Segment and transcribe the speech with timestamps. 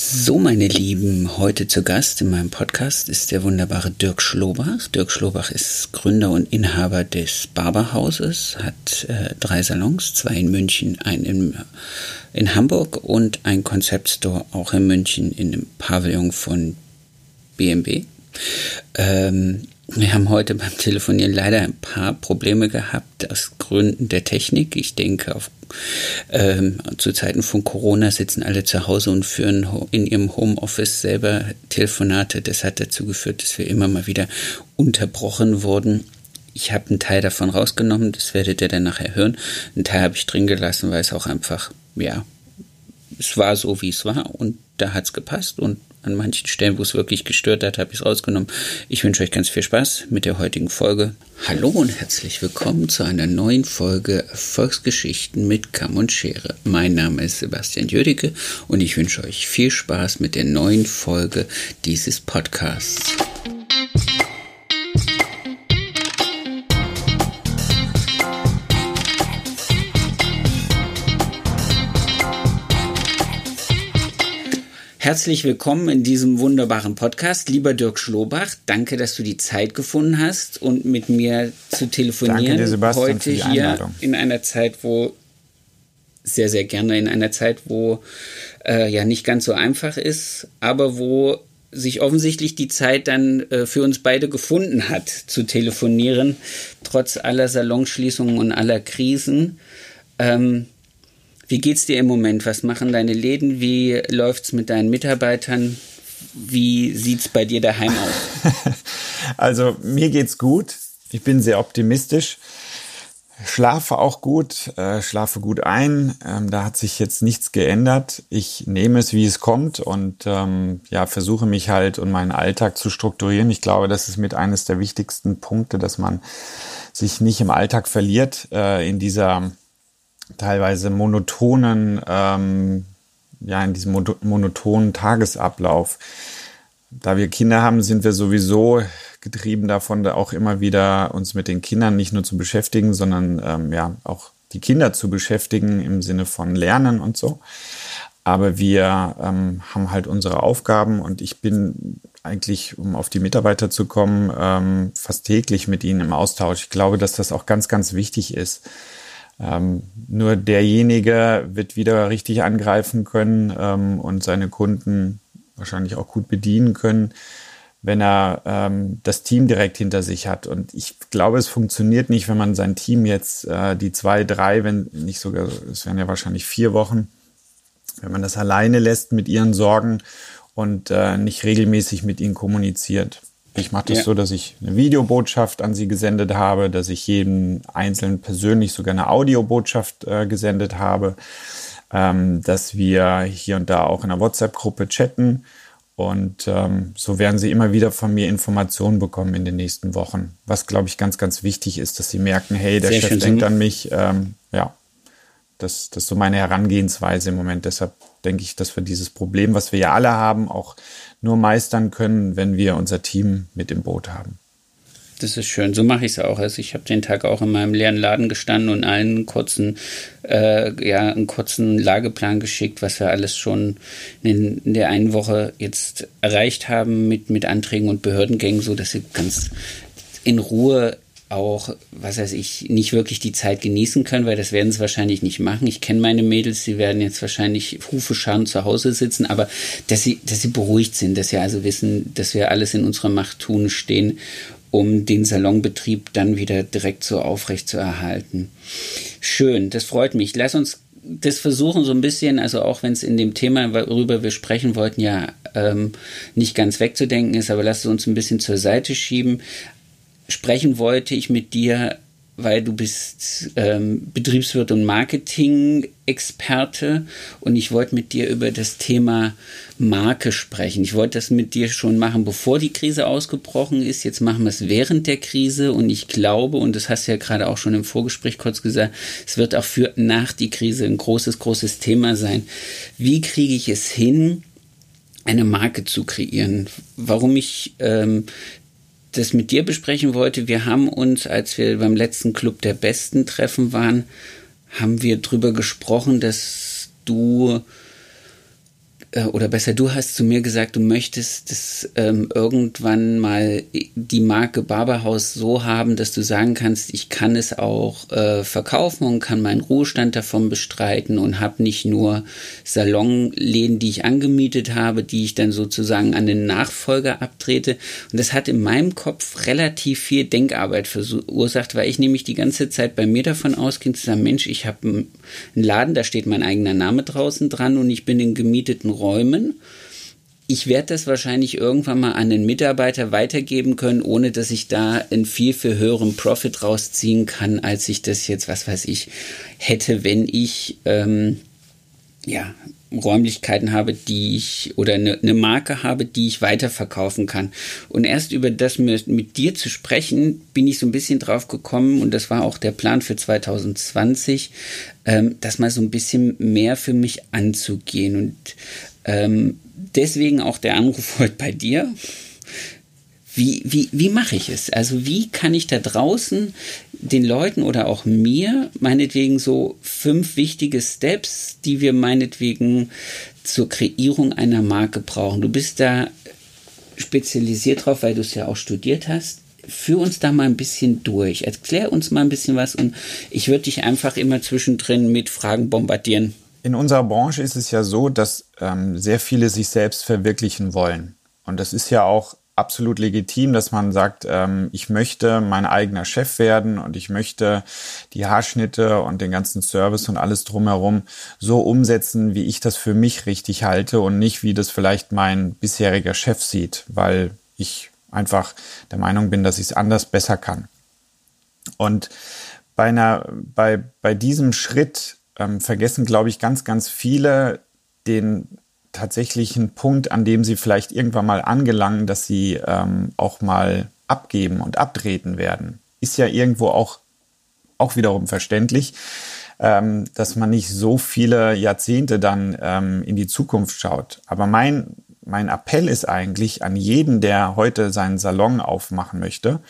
[0.00, 4.86] So, meine Lieben, heute zu Gast in meinem Podcast ist der wunderbare Dirk Schlobach.
[4.94, 11.00] Dirk Schlobach ist Gründer und Inhaber des Barberhauses, hat äh, drei Salons, zwei in München,
[11.00, 11.54] einen in,
[12.32, 16.76] in Hamburg und ein Konzeptstore auch in München in dem Pavillon von
[17.56, 18.04] BMW.
[18.94, 24.76] Ähm, wir haben heute beim Telefonieren leider ein paar Probleme gehabt aus Gründen der Technik.
[24.76, 25.50] Ich denke, auf,
[26.28, 31.46] ähm, zu Zeiten von Corona sitzen alle zu Hause und führen in ihrem Homeoffice selber
[31.70, 32.42] Telefonate.
[32.42, 34.28] Das hat dazu geführt, dass wir immer mal wieder
[34.76, 36.04] unterbrochen wurden.
[36.52, 39.38] Ich habe einen Teil davon rausgenommen, das werdet ihr dann nachher hören.
[39.74, 42.26] Einen Teil habe ich drin gelassen, weil es auch einfach, ja,
[43.18, 46.78] es war so, wie es war und da hat es gepasst und an manchen Stellen,
[46.78, 48.48] wo es wirklich gestört hat, habe ich es rausgenommen.
[48.88, 51.14] Ich wünsche euch ganz viel Spaß mit der heutigen Folge.
[51.46, 56.54] Hallo und herzlich willkommen zu einer neuen Folge Erfolgsgeschichten mit Kamm und Schere.
[56.64, 58.32] Mein Name ist Sebastian Jödecke
[58.66, 61.46] und ich wünsche euch viel Spaß mit der neuen Folge
[61.84, 63.16] dieses Podcasts.
[75.08, 77.48] Herzlich willkommen in diesem wunderbaren Podcast.
[77.48, 82.44] Lieber Dirk Schlobach, danke, dass du die Zeit gefunden hast und mit mir zu telefonieren.
[82.44, 85.16] Danke dir, Sebastian, Heute hier in einer Zeit, wo
[86.24, 88.04] sehr, sehr gerne in einer Zeit, wo
[88.66, 91.38] äh, ja nicht ganz so einfach ist, aber wo
[91.72, 96.36] sich offensichtlich die Zeit dann äh, für uns beide gefunden hat, zu telefonieren,
[96.84, 99.58] trotz aller Salonschließungen und aller Krisen.
[100.18, 100.66] Ähm,
[101.48, 102.44] wie geht's dir im Moment?
[102.46, 103.58] Was machen deine Läden?
[103.60, 105.78] Wie läuft's mit deinen Mitarbeitern?
[106.34, 108.52] Wie sieht's bei dir daheim aus?
[109.36, 110.76] also mir geht's gut.
[111.10, 112.38] Ich bin sehr optimistisch.
[113.46, 116.16] Schlafe auch gut, äh, schlafe gut ein.
[116.26, 118.24] Ähm, da hat sich jetzt nichts geändert.
[118.30, 122.76] Ich nehme es, wie es kommt und ähm, ja, versuche mich halt und meinen Alltag
[122.76, 123.48] zu strukturieren.
[123.50, 126.20] Ich glaube, das ist mit eines der wichtigsten Punkte, dass man
[126.92, 129.52] sich nicht im Alltag verliert äh, in dieser
[130.36, 132.84] teilweise monotonen, ähm,
[133.40, 135.98] ja, in diesem monotonen Tagesablauf.
[136.90, 138.82] Da wir Kinder haben, sind wir sowieso
[139.20, 143.40] getrieben davon, da auch immer wieder uns mit den Kindern nicht nur zu beschäftigen, sondern
[143.44, 147.40] ähm, ja auch die Kinder zu beschäftigen im Sinne von Lernen und so.
[148.24, 153.70] Aber wir ähm, haben halt unsere Aufgaben und ich bin eigentlich, um auf die Mitarbeiter
[153.70, 156.64] zu kommen, ähm, fast täglich mit ihnen im Austausch.
[156.64, 158.68] Ich glaube, dass das auch ganz, ganz wichtig ist
[159.40, 165.20] ähm, nur derjenige wird wieder richtig angreifen können ähm, und seine Kunden
[165.56, 167.12] wahrscheinlich auch gut bedienen können,
[167.82, 170.46] wenn er ähm, das Team direkt hinter sich hat.
[170.46, 174.64] Und ich glaube, es funktioniert nicht, wenn man sein Team jetzt äh, die zwei, drei,
[174.64, 177.08] wenn nicht sogar, es wären ja wahrscheinlich vier Wochen,
[178.00, 179.98] wenn man das alleine lässt mit ihren Sorgen
[180.54, 183.20] und äh, nicht regelmäßig mit ihnen kommuniziert.
[183.60, 184.04] Ich mache das ja.
[184.04, 188.92] so, dass ich eine Videobotschaft an sie gesendet habe, dass ich jedem Einzelnen persönlich sogar
[188.92, 191.16] eine Audiobotschaft äh, gesendet habe,
[191.92, 195.44] ähm, dass wir hier und da auch in einer WhatsApp-Gruppe chatten.
[195.96, 200.38] Und ähm, so werden sie immer wieder von mir Informationen bekommen in den nächsten Wochen.
[200.46, 203.42] Was, glaube ich, ganz, ganz wichtig ist, dass sie merken, hey, der Sehr Chef denkt
[203.42, 203.88] an mich.
[203.90, 204.74] Ähm, ja,
[205.58, 207.64] das, das ist so meine Herangehensweise im Moment.
[207.64, 207.92] Deshalb
[208.24, 210.76] denke ich, dass wir dieses Problem, was wir ja alle haben, auch
[211.20, 214.38] nur meistern können, wenn wir unser Team mit im Boot haben.
[215.20, 215.74] Das ist schön.
[215.74, 216.38] So mache ich es auch.
[216.38, 219.76] Also ich habe den Tag auch in meinem leeren Laden gestanden und allen einen kurzen,
[220.22, 223.78] äh, ja, einen kurzen Lageplan geschickt, was wir alles schon
[224.22, 228.92] in, in, der einen Woche jetzt erreicht haben mit, mit Anträgen und Behördengängen, so dass
[228.92, 229.50] sie ganz
[230.22, 230.96] in Ruhe
[231.28, 235.22] auch, was weiß ich, nicht wirklich die Zeit genießen können, weil das werden sie wahrscheinlich
[235.22, 235.66] nicht machen.
[235.66, 239.48] Ich kenne meine Mädels, sie werden jetzt wahrscheinlich Hufeschaden zu Hause sitzen, aber
[239.88, 243.10] dass sie, dass sie beruhigt sind, dass sie also wissen, dass wir alles in unserer
[243.10, 244.18] Macht tun stehen,
[244.70, 248.50] um den Salonbetrieb dann wieder direkt so aufrecht zu erhalten.
[249.20, 250.34] Schön, das freut mich.
[250.34, 254.22] Lass uns das versuchen so ein bisschen, also auch wenn es in dem Thema, worüber
[254.22, 255.92] wir sprechen wollten, ja ähm,
[256.34, 259.40] nicht ganz wegzudenken ist, aber lass es uns ein bisschen zur Seite schieben
[260.28, 261.96] sprechen wollte ich mit dir,
[262.36, 267.04] weil du bist ähm, Betriebswirt und Marketing-Experte
[267.40, 269.34] und ich wollte mit dir über das Thema
[269.76, 270.84] Marke sprechen.
[270.84, 274.04] Ich wollte das mit dir schon machen, bevor die Krise ausgebrochen ist.
[274.04, 277.18] Jetzt machen wir es während der Krise und ich glaube, und das hast du ja
[277.18, 278.94] gerade auch schon im Vorgespräch kurz gesagt,
[279.26, 282.46] es wird auch für nach die Krise ein großes, großes Thema sein.
[282.98, 284.44] Wie kriege ich es hin,
[285.28, 286.68] eine Marke zu kreieren.
[286.96, 288.24] Warum ich ähm,
[289.12, 290.48] das mit dir besprechen wollte.
[290.48, 294.04] Wir haben uns, als wir beim letzten Club der Besten Treffen waren,
[294.70, 297.62] haben wir drüber gesprochen, dass du
[299.12, 303.62] äh, oder besser, du hast zu mir gesagt, du möchtest das ähm, irgendwann mal
[303.94, 309.04] die Marke Barberhaus so haben, dass du sagen kannst, ich kann es auch äh, verkaufen
[309.04, 312.24] und kann meinen Ruhestand davon bestreiten und habe nicht nur
[312.64, 317.78] Salonläden, die ich angemietet habe, die ich dann sozusagen an den Nachfolger abtrete.
[318.12, 322.68] Und das hat in meinem Kopf relativ viel Denkarbeit verursacht, weil ich nämlich die ganze
[322.68, 325.08] Zeit bei mir davon ausging, zu sagen, Mensch, ich habe einen
[325.54, 329.60] Laden, da steht mein eigener Name draußen dran und ich bin in gemieteten Räumen.
[330.46, 335.04] Ich werde das wahrscheinlich irgendwann mal an den Mitarbeiter weitergeben können, ohne dass ich da
[335.10, 339.08] einen viel, viel höheren Profit rausziehen kann, als ich das jetzt, was weiß ich,
[339.58, 341.40] hätte, wenn ich ähm,
[342.24, 342.54] ja,
[342.92, 347.52] Räumlichkeiten habe, die ich oder eine, eine, Marke habe, die ich weiterverkaufen kann.
[347.88, 351.48] Und erst über das mit, mit, dir zu sprechen, bin ich so ein bisschen drauf
[351.48, 354.50] gekommen und das war auch der Plan für 2020,
[355.04, 358.16] ähm, das mal so ein bisschen mehr für mich anzugehen.
[358.16, 358.36] Und
[359.04, 359.58] ähm,
[359.94, 361.92] deswegen auch der Anruf heute bei dir.
[363.34, 364.70] Wie, wie, wie mache ich es?
[364.70, 366.54] Also wie kann ich da draußen
[366.92, 372.90] den Leuten oder auch mir meinetwegen so fünf wichtige Steps, die wir meinetwegen
[373.44, 375.40] zur Kreierung einer Marke brauchen?
[375.40, 376.08] Du bist da
[376.96, 379.40] spezialisiert drauf, weil du es ja auch studiert hast.
[379.66, 381.42] Führ uns da mal ein bisschen durch.
[381.42, 382.94] Erklär uns mal ein bisschen was und
[383.30, 386.34] ich würde dich einfach immer zwischendrin mit Fragen bombardieren.
[386.62, 391.14] In unserer Branche ist es ja so, dass ähm, sehr viele sich selbst verwirklichen wollen.
[391.44, 396.04] Und das ist ja auch absolut legitim, dass man sagt, ähm, ich möchte mein eigener
[396.04, 397.64] Chef werden und ich möchte
[398.12, 401.02] die Haarschnitte und den ganzen Service und alles drumherum
[401.38, 405.54] so umsetzen, wie ich das für mich richtig halte und nicht, wie das vielleicht mein
[405.54, 408.54] bisheriger Chef sieht, weil ich einfach
[408.90, 410.68] der Meinung bin, dass ich es anders besser kann.
[411.76, 412.10] Und
[412.74, 417.60] bei einer, bei, bei diesem Schritt ähm, vergessen, glaube ich, ganz, ganz viele
[418.06, 418.58] den
[418.92, 424.60] tatsächlichen Punkt, an dem sie vielleicht irgendwann mal angelangen, dass sie ähm, auch mal abgeben
[424.60, 425.80] und abtreten werden.
[426.00, 427.00] Ist ja irgendwo auch,
[427.76, 428.94] auch wiederum verständlich,
[429.60, 434.20] ähm, dass man nicht so viele Jahrzehnte dann ähm, in die Zukunft schaut.
[434.26, 439.60] Aber mein, mein Appell ist eigentlich an jeden, der heute seinen Salon aufmachen möchte.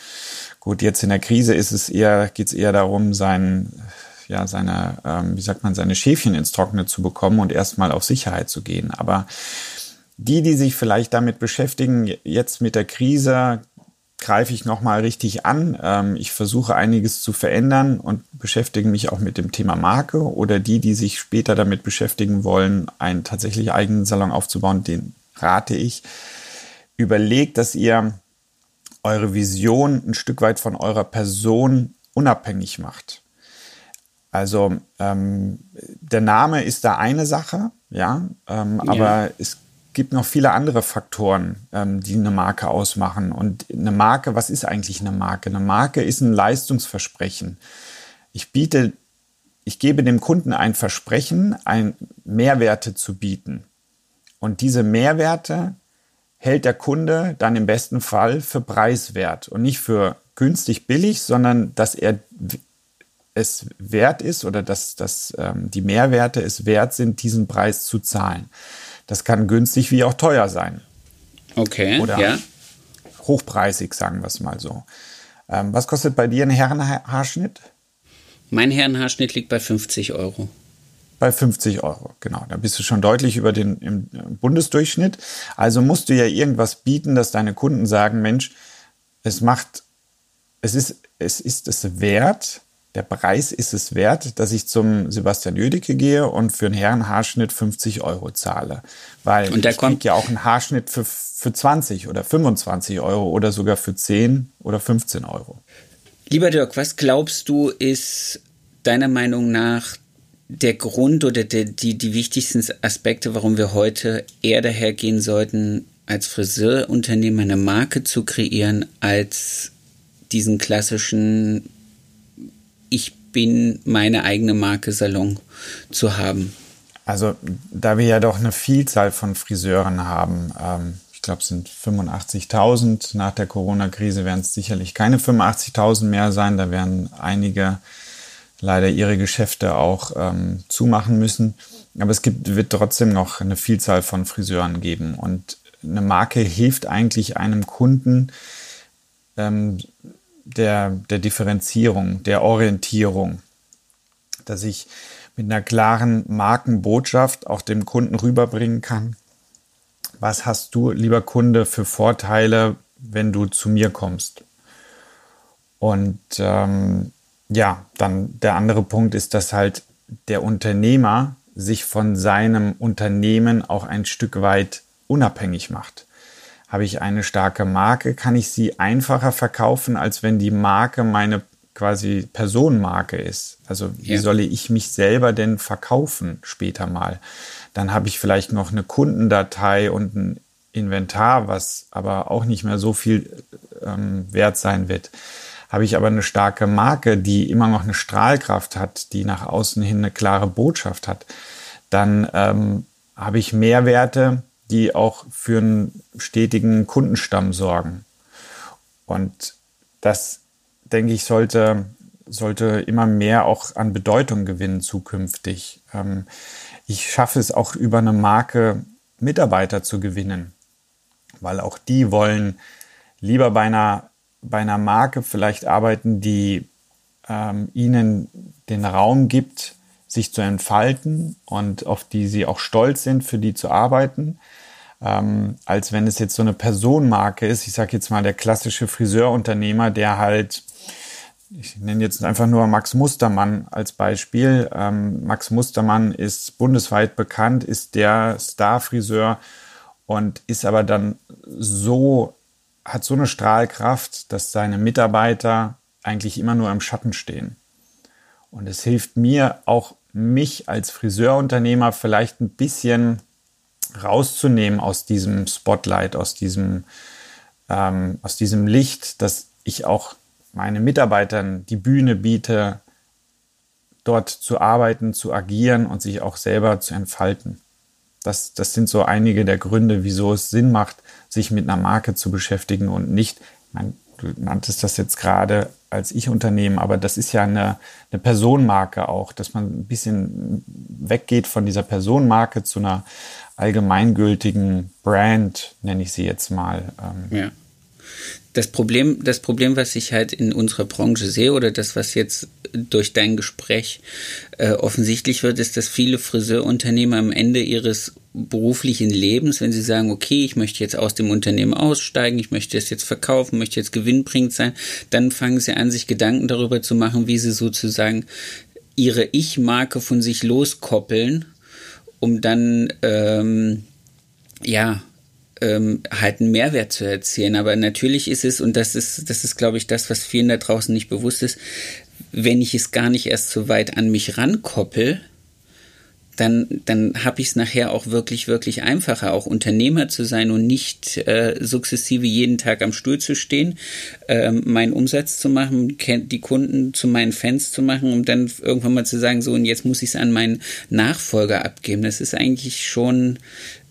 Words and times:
Gut, 0.61 0.83
jetzt 0.83 1.03
in 1.03 1.09
der 1.09 1.19
Krise 1.19 1.55
ist 1.55 1.73
es 1.73 1.89
eher, 1.89 2.29
geht 2.29 2.49
es 2.49 2.53
eher 2.53 2.73
darum, 2.73 3.15
seinen 3.15 3.83
ja, 4.29 4.47
seine, 4.47 4.99
ähm, 5.05 5.37
wie 5.37 5.41
sagt 5.41 5.65
man, 5.65 5.75
seine 5.75 5.95
Schäfchen 5.95 6.35
ins 6.35 6.53
Trockene 6.53 6.87
zu 6.87 7.03
bekommen 7.03 7.41
und 7.41 7.51
erstmal 7.51 7.93
auf 7.93 8.05
Sicherheit 8.05 8.49
zu 8.49 8.63
gehen. 8.63 8.91
Aber 8.91 9.27
die, 10.19 10.43
die 10.43 10.55
sich 10.55 10.75
vielleicht 10.75 11.15
damit 11.15 11.39
beschäftigen, 11.39 12.13
jetzt 12.25 12.61
mit 12.61 12.75
der 12.75 12.85
Krise 12.85 13.63
greife 14.19 14.53
ich 14.53 14.65
nochmal 14.65 15.01
richtig 15.01 15.47
an. 15.47 15.79
Ähm, 15.81 16.17
ich 16.17 16.33
versuche 16.33 16.75
einiges 16.75 17.23
zu 17.23 17.33
verändern 17.33 18.01
und 18.01 18.25
beschäftige 18.33 18.89
mich 18.89 19.11
auch 19.11 19.21
mit 19.21 19.39
dem 19.39 19.53
Thema 19.53 19.77
Marke 19.77 20.23
oder 20.23 20.59
die, 20.59 20.81
die 20.81 20.95
sich 20.95 21.19
später 21.19 21.55
damit 21.55 21.83
beschäftigen 21.83 22.45
wollen, 22.45 22.87
einen 22.99 23.25
tatsächlich 23.25 23.73
eigenen 23.73 24.05
Salon 24.05 24.33
aufzubauen, 24.33 24.85
den 24.85 25.15
rate 25.37 25.77
ich. 25.77 26.03
Überlegt, 26.97 27.59
dass 27.59 27.77
ihr 27.77 28.19
eure 29.05 29.35
Vision 29.35 30.03
ein 30.07 30.15
Stück 30.15 30.43
weit 30.43 30.59
von 30.59 30.75
eurer 30.75 31.05
Person 31.05 31.95
unabhängig 32.13 32.81
macht. 32.81 33.23
Also 34.31 34.77
ähm, 34.99 35.59
der 35.73 36.21
Name 36.21 36.63
ist 36.63 36.85
da 36.85 36.97
eine 36.97 37.27
Sache, 37.27 37.71
ja, 37.91 38.29
ähm, 38.47 38.81
ja. 38.85 38.93
aber 38.93 39.31
es 39.39 39.59
gibt 39.95 40.13
noch 40.13 40.27
viele 40.27 40.53
andere 40.53 40.83
Faktoren, 40.83 41.57
ähm, 41.73 42.01
die 42.01 42.15
eine 42.15 42.31
Marke 42.31 42.69
ausmachen. 42.69 43.33
Und 43.33 43.67
eine 43.73 43.91
Marke, 43.91 44.35
was 44.35 44.51
ist 44.51 44.65
eigentlich 44.65 45.01
eine 45.01 45.13
Marke? 45.13 45.51
Eine 45.51 45.61
Marke 45.61 46.03
ist 46.03 46.21
ein 46.21 46.33
Leistungsversprechen. 46.33 47.59
Ich 48.33 48.53
biete, 48.53 48.93
ich 49.65 49.79
gebe 49.79 50.05
dem 50.05 50.21
Kunden 50.21 50.53
ein 50.53 50.75
Versprechen, 50.75 51.57
ein 51.65 51.95
Mehrwerte 52.25 52.95
zu 52.95 53.17
bieten. 53.17 53.65
Und 54.39 54.61
diese 54.61 54.83
Mehrwerte 54.83 55.75
hält 56.37 56.65
der 56.65 56.75
Kunde 56.75 57.35
dann 57.39 57.57
im 57.57 57.67
besten 57.67 58.01
Fall 58.01 58.41
für 58.41 58.61
preiswert 58.61 59.49
und 59.49 59.63
nicht 59.63 59.81
für 59.81 60.17
günstig 60.37 60.87
billig, 60.87 61.23
sondern 61.23 61.75
dass 61.75 61.97
er 61.97 62.21
es 63.39 63.67
wert 63.79 64.21
ist 64.21 64.45
oder 64.45 64.63
dass, 64.63 64.97
dass 64.97 65.33
ähm, 65.39 65.71
die 65.71 65.81
Mehrwerte 65.81 66.41
es 66.41 66.67
wert 66.67 66.93
sind, 66.93 67.23
diesen 67.23 67.47
Preis 67.47 67.85
zu 67.85 68.01
zahlen. 68.01 68.51
Das 69.07 69.25
kann 69.25 69.47
günstig 69.47 69.91
wie 69.91 70.05
auch 70.05 70.15
teuer 70.15 70.49
sein. 70.49 70.83
Okay. 71.55 72.01
Oder 72.01 72.19
ja. 72.19 72.39
hochpreisig, 73.27 73.95
sagen 73.95 74.21
wir 74.21 74.27
es 74.27 74.41
mal 74.41 74.61
so. 74.61 74.83
Ähm, 75.49 75.73
was 75.73 75.87
kostet 75.87 76.17
bei 76.17 76.27
dir 76.27 76.45
ein 76.45 76.51
Herrenhaarschnitt? 76.51 77.61
Mein 78.51 78.71
Herrenhaarschnitt 78.71 79.35
liegt 79.35 79.49
bei 79.49 79.61
50 79.61 80.13
Euro. 80.13 80.49
Bei 81.19 81.33
50 81.33 81.83
Euro, 81.83 82.15
genau. 82.21 82.45
Da 82.49 82.57
bist 82.57 82.79
du 82.79 82.83
schon 82.83 83.01
deutlich 83.01 83.37
über 83.37 83.53
den 83.53 84.09
Bundesdurchschnitt. 84.41 85.19
Also 85.57 85.83
musst 85.83 86.09
du 86.09 86.15
ja 86.15 86.25
irgendwas 86.25 86.77
bieten, 86.77 87.15
dass 87.15 87.31
deine 87.31 87.55
Kunden 87.55 87.87
sagen, 87.87 88.23
Mensch, 88.23 88.53
es 89.23 89.41
macht, 89.41 89.83
es 90.61 90.75
ist, 90.75 90.97
es 91.19 91.41
ist 91.41 91.67
es 91.67 92.01
wert, 92.01 92.63
der 92.99 93.05
Preis 93.05 93.53
ist 93.53 93.75
es 93.75 93.95
wert, 93.95 94.41
dass 94.41 94.51
ich 94.51 94.67
zum 94.67 95.13
Sebastian 95.13 95.55
Jödecke 95.55 95.95
gehe 95.95 96.29
und 96.29 96.51
für 96.51 96.67
einen 96.67 96.75
Herrenhaarschnitt 96.75 97.53
50 97.53 98.03
Euro 98.03 98.33
zahle. 98.33 98.83
Weil 99.23 99.53
und 99.53 99.65
der 99.65 99.71
ich 99.71 99.77
kommt 99.77 100.03
ja 100.03 100.15
auch 100.15 100.27
einen 100.27 100.43
Haarschnitt 100.43 100.91
für, 100.91 101.05
für 101.05 101.53
20 101.53 102.09
oder 102.09 102.25
25 102.25 102.99
Euro 102.99 103.29
oder 103.31 103.53
sogar 103.53 103.77
für 103.77 103.95
10 103.95 104.51
oder 104.59 104.81
15 104.81 105.25
Euro. 105.25 105.63
Lieber 106.29 106.51
Dirk, 106.51 106.77
was 106.77 106.97
glaubst 106.97 107.49
du, 107.49 107.69
ist 107.69 108.41
deiner 108.83 109.07
Meinung 109.07 109.53
nach 109.53 109.97
der 110.49 110.75
Grund 110.75 111.23
oder 111.23 111.45
der, 111.45 111.67
die, 111.67 111.97
die 111.97 112.15
wichtigsten 112.15 112.65
Aspekte, 112.83 113.37
warum 113.37 113.57
wir 113.57 113.75
heute 113.75 114.25
eher 114.43 114.61
dahergehen 114.61 115.21
sollten, 115.21 115.87
als 116.07 116.27
Friseurunternehmer 116.27 117.43
eine 117.43 117.57
Marke 117.57 118.03
zu 118.03 118.25
kreieren, 118.25 118.87
als 118.99 119.71
diesen 120.33 120.59
klassischen 120.59 121.71
ich 122.91 123.15
bin 123.33 123.81
meine 123.85 124.25
eigene 124.25 124.55
Marke 124.55 124.93
Salon 124.93 125.39
zu 125.91 126.17
haben? 126.17 126.55
Also 127.05 127.37
da 127.71 127.97
wir 127.97 128.07
ja 128.07 128.21
doch 128.21 128.39
eine 128.39 128.53
Vielzahl 128.53 129.13
von 129.13 129.35
Friseuren 129.35 130.05
haben, 130.05 130.53
ähm, 130.61 130.95
ich 131.13 131.23
glaube 131.23 131.41
es 131.41 131.49
sind 131.49 131.69
85.000, 131.69 133.17
nach 133.17 133.33
der 133.33 133.47
Corona-Krise 133.47 134.25
werden 134.25 134.41
es 134.41 134.55
sicherlich 134.55 134.95
keine 134.95 135.19
85.000 135.19 136.05
mehr 136.05 136.33
sein, 136.33 136.57
da 136.57 136.71
werden 136.71 137.11
einige 137.19 137.79
leider 138.61 138.89
ihre 138.89 139.17
Geschäfte 139.17 139.75
auch 139.75 140.13
ähm, 140.17 140.65
zumachen 140.69 141.19
müssen. 141.19 141.55
Aber 141.99 142.11
es 142.11 142.23
gibt, 142.23 142.55
wird 142.55 142.71
trotzdem 142.71 143.13
noch 143.13 143.41
eine 143.41 143.57
Vielzahl 143.57 144.03
von 144.03 144.25
Friseuren 144.25 144.81
geben. 144.81 145.15
Und 145.15 145.59
eine 145.83 146.01
Marke 146.01 146.41
hilft 146.41 146.87
eigentlich 146.87 147.37
einem 147.37 147.67
Kunden, 147.67 148.33
ähm, 149.37 149.79
der, 150.57 150.91
der 151.11 151.19
Differenzierung, 151.19 152.23
der 152.23 152.43
Orientierung, 152.43 153.43
dass 154.45 154.63
ich 154.63 154.89
mit 155.37 155.47
einer 155.47 155.63
klaren 155.63 156.25
Markenbotschaft 156.27 157.47
auch 157.47 157.63
dem 157.63 157.85
Kunden 157.85 158.15
rüberbringen 158.15 158.81
kann, 158.81 159.17
was 160.21 160.47
hast 160.47 160.75
du, 160.75 160.91
lieber 160.91 161.21
Kunde, 161.21 161.65
für 161.65 161.85
Vorteile, 161.85 162.77
wenn 162.97 163.33
du 163.33 163.47
zu 163.47 163.69
mir 163.69 163.91
kommst? 163.91 164.43
Und 165.79 166.19
ähm, 166.39 167.13
ja, 167.49 167.87
dann 167.97 168.41
der 168.41 168.57
andere 168.57 168.83
Punkt 168.83 169.15
ist, 169.15 169.35
dass 169.35 169.53
halt 169.53 169.85
der 170.27 170.43
Unternehmer 170.43 171.37
sich 171.55 171.85
von 171.85 172.17
seinem 172.17 172.73
Unternehmen 172.79 173.65
auch 173.65 173.85
ein 173.85 174.05
Stück 174.05 174.41
weit 174.41 174.83
unabhängig 175.07 175.71
macht. 175.71 176.07
Habe 176.69 176.85
ich 176.85 177.01
eine 177.01 177.23
starke 177.23 177.65
Marke, 177.65 178.15
kann 178.15 178.37
ich 178.37 178.51
sie 178.51 178.79
einfacher 178.79 179.33
verkaufen, 179.33 179.97
als 179.97 180.23
wenn 180.23 180.39
die 180.39 180.51
Marke 180.51 181.03
meine 181.03 181.43
quasi 181.75 182.29
Personenmarke 182.31 183.17
ist. 183.17 183.59
Also 183.67 183.91
wie 183.99 184.15
ja. 184.15 184.21
solle 184.21 184.43
ich 184.43 184.69
mich 184.69 184.91
selber 184.91 185.33
denn 185.33 185.59
verkaufen 185.59 186.41
später 186.43 186.87
mal? 186.87 187.21
Dann 187.73 187.95
habe 187.95 188.09
ich 188.09 188.19
vielleicht 188.19 188.53
noch 188.53 188.73
eine 188.73 188.83
Kundendatei 188.83 189.91
und 189.91 190.15
ein 190.15 190.41
Inventar, 190.73 191.49
was 191.49 191.87
aber 191.91 192.31
auch 192.31 192.45
nicht 192.45 192.65
mehr 192.65 192.79
so 192.79 192.93
viel 192.93 193.45
ähm, 193.83 194.27
wert 194.31 194.57
sein 194.57 194.89
wird. 194.89 195.11
Habe 195.69 195.85
ich 195.85 195.97
aber 195.97 196.07
eine 196.09 196.23
starke 196.23 196.67
Marke, 196.67 197.17
die 197.17 197.51
immer 197.51 197.69
noch 197.69 197.85
eine 197.85 197.95
Strahlkraft 197.95 198.77
hat, 198.77 199.13
die 199.13 199.25
nach 199.25 199.47
außen 199.47 199.83
hin 199.83 199.99
eine 199.99 200.11
klare 200.11 200.47
Botschaft 200.47 201.09
hat, 201.09 201.27
dann 201.91 202.29
ähm, 202.33 202.87
habe 203.17 203.39
ich 203.39 203.53
Mehrwerte, 203.53 204.43
die 204.71 204.95
auch 204.95 205.25
für 205.31 205.59
einen 205.59 206.03
stetigen 206.17 206.87
Kundenstamm 206.87 207.53
sorgen. 207.53 208.05
Und 209.07 209.55
das, 210.01 210.41
denke 210.85 211.13
ich, 211.13 211.25
sollte, 211.25 211.87
sollte 212.27 212.85
immer 212.87 213.07
mehr 213.07 213.47
auch 213.47 213.77
an 213.77 213.93
Bedeutung 213.93 214.45
gewinnen 214.45 214.81
zukünftig. 214.81 215.81
Ähm, 215.95 216.27
ich 216.87 217.11
schaffe 217.11 217.39
es 217.39 217.51
auch 217.51 217.75
über 217.75 217.99
eine 217.99 218.13
Marke 218.13 218.85
Mitarbeiter 219.19 219.83
zu 219.83 220.01
gewinnen, 220.01 220.53
weil 221.41 221.61
auch 221.61 221.79
die 221.79 222.11
wollen 222.11 222.59
lieber 223.21 223.51
bei 223.51 223.63
einer 223.63 224.11
bei 224.43 224.59
einer 224.59 224.79
Marke 224.79 225.23
vielleicht 225.23 225.67
arbeiten, 225.67 226.21
die 226.21 226.69
ähm, 227.29 227.71
ihnen 227.75 228.29
den 228.69 228.85
Raum 228.85 229.29
gibt, 229.29 229.75
sich 230.07 230.33
zu 230.33 230.41
entfalten 230.41 231.37
und 231.45 231.87
auf 231.87 232.05
die 232.05 232.29
sie 232.29 232.47
auch 232.47 232.59
stolz 232.59 233.03
sind, 233.03 233.25
für 233.25 233.39
die 233.39 233.55
zu 233.55 233.71
arbeiten, 233.71 234.39
ähm, 235.01 235.57
als 235.65 235.93
wenn 235.93 236.07
es 236.07 236.19
jetzt 236.19 236.35
so 236.35 236.43
eine 236.43 236.53
Personenmarke 236.53 237.47
ist. 237.47 237.67
Ich 237.67 237.73
sage 237.73 237.93
jetzt 237.93 238.11
mal 238.11 238.23
der 238.23 238.35
klassische 238.35 238.89
Friseurunternehmer, 238.89 239.91
der 239.91 240.19
halt, 240.19 240.63
ich 241.51 241.77
nenne 241.77 242.03
jetzt 242.03 242.25
einfach 242.25 242.47
nur 242.47 242.67
Max 242.67 242.95
Mustermann 242.95 243.69
als 243.71 243.93
Beispiel. 243.93 244.69
Ähm, 244.73 245.25
Max 245.25 245.51
Mustermann 245.51 246.13
ist 246.13 246.59
bundesweit 246.59 247.17
bekannt, 247.17 247.65
ist 247.65 247.95
der 247.95 248.37
Star-Friseur 248.39 249.39
und 250.07 250.43
ist 250.47 250.65
aber 250.65 250.83
dann 250.83 251.19
so 251.47 252.35
hat 252.85 253.05
so 253.05 253.15
eine 253.15 253.27
Strahlkraft, 253.27 254.33
dass 254.33 254.51
seine 254.51 254.79
Mitarbeiter 254.79 255.77
eigentlich 256.03 256.39
immer 256.39 256.55
nur 256.55 256.71
im 256.71 256.81
Schatten 256.81 257.13
stehen. 257.13 257.57
Und 258.51 258.67
es 258.67 258.83
hilft 258.83 259.17
mir 259.17 259.59
auch, 259.67 259.95
mich 260.15 260.69
als 260.71 260.91
Friseurunternehmer 260.91 261.93
vielleicht 261.93 262.41
ein 262.41 262.49
bisschen 262.49 263.21
rauszunehmen 264.03 264.81
aus 264.81 265.05
diesem 265.05 265.47
Spotlight, 265.47 266.17
aus 266.17 266.35
diesem, 266.35 266.85
ähm, 267.69 268.19
aus 268.23 268.37
diesem 268.37 268.67
Licht, 268.67 269.23
dass 269.23 269.49
ich 269.65 269.85
auch 269.85 270.15
meinen 270.53 270.85
Mitarbeitern 270.85 271.67
die 271.67 271.77
Bühne 271.77 272.17
biete, 272.17 272.81
dort 274.05 274.31
zu 274.31 274.61
arbeiten, 274.61 275.13
zu 275.13 275.33
agieren 275.33 275.87
und 275.87 276.01
sich 276.01 276.23
auch 276.23 276.37
selber 276.37 276.81
zu 276.81 276.95
entfalten. 276.95 277.61
Das, 278.23 278.55
das 278.55 278.75
sind 278.75 278.89
so 278.89 279.05
einige 279.05 279.45
der 279.45 279.59
Gründe, 279.59 280.03
wieso 280.03 280.33
es 280.33 280.51
Sinn 280.51 280.73
macht, 280.73 280.97
sich 281.29 281.51
mit 281.51 281.69
einer 281.69 281.81
Marke 281.81 282.15
zu 282.15 282.31
beschäftigen 282.31 282.89
und 282.89 283.11
nicht, 283.11 283.41
man, 283.73 283.97
du 284.17 284.33
nanntest 284.37 284.83
das 284.83 284.97
jetzt 284.97 285.19
gerade 285.19 285.71
als 285.91 286.13
Ich-Unternehmen, 286.13 286.79
aber 286.79 286.97
das 286.97 287.17
ist 287.17 287.33
ja 287.33 287.45
eine, 287.45 287.79
eine 288.11 288.21
Personenmarke 288.21 289.09
auch, 289.09 289.33
dass 289.33 289.55
man 289.55 289.65
ein 289.65 289.85
bisschen 289.85 290.65
weggeht 290.67 291.47
von 291.47 291.67
dieser 291.67 291.83
Personenmarke 291.83 292.63
zu 292.63 292.79
einer 292.79 293.05
allgemeingültigen 293.57 294.91
Brand, 295.03 295.75
nenne 295.83 296.03
ich 296.03 296.13
sie 296.13 296.25
jetzt 296.25 296.51
mal. 296.51 296.93
Ähm. 297.03 297.39
Ja 297.39 297.51
das 298.59 298.67
Problem, 298.67 299.23
das 299.23 299.39
Problem, 299.39 299.77
was 299.77 299.95
ich 299.95 300.13
halt 300.13 300.33
in 300.33 300.53
unserer 300.53 300.85
Branche 300.85 301.31
sehe 301.31 301.53
oder 301.53 301.71
das, 301.71 301.95
was 301.95 302.15
jetzt 302.15 302.49
durch 302.73 303.13
dein 303.13 303.37
Gespräch 303.37 304.01
äh, 304.59 304.73
offensichtlich 304.73 305.45
wird, 305.45 305.61
ist, 305.61 305.77
dass 305.77 305.89
viele 305.89 306.19
Friseurunternehmer 306.19 307.19
am 307.19 307.31
Ende 307.31 307.61
ihres 307.61 308.15
beruflichen 308.47 309.11
Lebens, 309.11 309.61
wenn 309.61 309.73
sie 309.73 309.83
sagen, 309.83 310.11
okay, 310.11 310.45
ich 310.45 310.57
möchte 310.57 310.81
jetzt 310.85 310.97
aus 310.97 311.15
dem 311.15 311.31
Unternehmen 311.31 311.75
aussteigen, 311.75 312.39
ich 312.39 312.51
möchte 312.51 312.79
es 312.79 312.91
jetzt 312.91 313.05
verkaufen, 313.05 313.59
möchte 313.59 313.81
jetzt 313.81 313.93
gewinnbringend 313.93 314.53
sein, 314.53 314.73
dann 315.11 315.31
fangen 315.31 315.61
sie 315.61 315.75
an, 315.75 315.91
sich 315.91 316.07
Gedanken 316.07 316.49
darüber 316.49 316.83
zu 316.83 316.95
machen, 316.95 317.27
wie 317.27 317.39
sie 317.39 317.53
sozusagen 317.53 318.27
ihre 318.97 319.29
Ich-Marke 319.33 320.01
von 320.01 320.23
sich 320.23 320.43
loskoppeln, 320.43 321.45
um 322.21 322.41
dann 322.41 322.93
ähm, 323.03 323.85
ja 324.63 325.03
ähm, 325.61 326.03
halt 326.11 326.41
einen 326.41 326.51
Mehrwert 326.51 326.93
zu 326.93 327.05
erzielen. 327.05 327.57
Aber 327.57 327.75
natürlich 327.77 328.29
ist 328.29 328.45
es, 328.45 328.61
und 328.61 328.77
das 328.77 328.95
ist, 328.95 329.31
das 329.31 329.45
ist, 329.45 329.57
glaube 329.57 329.79
ich, 329.79 329.87
das, 329.87 330.11
was 330.11 330.25
vielen 330.25 330.49
da 330.49 330.57
draußen 330.57 330.93
nicht 330.93 331.09
bewusst 331.09 331.43
ist, 331.43 331.59
wenn 332.33 332.61
ich 332.61 332.75
es 332.75 332.91
gar 332.91 333.11
nicht 333.11 333.27
erst 333.27 333.51
so 333.51 333.69
weit 333.69 333.97
an 333.97 334.11
mich 334.11 334.37
rankoppel, 334.39 335.21
dann, 336.41 336.83
dann 336.85 337.25
habe 337.25 337.41
ich 337.41 337.49
es 337.49 337.57
nachher 337.57 337.91
auch 337.91 338.07
wirklich, 338.07 338.47
wirklich 338.47 338.83
einfacher, 338.83 339.33
auch 339.33 339.47
Unternehmer 339.47 340.09
zu 340.09 340.25
sein 340.25 340.51
und 340.53 340.67
nicht 340.67 341.17
äh, 341.27 341.57
sukzessive 341.61 342.27
jeden 342.27 342.59
Tag 342.59 342.81
am 342.81 342.93
Stuhl 342.93 343.19
zu 343.19 343.35
stehen, 343.35 343.75
äh, 344.29 344.53
meinen 344.53 344.93
Umsatz 344.93 345.39
zu 345.39 345.49
machen, 345.49 345.97
die 345.99 346.41
Kunden 346.41 346.95
zu 346.95 347.09
meinen 347.09 347.33
Fans 347.33 347.73
zu 347.73 347.83
machen, 347.83 348.13
um 348.13 348.25
dann 348.25 348.51
irgendwann 348.63 348.95
mal 348.95 349.07
zu 349.07 349.19
sagen, 349.19 349.43
so 349.43 349.53
und 349.53 349.65
jetzt 349.65 349.85
muss 349.85 350.03
ich 350.03 350.11
es 350.11 350.17
an 350.17 350.31
meinen 350.31 350.63
Nachfolger 350.91 351.65
abgeben. 351.65 352.03
Das 352.03 352.21
ist 352.21 352.35
eigentlich 352.35 352.87
schon 352.87 353.41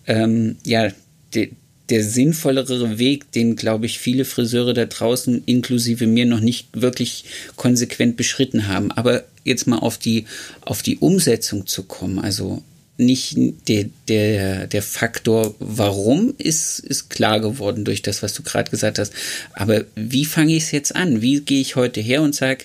ähm, 0.06 0.56
ja 0.64 0.88
de, 1.34 1.50
der 1.90 2.02
sinnvollere 2.02 2.98
Weg, 2.98 3.30
den, 3.32 3.56
glaube 3.56 3.86
ich, 3.86 3.98
viele 3.98 4.24
Friseure 4.24 4.74
da 4.74 4.84
draußen, 4.84 5.42
inklusive 5.46 6.06
mir, 6.06 6.26
noch 6.26 6.40
nicht 6.40 6.68
wirklich 6.72 7.24
konsequent 7.56 8.16
beschritten 8.16 8.68
haben. 8.68 8.90
Aber 8.92 9.24
jetzt 9.48 9.66
mal 9.66 9.78
auf 9.78 9.98
die, 9.98 10.26
auf 10.64 10.82
die 10.82 10.98
Umsetzung 10.98 11.66
zu 11.66 11.82
kommen, 11.84 12.18
also 12.18 12.62
nicht 12.98 13.36
der, 13.68 13.86
der, 14.08 14.66
der 14.66 14.82
Faktor, 14.82 15.54
warum 15.60 16.34
ist, 16.36 16.80
ist 16.80 17.08
klar 17.10 17.40
geworden 17.40 17.84
durch 17.84 18.02
das, 18.02 18.24
was 18.24 18.34
du 18.34 18.42
gerade 18.42 18.70
gesagt 18.70 18.98
hast. 18.98 19.12
Aber 19.52 19.84
wie 19.94 20.24
fange 20.24 20.56
ich 20.56 20.64
es 20.64 20.70
jetzt 20.72 20.96
an? 20.96 21.22
Wie 21.22 21.40
gehe 21.40 21.60
ich 21.60 21.76
heute 21.76 22.00
her 22.00 22.22
und 22.22 22.34
sage, 22.34 22.64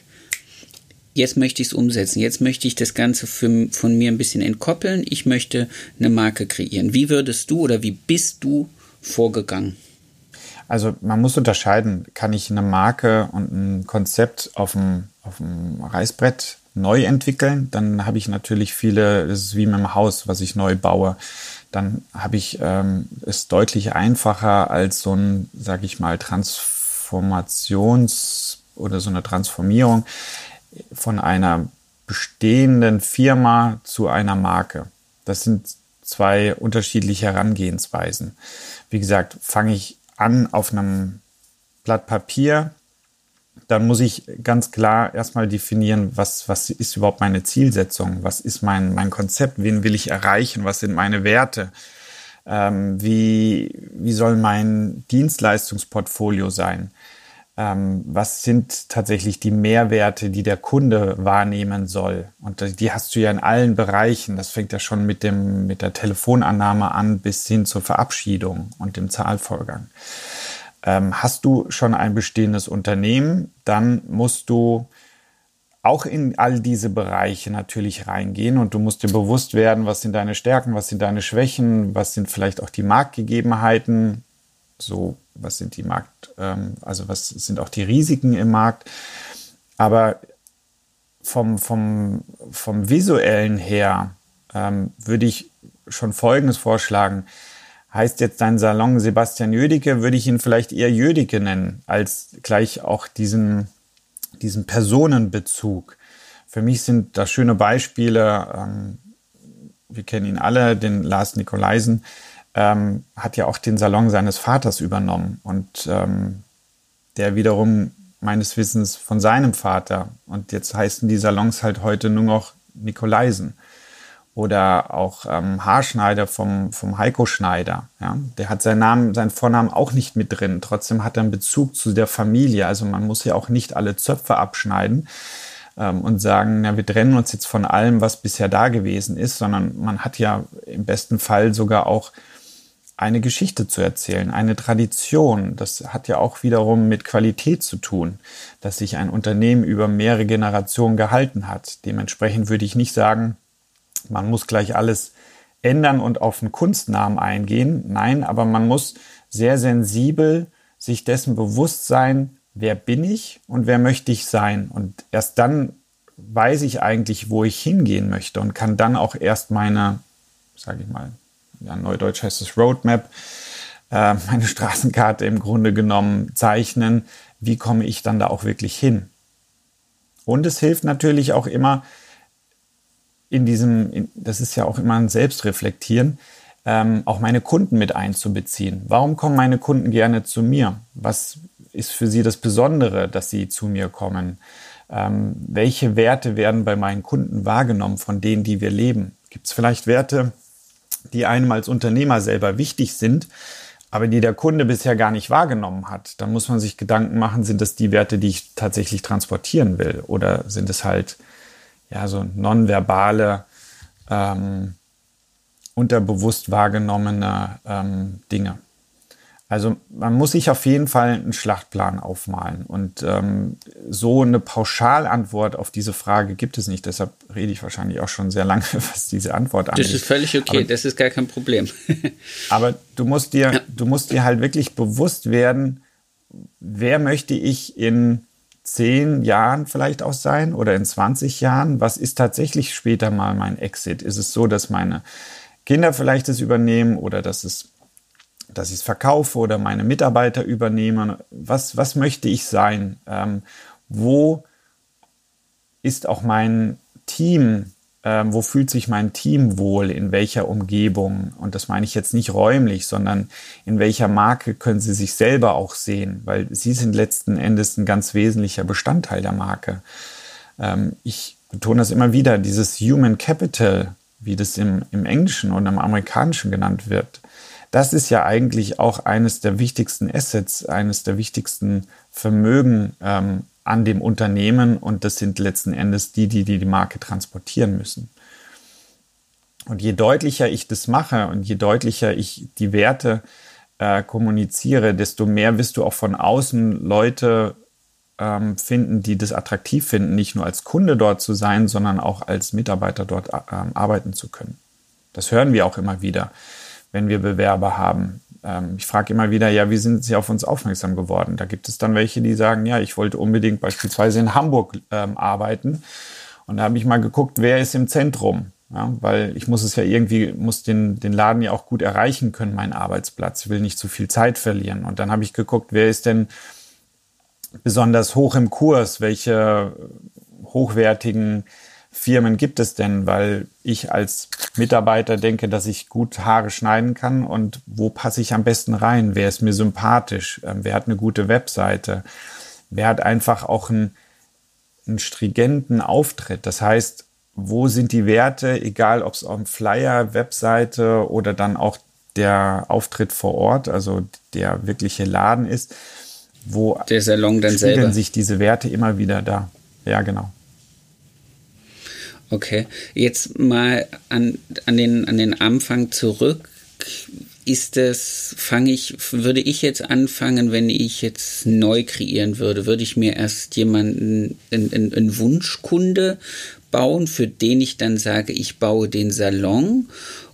jetzt 1.13 1.37
möchte 1.37 1.61
ich 1.61 1.67
es 1.67 1.73
umsetzen, 1.73 2.19
jetzt 2.19 2.41
möchte 2.41 2.67
ich 2.67 2.73
das 2.73 2.95
Ganze 2.95 3.27
für, 3.27 3.67
von 3.71 3.95
mir 3.95 4.11
ein 4.11 4.17
bisschen 4.17 4.41
entkoppeln, 4.41 5.05
ich 5.07 5.27
möchte 5.27 5.69
eine 5.99 6.09
Marke 6.09 6.47
kreieren. 6.47 6.95
Wie 6.95 7.09
würdest 7.09 7.51
du 7.51 7.59
oder 7.59 7.83
wie 7.83 7.91
bist 7.91 8.43
du 8.43 8.67
vorgegangen? 9.01 9.77
Also 10.67 10.95
man 11.01 11.21
muss 11.21 11.37
unterscheiden, 11.37 12.07
kann 12.15 12.33
ich 12.33 12.49
eine 12.49 12.63
Marke 12.63 13.29
und 13.31 13.51
ein 13.51 13.85
Konzept 13.85 14.49
auf 14.55 14.71
dem, 14.71 15.03
auf 15.21 15.37
dem 15.37 15.83
Reißbrett 15.83 16.57
neu 16.75 17.03
entwickeln, 17.03 17.69
dann 17.71 18.05
habe 18.05 18.17
ich 18.17 18.27
natürlich 18.27 18.73
viele, 18.73 19.25
das 19.27 19.39
ist 19.39 19.55
wie 19.55 19.65
mit 19.65 19.79
dem 19.79 19.95
Haus, 19.95 20.27
was 20.27 20.41
ich 20.41 20.55
neu 20.55 20.75
baue, 20.75 21.15
dann 21.71 22.03
habe 22.13 22.35
ich 22.37 22.59
ähm, 22.61 23.07
es 23.25 23.47
deutlich 23.47 23.93
einfacher 23.93 24.69
als 24.71 25.01
so 25.01 25.15
ein, 25.15 25.49
sage 25.53 25.85
ich 25.85 25.99
mal, 25.99 26.17
Transformations- 26.17 28.57
oder 28.75 28.99
so 28.99 29.09
eine 29.09 29.23
Transformierung 29.23 30.05
von 30.91 31.19
einer 31.19 31.67
bestehenden 32.07 33.01
Firma 33.01 33.79
zu 33.83 34.07
einer 34.07 34.35
Marke. 34.35 34.87
Das 35.25 35.43
sind 35.43 35.67
zwei 36.01 36.55
unterschiedliche 36.55 37.27
Herangehensweisen. 37.27 38.35
Wie 38.89 38.99
gesagt, 38.99 39.37
fange 39.41 39.73
ich 39.73 39.97
an 40.17 40.51
auf 40.53 40.71
einem 40.71 41.19
Blatt 41.83 42.07
Papier, 42.07 42.71
dann 43.73 43.87
muss 43.87 43.99
ich 43.99 44.23
ganz 44.41 44.71
klar 44.71 45.13
erstmal 45.13 45.47
definieren, 45.47 46.11
was, 46.15 46.47
was 46.47 46.69
ist 46.69 46.95
überhaupt 46.95 47.19
meine 47.19 47.43
Zielsetzung, 47.43 48.19
was 48.21 48.39
ist 48.39 48.61
mein, 48.61 48.93
mein 48.93 49.09
Konzept, 49.09 49.55
wen 49.57 49.83
will 49.83 49.95
ich 49.95 50.11
erreichen, 50.11 50.63
was 50.63 50.79
sind 50.79 50.93
meine 50.93 51.23
Werte, 51.23 51.71
ähm, 52.45 53.01
wie, 53.01 53.75
wie 53.93 54.13
soll 54.13 54.35
mein 54.35 55.03
Dienstleistungsportfolio 55.09 56.49
sein 56.49 56.91
ähm, 57.55 58.03
was 58.07 58.41
sind 58.41 58.89
tatsächlich 58.89 59.39
die 59.39 59.51
Mehrwerte, 59.51 60.29
die 60.31 60.41
der 60.41 60.57
Kunde 60.57 61.15
wahrnehmen 61.19 61.87
soll. 61.87 62.29
Und 62.41 62.79
die 62.79 62.91
hast 62.91 63.15
du 63.15 63.19
ja 63.19 63.29
in 63.29 63.39
allen 63.39 63.75
Bereichen. 63.75 64.37
Das 64.37 64.49
fängt 64.49 64.73
ja 64.73 64.79
schon 64.79 65.05
mit 65.05 65.21
dem, 65.21 65.67
mit 65.67 65.81
der 65.83 65.93
Telefonannahme 65.93 66.91
an 66.91 67.19
bis 67.19 67.45
hin 67.45 67.65
zur 67.65 67.81
Verabschiedung 67.81 68.71
und 68.79 68.97
dem 68.97 69.09
Zahlvorgang. 69.09 69.87
Ähm, 70.83 71.23
hast 71.23 71.45
du 71.45 71.65
schon 71.69 71.93
ein 71.93 72.13
bestehendes 72.13 72.67
Unternehmen, 72.67 73.53
dann 73.63 74.01
musst 74.07 74.49
du 74.49 74.87
auch 75.81 76.05
in 76.05 76.37
all 76.37 76.61
diese 76.61 76.89
Bereiche 76.89 77.51
natürlich 77.51 78.07
reingehen 78.07 78.57
und 78.57 78.73
du 78.73 78.79
musst 78.79 79.03
dir 79.03 79.11
bewusst 79.11 79.53
werden, 79.53 79.85
was 79.85 80.01
sind 80.01 80.13
deine 80.13 80.33
Stärken, 80.35 80.75
was 80.75 80.87
sind 80.87 81.01
deine 81.01 81.21
Schwächen, 81.21 81.93
was 81.93 82.13
sind 82.13 82.31
vielleicht 82.31 82.63
auch 82.63 82.69
die 82.69 82.83
Marktgegebenheiten, 82.83 84.23
so 84.79 85.17
was 85.35 85.57
sind 85.57 85.75
die 85.75 85.83
Markt, 85.83 86.33
ähm, 86.37 86.75
also 86.81 87.07
was 87.07 87.27
sind 87.29 87.59
auch 87.59 87.69
die 87.69 87.83
Risiken 87.83 88.33
im 88.33 88.51
Markt. 88.51 88.89
Aber 89.77 90.19
vom, 91.21 91.57
vom, 91.57 92.23
vom 92.51 92.89
visuellen 92.89 93.57
her 93.57 94.11
ähm, 94.53 94.91
würde 94.97 95.25
ich 95.25 95.49
schon 95.87 96.13
Folgendes 96.13 96.57
vorschlagen. 96.57 97.25
Heißt 97.93 98.19
jetzt 98.21 98.41
dein 98.41 98.57
Salon 98.57 98.99
Sebastian 98.99 99.53
Jödicke, 99.53 100.01
würde 100.01 100.17
ich 100.17 100.27
ihn 100.27 100.39
vielleicht 100.39 100.71
eher 100.71 100.91
Jödicke 100.91 101.39
nennen, 101.39 101.83
als 101.85 102.29
gleich 102.41 102.83
auch 102.83 103.07
diesen 103.07 103.67
diesen 104.43 104.65
Personenbezug. 104.65 105.97
Für 106.47 106.61
mich 106.61 106.83
sind 106.83 107.17
da 107.17 107.25
schöne 107.25 107.55
Beispiele. 107.55 108.47
Ähm, 108.55 108.97
wir 109.89 110.03
kennen 110.03 110.25
ihn 110.25 110.37
alle, 110.37 110.75
den 110.75 111.03
Lars 111.03 111.35
Nikolaisen, 111.35 112.03
ähm, 112.55 113.03
hat 113.15 113.37
ja 113.37 113.45
auch 113.45 113.57
den 113.57 113.77
Salon 113.77 114.09
seines 114.09 114.37
Vaters 114.37 114.79
übernommen 114.79 115.39
und 115.43 115.87
ähm, 115.87 116.43
der 117.17 117.35
wiederum 117.35 117.91
meines 118.19 118.57
Wissens 118.57 118.95
von 118.95 119.19
seinem 119.19 119.53
Vater. 119.53 120.09
Und 120.25 120.51
jetzt 120.51 120.73
heißen 120.73 121.07
die 121.09 121.17
Salons 121.17 121.61
halt 121.61 121.83
heute 121.83 122.09
nur 122.09 122.23
noch 122.23 122.53
Nikolaisen. 122.73 123.53
Oder 124.35 124.93
auch 124.93 125.25
ähm, 125.29 125.63
Haarschneider 125.63 126.25
vom, 126.25 126.73
vom 126.73 126.97
Heiko 126.97 127.27
Schneider. 127.27 127.89
Ja? 127.99 128.17
Der 128.37 128.49
hat 128.49 128.63
seinen 128.63 128.79
Namen, 128.79 129.13
seinen 129.13 129.29
Vornamen 129.29 129.71
auch 129.71 129.91
nicht 129.91 130.15
mit 130.15 130.39
drin. 130.39 130.59
Trotzdem 130.59 131.03
hat 131.03 131.17
er 131.17 131.21
einen 131.21 131.31
Bezug 131.31 131.75
zu 131.75 131.93
der 131.93 132.07
Familie. 132.07 132.65
Also 132.65 132.85
man 132.85 133.05
muss 133.05 133.23
ja 133.25 133.35
auch 133.35 133.49
nicht 133.49 133.75
alle 133.75 133.95
Zöpfe 133.95 134.37
abschneiden 134.37 135.07
ähm, 135.77 136.01
und 136.01 136.19
sagen, 136.19 136.61
na, 136.61 136.75
wir 136.77 136.85
trennen 136.85 137.15
uns 137.15 137.31
jetzt 137.31 137.45
von 137.45 137.63
allem, 137.63 138.01
was 138.01 138.17
bisher 138.17 138.49
da 138.49 138.69
gewesen 138.69 139.17
ist, 139.17 139.37
sondern 139.37 139.79
man 139.79 139.99
hat 139.99 140.17
ja 140.17 140.43
im 140.65 140.85
besten 140.85 141.19
Fall 141.19 141.53
sogar 141.53 141.85
auch 141.85 142.11
eine 142.95 143.21
Geschichte 143.21 143.67
zu 143.67 143.81
erzählen, 143.81 144.31
eine 144.31 144.55
Tradition. 144.55 145.55
Das 145.55 145.93
hat 145.93 146.07
ja 146.07 146.17
auch 146.17 146.43
wiederum 146.43 146.87
mit 146.87 147.03
Qualität 147.03 147.63
zu 147.63 147.77
tun, 147.77 148.19
dass 148.61 148.77
sich 148.77 148.97
ein 148.97 149.09
Unternehmen 149.09 149.63
über 149.63 149.87
mehrere 149.87 150.25
Generationen 150.25 150.95
gehalten 150.95 151.47
hat. 151.47 151.85
Dementsprechend 151.85 152.49
würde 152.49 152.65
ich 152.65 152.75
nicht 152.75 152.93
sagen, 152.93 153.35
man 154.09 154.29
muss 154.29 154.47
gleich 154.47 154.75
alles 154.75 155.13
ändern 155.61 155.99
und 155.99 156.21
auf 156.21 156.41
einen 156.41 156.51
Kunstnamen 156.51 157.17
eingehen. 157.17 157.85
Nein, 157.87 158.23
aber 158.23 158.45
man 158.45 158.67
muss 158.67 158.95
sehr 159.29 159.57
sensibel 159.57 160.47
sich 160.77 161.05
dessen 161.05 161.35
bewusst 161.35 161.87
sein, 161.87 162.37
wer 162.53 162.75
bin 162.75 163.03
ich 163.03 163.39
und 163.47 163.65
wer 163.65 163.79
möchte 163.79 164.11
ich 164.11 164.25
sein. 164.25 164.67
Und 164.67 165.05
erst 165.11 165.39
dann 165.39 165.73
weiß 166.17 166.61
ich 166.63 166.81
eigentlich, 166.81 167.29
wo 167.29 167.43
ich 167.43 167.59
hingehen 167.61 168.09
möchte 168.09 168.41
und 168.41 168.53
kann 168.53 168.77
dann 168.77 168.95
auch 168.95 169.15
erst 169.15 169.51
meine, 169.51 169.99
sage 170.55 170.83
ich 170.83 170.89
mal, 170.89 171.13
ja, 171.61 171.75
neudeutsch 171.75 172.23
heißt 172.23 172.41
es 172.41 172.57
Roadmap, 172.57 173.09
äh, 173.89 174.15
meine 174.27 174.43
Straßenkarte 174.47 175.25
im 175.25 175.39
Grunde 175.39 175.73
genommen 175.73 176.35
zeichnen. 176.35 177.05
Wie 177.39 177.57
komme 177.57 177.85
ich 177.85 178.03
dann 178.03 178.19
da 178.19 178.27
auch 178.27 178.43
wirklich 178.43 178.77
hin? 178.77 179.09
Und 180.25 180.45
es 180.45 180.59
hilft 180.59 180.83
natürlich 180.83 181.33
auch 181.33 181.47
immer, 181.47 181.83
in 183.33 183.47
diesem, 183.47 183.91
in, 183.91 184.11
das 184.13 184.41
ist 184.41 184.55
ja 184.55 184.65
auch 184.65 184.77
immer 184.77 184.93
ein 184.93 185.09
Selbstreflektieren, 185.09 186.19
ähm, 186.65 187.01
auch 187.05 187.19
meine 187.19 187.41
Kunden 187.41 187.79
mit 187.79 187.95
einzubeziehen. 187.95 188.83
Warum 188.87 189.15
kommen 189.15 189.35
meine 189.35 189.57
Kunden 189.57 189.89
gerne 189.89 190.23
zu 190.23 190.43
mir? 190.43 190.75
Was 190.93 191.39
ist 191.73 191.91
für 191.91 192.07
sie 192.07 192.21
das 192.21 192.37
Besondere, 192.37 193.09
dass 193.09 193.31
sie 193.31 193.49
zu 193.49 193.65
mir 193.65 193.89
kommen? 193.89 194.37
Ähm, 194.87 195.35
welche 195.47 195.95
Werte 195.95 196.35
werden 196.35 196.63
bei 196.63 196.75
meinen 196.75 197.01
Kunden 197.01 197.43
wahrgenommen 197.43 197.97
von 197.97 198.21
denen, 198.21 198.43
die 198.43 198.61
wir 198.61 198.69
leben? 198.69 199.13
Gibt 199.31 199.47
es 199.47 199.51
vielleicht 199.51 199.87
Werte, 199.87 200.31
die 201.11 201.25
einem 201.25 201.51
als 201.51 201.67
Unternehmer 201.67 202.21
selber 202.21 202.59
wichtig 202.59 202.93
sind, 202.93 203.27
aber 203.89 204.07
die 204.07 204.21
der 204.21 204.35
Kunde 204.35 204.65
bisher 204.65 204.95
gar 204.95 205.09
nicht 205.09 205.31
wahrgenommen 205.31 205.89
hat? 205.89 206.21
Dann 206.21 206.31
muss 206.31 206.49
man 206.49 206.59
sich 206.59 206.77
Gedanken 206.77 207.17
machen, 207.17 207.43
sind 207.43 207.61
das 207.61 207.73
die 207.73 207.91
Werte, 207.91 208.19
die 208.19 208.27
ich 208.27 208.51
tatsächlich 208.53 209.01
transportieren 209.01 209.79
will? 209.79 210.03
Oder 210.05 210.43
sind 210.47 210.69
es 210.69 210.83
halt 210.83 211.17
ja, 211.93 212.07
so 212.07 212.25
nonverbale, 212.35 213.45
ähm, 214.09 214.75
unterbewusst 215.75 216.51
wahrgenommene 216.51 217.59
ähm, 217.65 218.21
Dinge. 218.31 218.57
Also 219.49 219.77
man 219.89 220.13
muss 220.13 220.31
sich 220.31 220.49
auf 220.49 220.65
jeden 220.65 220.87
Fall 220.87 221.09
einen 221.09 221.33
Schlachtplan 221.33 221.99
aufmalen. 221.99 222.63
Und 222.65 223.03
ähm, 223.03 223.57
so 223.87 224.23
eine 224.23 224.39
Pauschalantwort 224.39 225.55
auf 225.55 225.69
diese 225.69 225.93
Frage 225.93 226.33
gibt 226.33 226.57
es 226.57 226.67
nicht. 226.67 226.87
Deshalb 226.87 227.11
rede 227.35 227.51
ich 227.51 227.61
wahrscheinlich 227.61 227.99
auch 227.99 228.07
schon 228.09 228.31
sehr 228.31 228.45
lange, 228.45 228.63
was 228.73 229.05
diese 229.07 229.35
Antwort 229.35 229.69
angeht. 229.69 229.85
Das 229.85 229.93
ist 229.93 230.05
völlig 230.05 230.35
okay, 230.35 230.57
aber, 230.57 230.67
das 230.67 230.85
ist 230.85 230.97
gar 230.97 231.11
kein 231.11 231.27
Problem. 231.27 231.67
aber 232.49 232.73
du 232.95 233.05
musst 233.05 233.33
dir, 233.33 233.53
ja. 233.53 233.61
du 233.67 233.85
musst 233.85 234.11
dir 234.11 234.23
halt 234.23 234.41
wirklich 234.41 234.73
bewusst 234.73 235.29
werden, 235.29 235.83
wer 236.59 236.97
möchte 236.97 237.35
ich 237.35 237.77
in 237.77 238.25
zehn 238.63 239.23
Jahren 239.23 239.67
vielleicht 239.67 240.01
auch 240.01 240.13
sein 240.13 240.53
oder 240.53 240.75
in 240.75 240.85
20 240.85 241.41
Jahren? 241.41 241.81
Was 241.81 241.97
ist 241.97 242.17
tatsächlich 242.17 242.73
später 242.73 243.11
mal 243.11 243.35
mein 243.35 243.57
Exit? 243.57 244.01
Ist 244.01 244.17
es 244.17 244.33
so, 244.33 244.47
dass 244.47 244.69
meine 244.69 245.03
Kinder 245.65 245.93
vielleicht 245.93 246.29
es 246.29 246.39
übernehmen 246.39 246.97
oder 246.97 247.21
dass 247.21 247.43
es 247.43 247.69
dass 248.53 248.69
ich 248.69 248.75
es 248.75 248.81
verkaufe 248.83 249.39
oder 249.39 249.57
meine 249.57 249.83
Mitarbeiter 249.83 250.43
übernehmen. 250.43 251.17
Was, 251.31 251.75
was 251.75 251.95
möchte 251.95 252.29
ich 252.29 252.45
sein? 252.45 252.99
Ähm, 253.07 253.41
wo 253.89 254.43
ist 255.81 256.07
auch 256.07 256.21
mein 256.21 256.77
Team 257.05 257.72
ähm, 258.03 258.33
wo 258.33 258.41
fühlt 258.41 258.69
sich 258.69 258.87
mein 258.87 259.13
Team 259.13 259.57
wohl, 259.57 259.89
in 259.89 260.11
welcher 260.11 260.47
Umgebung. 260.47 261.33
Und 261.37 261.55
das 261.55 261.67
meine 261.67 261.85
ich 261.85 261.95
jetzt 261.95 262.13
nicht 262.13 262.33
räumlich, 262.33 262.87
sondern 262.87 263.29
in 263.65 263.79
welcher 263.79 264.07
Marke 264.07 264.53
können 264.53 264.81
sie 264.81 264.93
sich 264.93 265.13
selber 265.13 265.55
auch 265.55 265.75
sehen, 265.75 266.21
weil 266.25 266.47
sie 266.51 266.73
sind 266.73 266.95
letzten 266.95 267.37
Endes 267.37 267.77
ein 267.77 267.85
ganz 267.85 268.13
wesentlicher 268.13 268.63
Bestandteil 268.63 269.21
der 269.21 269.31
Marke. 269.31 269.81
Ähm, 270.59 270.93
ich 271.03 271.37
betone 271.51 271.79
das 271.79 271.91
immer 271.91 272.11
wieder, 272.11 272.37
dieses 272.37 272.79
Human 272.79 273.17
Capital, 273.17 273.95
wie 274.19 274.35
das 274.35 274.57
im, 274.57 274.83
im 274.91 275.05
Englischen 275.05 275.51
und 275.51 275.65
im 275.65 275.79
Amerikanischen 275.79 276.51
genannt 276.51 276.89
wird, 276.89 277.21
das 277.71 277.91
ist 277.91 278.11
ja 278.11 278.23
eigentlich 278.23 278.79
auch 278.79 279.05
eines 279.05 279.39
der 279.39 279.57
wichtigsten 279.57 280.13
Assets, 280.13 280.63
eines 280.63 281.01
der 281.01 281.17
wichtigsten 281.17 281.87
Vermögen 282.11 282.95
ähm, 283.01 283.45
an 283.63 283.85
dem 283.85 284.01
Unternehmen 284.01 284.77
und 284.77 285.03
das 285.03 285.17
sind 285.17 285.39
letzten 285.39 285.73
Endes 285.73 286.11
die, 286.11 286.27
die 286.27 286.43
die, 286.43 286.59
die 286.59 286.65
Marke 286.65 286.99
transportieren 286.99 287.77
müssen. 287.77 288.09
Und 289.65 289.81
je 289.81 289.93
deutlicher 289.93 290.49
ich 290.49 290.67
das 290.67 290.87
mache 290.87 291.27
und 291.27 291.43
je 291.43 291.55
deutlicher 291.55 292.13
ich 292.13 292.49
die 292.57 292.73
Werte 292.73 293.23
äh, 293.77 294.03
kommuniziere, 294.03 294.93
desto 294.93 295.25
mehr 295.25 295.57
wirst 295.57 295.77
du 295.77 295.85
auch 295.85 295.93
von 295.93 296.15
außen 296.15 296.83
Leute 296.83 297.55
ähm, 298.19 298.57
finden, 298.57 299.01
die 299.01 299.17
das 299.17 299.31
attraktiv 299.31 299.87
finden, 299.87 300.15
nicht 300.15 300.35
nur 300.35 300.45
als 300.45 300.63
Kunde 300.63 300.97
dort 300.97 301.21
zu 301.21 301.33
sein, 301.33 301.67
sondern 301.67 301.99
auch 301.99 302.27
als 302.27 302.53
Mitarbeiter 302.53 303.05
dort 303.05 303.29
äh, 303.29 303.37
arbeiten 303.73 304.13
zu 304.13 304.29
können. 304.29 304.57
Das 305.13 305.31
hören 305.31 305.53
wir 305.53 305.65
auch 305.65 305.77
immer 305.77 306.01
wieder, 306.01 306.31
wenn 306.91 307.07
wir 307.07 307.19
Bewerber 307.19 307.77
haben. 307.77 308.21
Ähm, 308.43 308.75
ich 308.77 308.85
frage 308.85 309.13
immer 309.13 309.31
wieder, 309.31 309.49
ja, 309.49 309.69
wie 309.69 309.77
sind 309.77 310.03
Sie 310.03 310.15
auf 310.15 310.29
uns 310.29 310.43
aufmerksam 310.43 310.95
geworden? 310.95 311.37
Da 311.37 311.45
gibt 311.45 311.69
es 311.69 311.77
dann 311.77 311.95
welche, 311.95 312.21
die 312.21 312.33
sagen, 312.33 312.65
ja, 312.65 312.79
ich 312.79 312.97
wollte 312.97 313.17
unbedingt 313.17 313.61
beispielsweise 313.61 314.19
in 314.19 314.35
Hamburg 314.35 314.79
ähm, 314.91 315.17
arbeiten. 315.17 315.83
Und 316.45 316.57
da 316.57 316.63
habe 316.63 316.77
ich 316.77 316.85
mal 316.85 316.99
geguckt, 317.01 317.39
wer 317.39 317.59
ist 317.59 317.75
im 317.75 317.87
Zentrum. 317.87 318.47
Ja, 318.73 318.91
weil 319.01 319.37
ich 319.37 319.47
muss 319.47 319.61
es 319.61 319.75
ja 319.75 319.83
irgendwie, 319.83 320.33
muss 320.33 320.63
den, 320.63 320.99
den 320.99 321.13
Laden 321.13 321.43
ja 321.43 321.51
auch 321.51 321.67
gut 321.67 321.83
erreichen 321.83 322.31
können, 322.31 322.55
meinen 322.55 322.73
Arbeitsplatz. 322.73 323.45
Ich 323.45 323.49
will 323.49 323.59
nicht 323.59 323.77
zu 323.77 323.87
viel 323.87 324.07
Zeit 324.07 324.39
verlieren. 324.39 324.83
Und 324.83 324.97
dann 324.97 325.11
habe 325.11 325.23
ich 325.23 325.33
geguckt, 325.33 325.73
wer 325.73 325.87
ist 325.89 326.07
denn 326.07 326.27
besonders 327.63 328.15
hoch 328.15 328.33
im 328.35 328.49
Kurs? 328.49 328.99
Welche 328.99 329.73
hochwertigen 330.43 331.43
Firmen 331.93 332.37
gibt 332.37 332.59
es 332.59 332.73
denn? 332.73 333.05
Weil 333.05 333.47
ich 333.61 333.91
als 333.91 334.27
Mitarbeiter 334.57 335.15
denke, 335.15 335.47
dass 335.47 335.67
ich 335.67 335.87
gut 335.87 336.19
Haare 336.19 336.49
schneiden 336.49 336.95
kann 336.95 337.23
und 337.23 337.61
wo 337.67 337.89
passe 337.89 338.19
ich 338.19 338.33
am 338.33 338.43
besten 338.43 338.73
rein? 338.73 339.15
Wer 339.15 339.29
ist 339.29 339.41
mir 339.41 339.53
sympathisch? 339.53 340.41
Ähm, 340.43 340.59
wer 340.63 340.73
hat 340.73 340.87
eine 340.87 340.97
gute 340.97 341.27
Webseite? 341.27 342.03
Wer 342.71 342.87
hat 342.87 343.01
einfach 343.01 343.43
auch 343.43 343.69
einen, 343.69 343.95
einen 344.87 344.99
stringenten 344.99 345.81
Auftritt? 345.81 346.45
Das 346.47 346.61
heißt, 346.61 347.05
wo 347.35 347.67
sind 347.67 347.91
die 347.91 348.05
Werte, 348.05 348.59
egal 348.61 349.03
ob 349.03 349.13
es 349.13 349.23
auf 349.23 349.35
dem 349.35 349.45
Flyer, 349.45 350.13
Webseite 350.13 351.09
oder 351.09 351.33
dann 351.33 351.55
auch 351.55 351.77
der 352.15 352.65
Auftritt 352.69 353.13
vor 353.13 353.35
Ort, 353.35 353.69
also 353.69 354.03
der 354.33 354.65
wirkliche 354.67 355.03
Laden 355.03 355.45
ist, 355.45 355.75
wo 356.45 356.79
der 356.89 357.01
Salon 357.01 357.39
dann 357.39 357.57
selber 357.57 357.91
sich 357.91 358.11
diese 358.11 358.39
Werte 358.39 358.67
immer 358.67 358.97
wieder 358.97 359.21
da. 359.21 359.49
Ja, 359.85 360.01
genau. 360.01 360.31
Okay, 362.29 362.65
jetzt 362.93 363.37
mal 363.37 363.87
an, 364.09 364.39
an, 364.65 364.77
den, 364.77 365.07
an 365.07 365.17
den 365.17 365.39
Anfang 365.39 365.91
zurück. 365.91 366.49
ist 367.45 367.75
das, 367.75 368.33
fange 368.37 368.71
ich, 368.71 368.95
würde 369.11 369.41
ich 369.41 369.61
jetzt 369.61 369.81
anfangen, 369.81 370.51
wenn 370.51 370.69
ich 370.69 371.01
jetzt 371.01 371.45
neu 371.45 371.83
kreieren 371.83 372.37
würde, 372.39 372.65
würde 372.65 372.83
ich 372.83 372.97
mir 372.97 373.15
erst 373.15 373.55
jemanden, 373.55 374.37
einen, 374.51 374.93
einen 374.93 375.17
Wunschkunde 375.17 376.17
bauen, 376.71 377.07
für 377.07 377.27
den 377.27 377.61
ich 377.61 377.77
dann 377.77 377.97
sage, 377.97 378.33
ich 378.33 378.57
baue 378.57 378.89
den 378.89 379.11
Salon? 379.11 379.87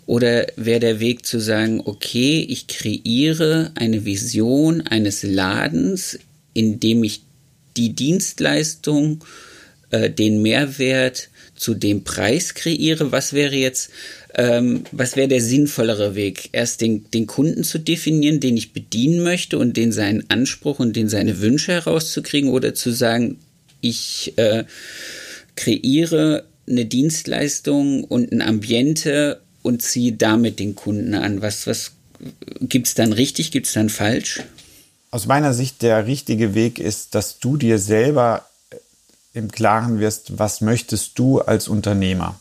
Oder 0.05 0.47
wäre 0.55 0.79
der 0.79 0.99
Weg 0.99 1.25
zu 1.25 1.39
sagen, 1.39 1.81
okay, 1.85 2.45
ich 2.49 2.65
kreiere 2.65 3.71
eine 3.75 4.05
Vision 4.05 4.81
eines 4.81 5.21
Ladens, 5.21 6.17
in 6.53 6.79
dem 6.79 7.03
ich 7.03 7.21
die 7.77 7.93
Dienstleistung, 7.93 9.23
äh, 9.91 10.09
den 10.09 10.41
Mehrwert 10.41 11.29
zu 11.59 11.75
dem 11.75 12.03
Preis 12.03 12.55
kreiere? 12.55 13.11
Was 13.11 13.33
wäre 13.33 13.55
jetzt 13.55 13.91
ähm, 14.35 14.83
was 14.91 15.15
wäre 15.15 15.27
der 15.27 15.41
sinnvollere 15.41 16.15
Weg? 16.15 16.49
Erst 16.51 16.81
den, 16.81 17.09
den 17.11 17.27
Kunden 17.27 17.63
zu 17.63 17.79
definieren, 17.79 18.39
den 18.39 18.57
ich 18.57 18.73
bedienen 18.73 19.23
möchte 19.23 19.57
und 19.57 19.75
den 19.75 19.91
seinen 19.91 20.29
Anspruch 20.29 20.79
und 20.79 20.95
den 20.95 21.09
seine 21.09 21.41
Wünsche 21.41 21.73
herauszukriegen 21.73 22.49
oder 22.49 22.75
zu 22.75 22.91
sagen, 22.91 23.37
ich 23.81 24.33
äh, 24.37 24.65
kreiere 25.55 26.45
eine 26.67 26.85
Dienstleistung 26.85 28.03
und 28.03 28.31
ein 28.31 28.41
Ambiente 28.41 29.41
und 29.63 29.81
ziehe 29.81 30.13
damit 30.13 30.59
den 30.59 30.75
Kunden 30.75 31.15
an. 31.15 31.41
Was, 31.41 31.65
was 31.65 31.93
gibt 32.61 32.87
es 32.87 32.93
dann 32.93 33.13
richtig, 33.13 33.51
gibt 33.51 33.67
es 33.67 33.73
dann 33.73 33.89
falsch? 33.89 34.41
Aus 35.11 35.25
meiner 35.25 35.55
Sicht 35.55 35.81
der 35.81 36.05
richtige 36.05 36.53
Weg 36.53 36.77
ist, 36.77 37.15
dass 37.15 37.39
du 37.39 37.57
dir 37.57 37.79
selber 37.79 38.45
im 39.39 39.51
Klaren 39.51 39.99
wirst, 39.99 40.37
was 40.37 40.61
möchtest 40.61 41.17
du 41.17 41.41
als 41.41 41.67
Unternehmer? 41.67 42.35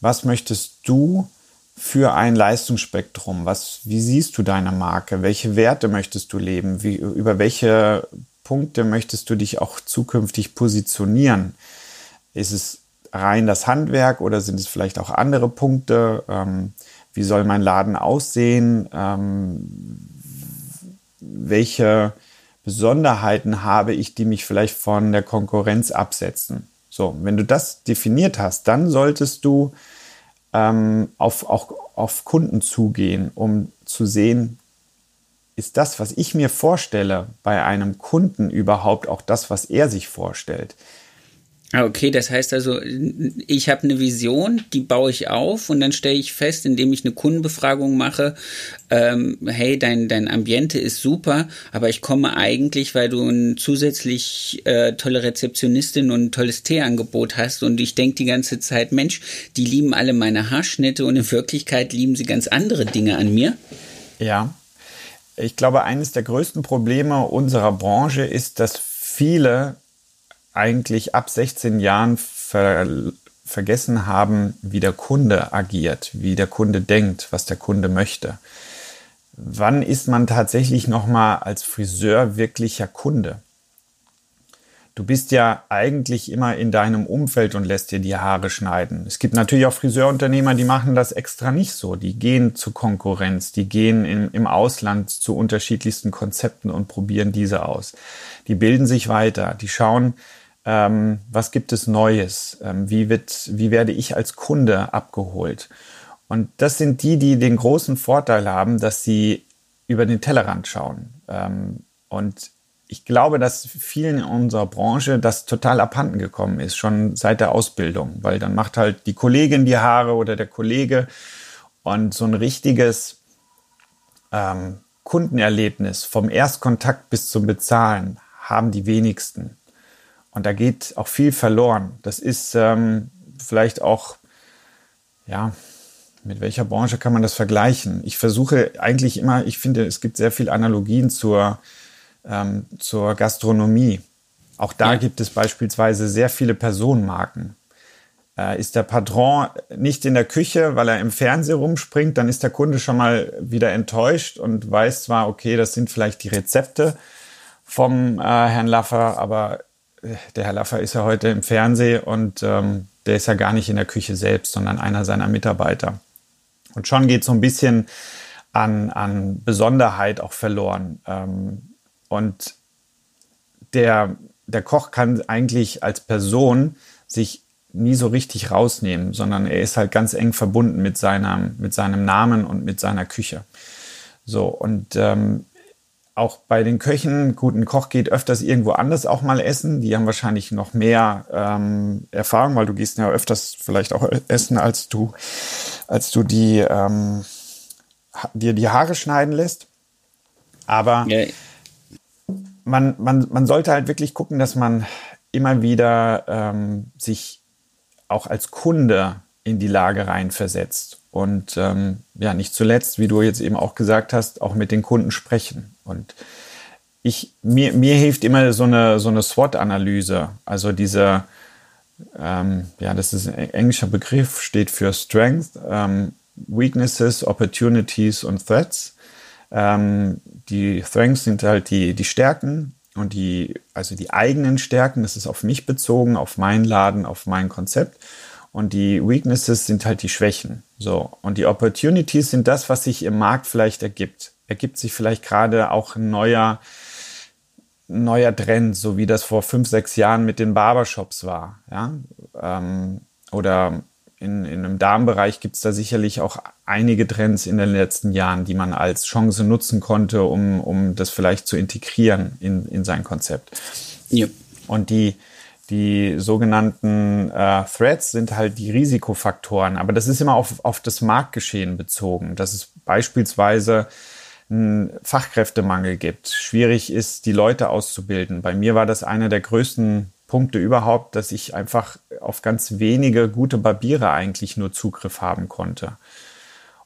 Was 0.00 0.24
möchtest 0.24 0.80
du 0.84 1.28
für 1.76 2.14
ein 2.14 2.36
Leistungsspektrum? 2.36 3.44
Was, 3.44 3.80
wie 3.84 4.00
siehst 4.00 4.36
du 4.36 4.42
deine 4.42 4.72
Marke? 4.72 5.22
Welche 5.22 5.56
Werte 5.56 5.88
möchtest 5.88 6.32
du 6.32 6.38
leben? 6.38 6.82
Wie, 6.82 6.96
über 6.96 7.38
welche 7.38 8.08
Punkte 8.44 8.84
möchtest 8.84 9.30
du 9.30 9.34
dich 9.34 9.60
auch 9.60 9.80
zukünftig 9.80 10.54
positionieren? 10.54 11.54
Ist 12.34 12.52
es 12.52 12.80
rein 13.12 13.46
das 13.46 13.66
Handwerk 13.66 14.20
oder 14.20 14.40
sind 14.40 14.60
es 14.60 14.66
vielleicht 14.66 14.98
auch 14.98 15.10
andere 15.10 15.48
Punkte? 15.48 16.24
Ähm, 16.28 16.72
wie 17.12 17.22
soll 17.22 17.44
mein 17.44 17.62
Laden 17.62 17.96
aussehen? 17.96 18.88
Ähm, 18.92 20.08
welche 21.20 22.12
Besonderheiten 22.66 23.62
habe 23.62 23.94
ich, 23.94 24.16
die 24.16 24.24
mich 24.24 24.44
vielleicht 24.44 24.76
von 24.76 25.12
der 25.12 25.22
Konkurrenz 25.22 25.92
absetzen? 25.92 26.66
So, 26.90 27.16
wenn 27.22 27.36
du 27.36 27.44
das 27.44 27.84
definiert 27.84 28.40
hast, 28.40 28.66
dann 28.66 28.90
solltest 28.90 29.44
du 29.44 29.72
ähm, 30.52 31.08
auf, 31.16 31.48
auch 31.48 31.72
auf 31.94 32.24
Kunden 32.24 32.60
zugehen, 32.62 33.30
um 33.36 33.70
zu 33.84 34.04
sehen, 34.04 34.58
ist 35.54 35.76
das, 35.76 36.00
was 36.00 36.10
ich 36.10 36.34
mir 36.34 36.50
vorstelle, 36.50 37.28
bei 37.44 37.62
einem 37.62 37.98
Kunden 37.98 38.50
überhaupt 38.50 39.06
auch 39.06 39.22
das, 39.22 39.48
was 39.48 39.66
er 39.66 39.88
sich 39.88 40.08
vorstellt? 40.08 40.74
Ah, 41.72 41.84
okay, 41.84 42.12
das 42.12 42.30
heißt 42.30 42.52
also, 42.52 42.80
ich 43.48 43.68
habe 43.68 43.82
eine 43.82 43.98
Vision, 43.98 44.62
die 44.72 44.80
baue 44.80 45.10
ich 45.10 45.28
auf 45.28 45.68
und 45.68 45.80
dann 45.80 45.90
stelle 45.90 46.14
ich 46.14 46.32
fest, 46.32 46.64
indem 46.64 46.92
ich 46.92 47.04
eine 47.04 47.12
Kundenbefragung 47.12 47.96
mache, 47.96 48.36
ähm, 48.88 49.36
hey, 49.44 49.76
dein, 49.76 50.06
dein 50.06 50.28
Ambiente 50.28 50.78
ist 50.78 51.02
super, 51.02 51.48
aber 51.72 51.88
ich 51.88 52.02
komme 52.02 52.36
eigentlich, 52.36 52.94
weil 52.94 53.08
du 53.08 53.28
ein 53.28 53.56
zusätzlich 53.56 54.62
äh, 54.64 54.92
tolle 54.92 55.24
Rezeptionistin 55.24 56.12
und 56.12 56.26
ein 56.26 56.32
tolles 56.32 56.62
Teeangebot 56.62 57.36
hast 57.36 57.64
und 57.64 57.80
ich 57.80 57.96
denke 57.96 58.14
die 58.14 58.26
ganze 58.26 58.60
Zeit, 58.60 58.92
Mensch, 58.92 59.20
die 59.56 59.64
lieben 59.64 59.92
alle 59.92 60.12
meine 60.12 60.50
Haarschnitte 60.50 61.04
und 61.04 61.16
in 61.16 61.30
Wirklichkeit 61.32 61.92
lieben 61.92 62.14
sie 62.14 62.24
ganz 62.24 62.46
andere 62.46 62.86
Dinge 62.86 63.18
an 63.18 63.34
mir. 63.34 63.56
Ja, 64.20 64.54
ich 65.36 65.56
glaube, 65.56 65.82
eines 65.82 66.12
der 66.12 66.22
größten 66.22 66.62
Probleme 66.62 67.26
unserer 67.26 67.72
Branche 67.72 68.22
ist, 68.22 68.60
dass 68.60 68.78
viele 68.78 69.76
eigentlich 70.56 71.14
ab 71.14 71.30
16 71.30 71.80
Jahren 71.80 72.16
ver 72.16 72.86
vergessen 73.44 74.06
haben, 74.06 74.54
wie 74.60 74.80
der 74.80 74.92
Kunde 74.92 75.52
agiert, 75.52 76.10
wie 76.14 76.34
der 76.34 76.48
Kunde 76.48 76.80
denkt, 76.80 77.28
was 77.30 77.44
der 77.46 77.56
Kunde 77.56 77.88
möchte. 77.88 78.38
Wann 79.34 79.82
ist 79.82 80.08
man 80.08 80.26
tatsächlich 80.26 80.88
nochmal 80.88 81.36
als 81.36 81.62
Friseur 81.62 82.36
wirklicher 82.36 82.88
Kunde? 82.88 83.38
Du 84.96 85.04
bist 85.04 85.30
ja 85.30 85.62
eigentlich 85.68 86.32
immer 86.32 86.56
in 86.56 86.70
deinem 86.70 87.06
Umfeld 87.06 87.54
und 87.54 87.64
lässt 87.64 87.92
dir 87.92 87.98
die 87.98 88.16
Haare 88.16 88.48
schneiden. 88.48 89.04
Es 89.06 89.18
gibt 89.18 89.34
natürlich 89.34 89.66
auch 89.66 89.74
Friseurunternehmer, 89.74 90.54
die 90.54 90.64
machen 90.64 90.94
das 90.94 91.12
extra 91.12 91.52
nicht 91.52 91.72
so. 91.72 91.96
Die 91.96 92.18
gehen 92.18 92.54
zur 92.54 92.72
Konkurrenz, 92.72 93.52
die 93.52 93.68
gehen 93.68 94.06
im, 94.06 94.30
im 94.32 94.46
Ausland 94.46 95.10
zu 95.10 95.36
unterschiedlichsten 95.36 96.10
Konzepten 96.10 96.70
und 96.70 96.88
probieren 96.88 97.30
diese 97.30 97.66
aus. 97.66 97.92
Die 98.48 98.54
bilden 98.54 98.86
sich 98.86 99.08
weiter, 99.08 99.54
die 99.60 99.68
schauen, 99.68 100.14
ähm, 100.66 101.20
was 101.30 101.52
gibt 101.52 101.72
es 101.72 101.86
Neues, 101.86 102.58
ähm, 102.62 102.90
wie, 102.90 103.08
wird, 103.08 103.48
wie 103.52 103.70
werde 103.70 103.92
ich 103.92 104.16
als 104.16 104.34
Kunde 104.34 104.92
abgeholt. 104.92 105.68
Und 106.28 106.50
das 106.56 106.76
sind 106.76 107.02
die, 107.04 107.18
die 107.18 107.38
den 107.38 107.56
großen 107.56 107.96
Vorteil 107.96 108.48
haben, 108.48 108.80
dass 108.80 109.04
sie 109.04 109.46
über 109.86 110.04
den 110.04 110.20
Tellerrand 110.20 110.66
schauen. 110.66 111.14
Ähm, 111.28 111.84
und 112.08 112.50
ich 112.88 113.04
glaube, 113.04 113.38
dass 113.38 113.66
vielen 113.66 114.18
in 114.18 114.24
unserer 114.24 114.66
Branche 114.66 115.18
das 115.20 115.46
total 115.46 115.80
abhanden 115.80 116.18
gekommen 116.18 116.58
ist, 116.60 116.76
schon 116.76 117.14
seit 117.16 117.40
der 117.40 117.52
Ausbildung, 117.52 118.18
weil 118.22 118.38
dann 118.38 118.54
macht 118.54 118.76
halt 118.76 119.06
die 119.06 119.14
Kollegin 119.14 119.64
die 119.64 119.78
Haare 119.78 120.14
oder 120.14 120.34
der 120.36 120.46
Kollege 120.46 121.06
und 121.82 122.12
so 122.12 122.24
ein 122.24 122.34
richtiges 122.34 123.22
ähm, 124.32 124.80
Kundenerlebnis 125.04 126.04
vom 126.04 126.28
Erstkontakt 126.28 127.10
bis 127.10 127.28
zum 127.28 127.46
Bezahlen 127.46 128.18
haben 128.40 128.72
die 128.72 128.86
wenigsten. 128.86 129.56
Und 130.36 130.44
da 130.44 130.52
geht 130.52 130.92
auch 130.96 131.08
viel 131.08 131.32
verloren. 131.32 131.92
Das 132.02 132.18
ist 132.18 132.54
ähm, 132.54 133.08
vielleicht 133.42 133.80
auch, 133.80 134.16
ja, 135.26 135.52
mit 136.24 136.42
welcher 136.42 136.66
Branche 136.66 136.98
kann 136.98 137.14
man 137.14 137.22
das 137.22 137.32
vergleichen? 137.32 138.02
Ich 138.04 138.18
versuche 138.18 138.72
eigentlich 138.78 139.18
immer, 139.18 139.46
ich 139.46 139.56
finde, 139.56 139.86
es 139.86 140.02
gibt 140.02 140.18
sehr 140.18 140.30
viele 140.30 140.52
Analogien 140.52 141.08
zur, 141.08 141.58
ähm, 142.22 142.66
zur 142.78 143.14
Gastronomie. 143.14 144.02
Auch 144.58 144.74
da 144.74 144.92
ja. 144.92 144.98
gibt 144.98 145.22
es 145.22 145.30
beispielsweise 145.30 146.06
sehr 146.06 146.28
viele 146.28 146.54
Personenmarken. 146.54 147.56
Äh, 148.36 148.60
ist 148.60 148.76
der 148.76 148.82
Patron 148.82 149.46
nicht 149.74 150.04
in 150.04 150.12
der 150.12 150.26
Küche, 150.26 150.76
weil 150.76 150.90
er 150.90 151.00
im 151.00 151.12
Fernsehen 151.12 151.56
rumspringt, 151.56 152.18
dann 152.18 152.28
ist 152.28 152.42
der 152.42 152.50
Kunde 152.50 152.78
schon 152.78 152.98
mal 152.98 153.32
wieder 153.40 153.72
enttäuscht 153.72 154.36
und 154.36 154.70
weiß 154.70 155.04
zwar, 155.04 155.28
okay, 155.28 155.56
das 155.56 155.72
sind 155.72 155.88
vielleicht 155.88 156.22
die 156.24 156.28
Rezepte 156.28 156.98
vom 157.64 158.18
äh, 158.18 158.22
Herrn 158.22 158.66
Laffer, 158.66 159.16
aber 159.16 159.60
der 160.34 160.44
Herr 160.44 160.52
Laffer 160.52 160.80
ist 160.80 160.94
ja 160.94 161.04
heute 161.04 161.28
im 161.28 161.42
Fernsehen 161.42 162.02
und 162.02 162.42
ähm, 162.42 162.88
der 163.06 163.16
ist 163.16 163.26
ja 163.26 163.34
gar 163.34 163.52
nicht 163.52 163.68
in 163.68 163.76
der 163.76 163.84
Küche 163.84 164.16
selbst, 164.16 164.52
sondern 164.52 164.78
einer 164.78 165.04
seiner 165.04 165.28
Mitarbeiter. 165.28 166.00
Und 166.74 166.88
schon 166.88 167.06
geht 167.06 167.24
so 167.24 167.32
ein 167.32 167.40
bisschen 167.40 167.86
an, 168.52 168.90
an 168.90 169.42
Besonderheit 169.44 170.20
auch 170.20 170.32
verloren. 170.32 171.00
Ähm, 171.06 171.74
und 172.08 172.54
der, 173.72 174.16
der 174.46 174.62
Koch 174.62 174.90
kann 174.90 175.22
eigentlich 175.28 175.82
als 175.82 176.00
Person 176.00 176.76
sich 177.06 177.42
nie 177.72 177.94
so 177.94 178.08
richtig 178.08 178.50
rausnehmen, 178.50 179.12
sondern 179.12 179.46
er 179.46 179.60
ist 179.60 179.76
halt 179.76 179.90
ganz 179.90 180.14
eng 180.14 180.32
verbunden 180.32 180.80
mit 180.80 180.96
seinem, 180.96 181.56
mit 181.58 181.74
seinem 181.74 182.04
Namen 182.04 182.44
und 182.44 182.64
mit 182.64 182.80
seiner 182.80 183.04
Küche. 183.04 183.44
So, 184.24 184.46
und 184.46 184.96
ähm, 184.96 185.46
auch 186.16 186.38
bei 186.48 186.62
den 186.62 186.78
Köchen, 186.78 187.36
guten 187.36 187.66
Koch 187.66 187.90
geht 187.90 188.10
öfters 188.10 188.40
irgendwo 188.40 188.72
anders 188.72 189.04
auch 189.04 189.20
mal 189.20 189.38
essen. 189.38 189.82
Die 189.82 189.94
haben 189.94 190.06
wahrscheinlich 190.06 190.50
noch 190.50 190.72
mehr 190.72 191.26
ähm, 191.30 192.08
Erfahrung, 192.10 192.56
weil 192.56 192.64
du 192.64 192.72
gehst 192.72 192.96
ja 192.96 193.10
öfters 193.10 193.54
vielleicht 193.58 193.92
auch 193.92 194.08
essen, 194.26 194.56
als 194.56 194.88
du, 194.88 195.12
als 195.86 196.10
du 196.10 196.22
die 196.22 196.60
ähm, 196.60 197.22
dir 198.32 198.54
die 198.54 198.70
Haare 198.70 198.94
schneiden 198.94 199.32
lässt. 199.32 199.68
Aber 200.66 201.04
ja. 201.06 201.26
man, 202.64 202.94
man, 202.96 203.26
man 203.30 203.46
sollte 203.46 203.72
halt 203.72 203.86
wirklich 203.86 204.14
gucken, 204.14 204.38
dass 204.38 204.54
man 204.54 204.86
immer 205.32 205.60
wieder 205.60 206.24
ähm, 206.28 206.92
sich 206.96 207.42
auch 208.08 208.26
als 208.26 208.50
Kunde 208.50 209.16
in 209.44 209.58
die 209.58 209.68
Lage 209.68 210.06
reinversetzt. 210.06 211.02
Und 211.16 211.56
ähm, 211.56 212.00
ja, 212.14 212.34
nicht 212.34 212.52
zuletzt, 212.52 212.98
wie 212.98 213.08
du 213.08 213.22
jetzt 213.22 213.40
eben 213.40 213.56
auch 213.56 213.74
gesagt 213.74 214.12
hast, 214.12 214.42
auch 214.42 214.54
mit 214.54 214.70
den 214.70 214.82
Kunden 214.82 215.10
sprechen. 215.10 215.74
Und 215.82 216.14
ich, 217.00 217.32
mir, 217.42 217.72
mir 217.72 217.94
hilft 217.94 218.22
immer 218.22 218.52
so 218.52 218.64
eine, 218.64 219.00
so 219.00 219.08
eine 219.08 219.22
SWOT-Analyse. 219.22 220.28
Also 220.44 220.72
diese, 220.72 221.24
ähm, 222.18 222.66
ja, 222.80 222.92
das 222.92 223.14
ist 223.14 223.28
ein 223.28 223.48
englischer 223.54 223.86
Begriff, 223.86 224.42
steht 224.42 224.70
für 224.70 224.92
Strength, 224.92 225.52
ähm, 225.66 226.12
Weaknesses, 226.34 227.26
Opportunities 227.26 228.22
und 228.22 228.46
Threats. 228.46 228.94
Ähm, 229.50 230.20
die 230.50 230.84
Strengths 230.86 231.24
sind 231.24 231.42
halt 231.42 231.70
die, 231.70 231.94
die 231.94 232.04
Stärken 232.04 232.74
und 232.94 233.14
die, 233.14 233.54
also 233.72 233.96
die 233.96 234.10
eigenen 234.10 234.58
Stärken, 234.58 235.02
das 235.02 235.16
ist 235.16 235.26
auf 235.26 235.44
mich 235.44 235.64
bezogen, 235.64 236.18
auf 236.18 236.36
meinen 236.36 236.66
Laden, 236.66 237.06
auf 237.06 237.24
mein 237.24 237.48
Konzept. 237.48 238.04
Und 238.56 238.72
die 238.72 239.06
Weaknesses 239.06 239.66
sind 239.66 239.84
halt 239.84 240.02
die 240.02 240.08
Schwächen. 240.08 240.62
So. 240.78 241.10
Und 241.20 241.36
die 241.36 241.44
Opportunities 241.44 242.30
sind 242.30 242.48
das, 242.48 242.70
was 242.70 242.84
sich 242.84 243.02
im 243.02 243.18
Markt 243.18 243.46
vielleicht 243.46 243.82
ergibt. 243.82 244.32
Ergibt 244.46 244.78
sich 244.78 244.94
vielleicht 244.94 245.22
gerade 245.22 245.72
auch 245.72 245.96
ein 245.96 246.08
neuer, 246.08 246.58
neuer 247.86 248.34
Trend, 248.34 248.74
so 248.74 248.96
wie 248.96 249.04
das 249.04 249.24
vor 249.24 249.42
fünf, 249.42 249.68
sechs 249.68 249.96
Jahren 249.96 250.24
mit 250.24 250.38
den 250.38 250.54
Barbershops 250.54 251.24
war. 251.24 251.58
Ja? 251.70 251.92
Ähm, 252.40 253.02
oder 253.30 253.82
in, 254.18 254.46
in 254.46 254.64
einem 254.64 254.78
Darmbereich 254.78 255.40
gibt 255.40 255.56
es 255.56 255.60
da 255.60 255.72
sicherlich 255.72 256.22
auch 256.22 256.38
einige 256.64 257.06
Trends 257.06 257.44
in 257.44 257.58
den 257.58 257.72
letzten 257.72 258.12
Jahren, 258.12 258.46
die 258.46 258.54
man 258.54 258.72
als 258.72 259.04
Chance 259.04 259.44
nutzen 259.44 259.80
konnte, 259.80 260.22
um, 260.22 260.62
um 260.62 260.94
das 260.94 261.10
vielleicht 261.10 261.46
zu 261.46 261.58
integrieren 261.58 262.38
in, 262.40 262.64
in 262.64 262.84
sein 262.86 263.04
Konzept. 263.04 263.60
Ja. 264.08 264.28
Und 264.66 264.88
die, 264.88 265.16
die 265.70 266.14
sogenannten 266.18 267.30
äh, 267.30 267.64
Threads 267.64 268.12
sind 268.12 268.36
halt 268.36 268.58
die 268.58 268.70
Risikofaktoren, 268.70 269.76
aber 269.76 269.92
das 269.92 270.06
ist 270.06 270.20
immer 270.20 270.34
auf, 270.34 270.64
auf 270.64 270.80
das 270.80 271.00
Marktgeschehen 271.00 271.76
bezogen. 271.76 272.36
Das 272.36 272.54
ist 272.54 272.72
beispielsweise 272.84 273.88
einen 274.48 274.92
Fachkräftemangel 275.02 275.96
gibt, 275.96 276.28
schwierig 276.28 276.92
ist, 276.92 277.26
die 277.26 277.32
Leute 277.32 277.68
auszubilden. 277.68 278.42
Bei 278.42 278.54
mir 278.54 278.76
war 278.76 278.86
das 278.86 279.02
einer 279.02 279.28
der 279.28 279.40
größten 279.40 280.12
Punkte 280.28 280.58
überhaupt, 280.58 281.16
dass 281.16 281.32
ich 281.32 281.54
einfach 281.54 281.98
auf 282.20 282.42
ganz 282.42 282.78
wenige 282.78 283.28
gute 283.28 283.58
Barbiere 283.58 284.10
eigentlich 284.10 284.56
nur 284.56 284.72
Zugriff 284.72 285.20
haben 285.20 285.48
konnte. 285.48 285.96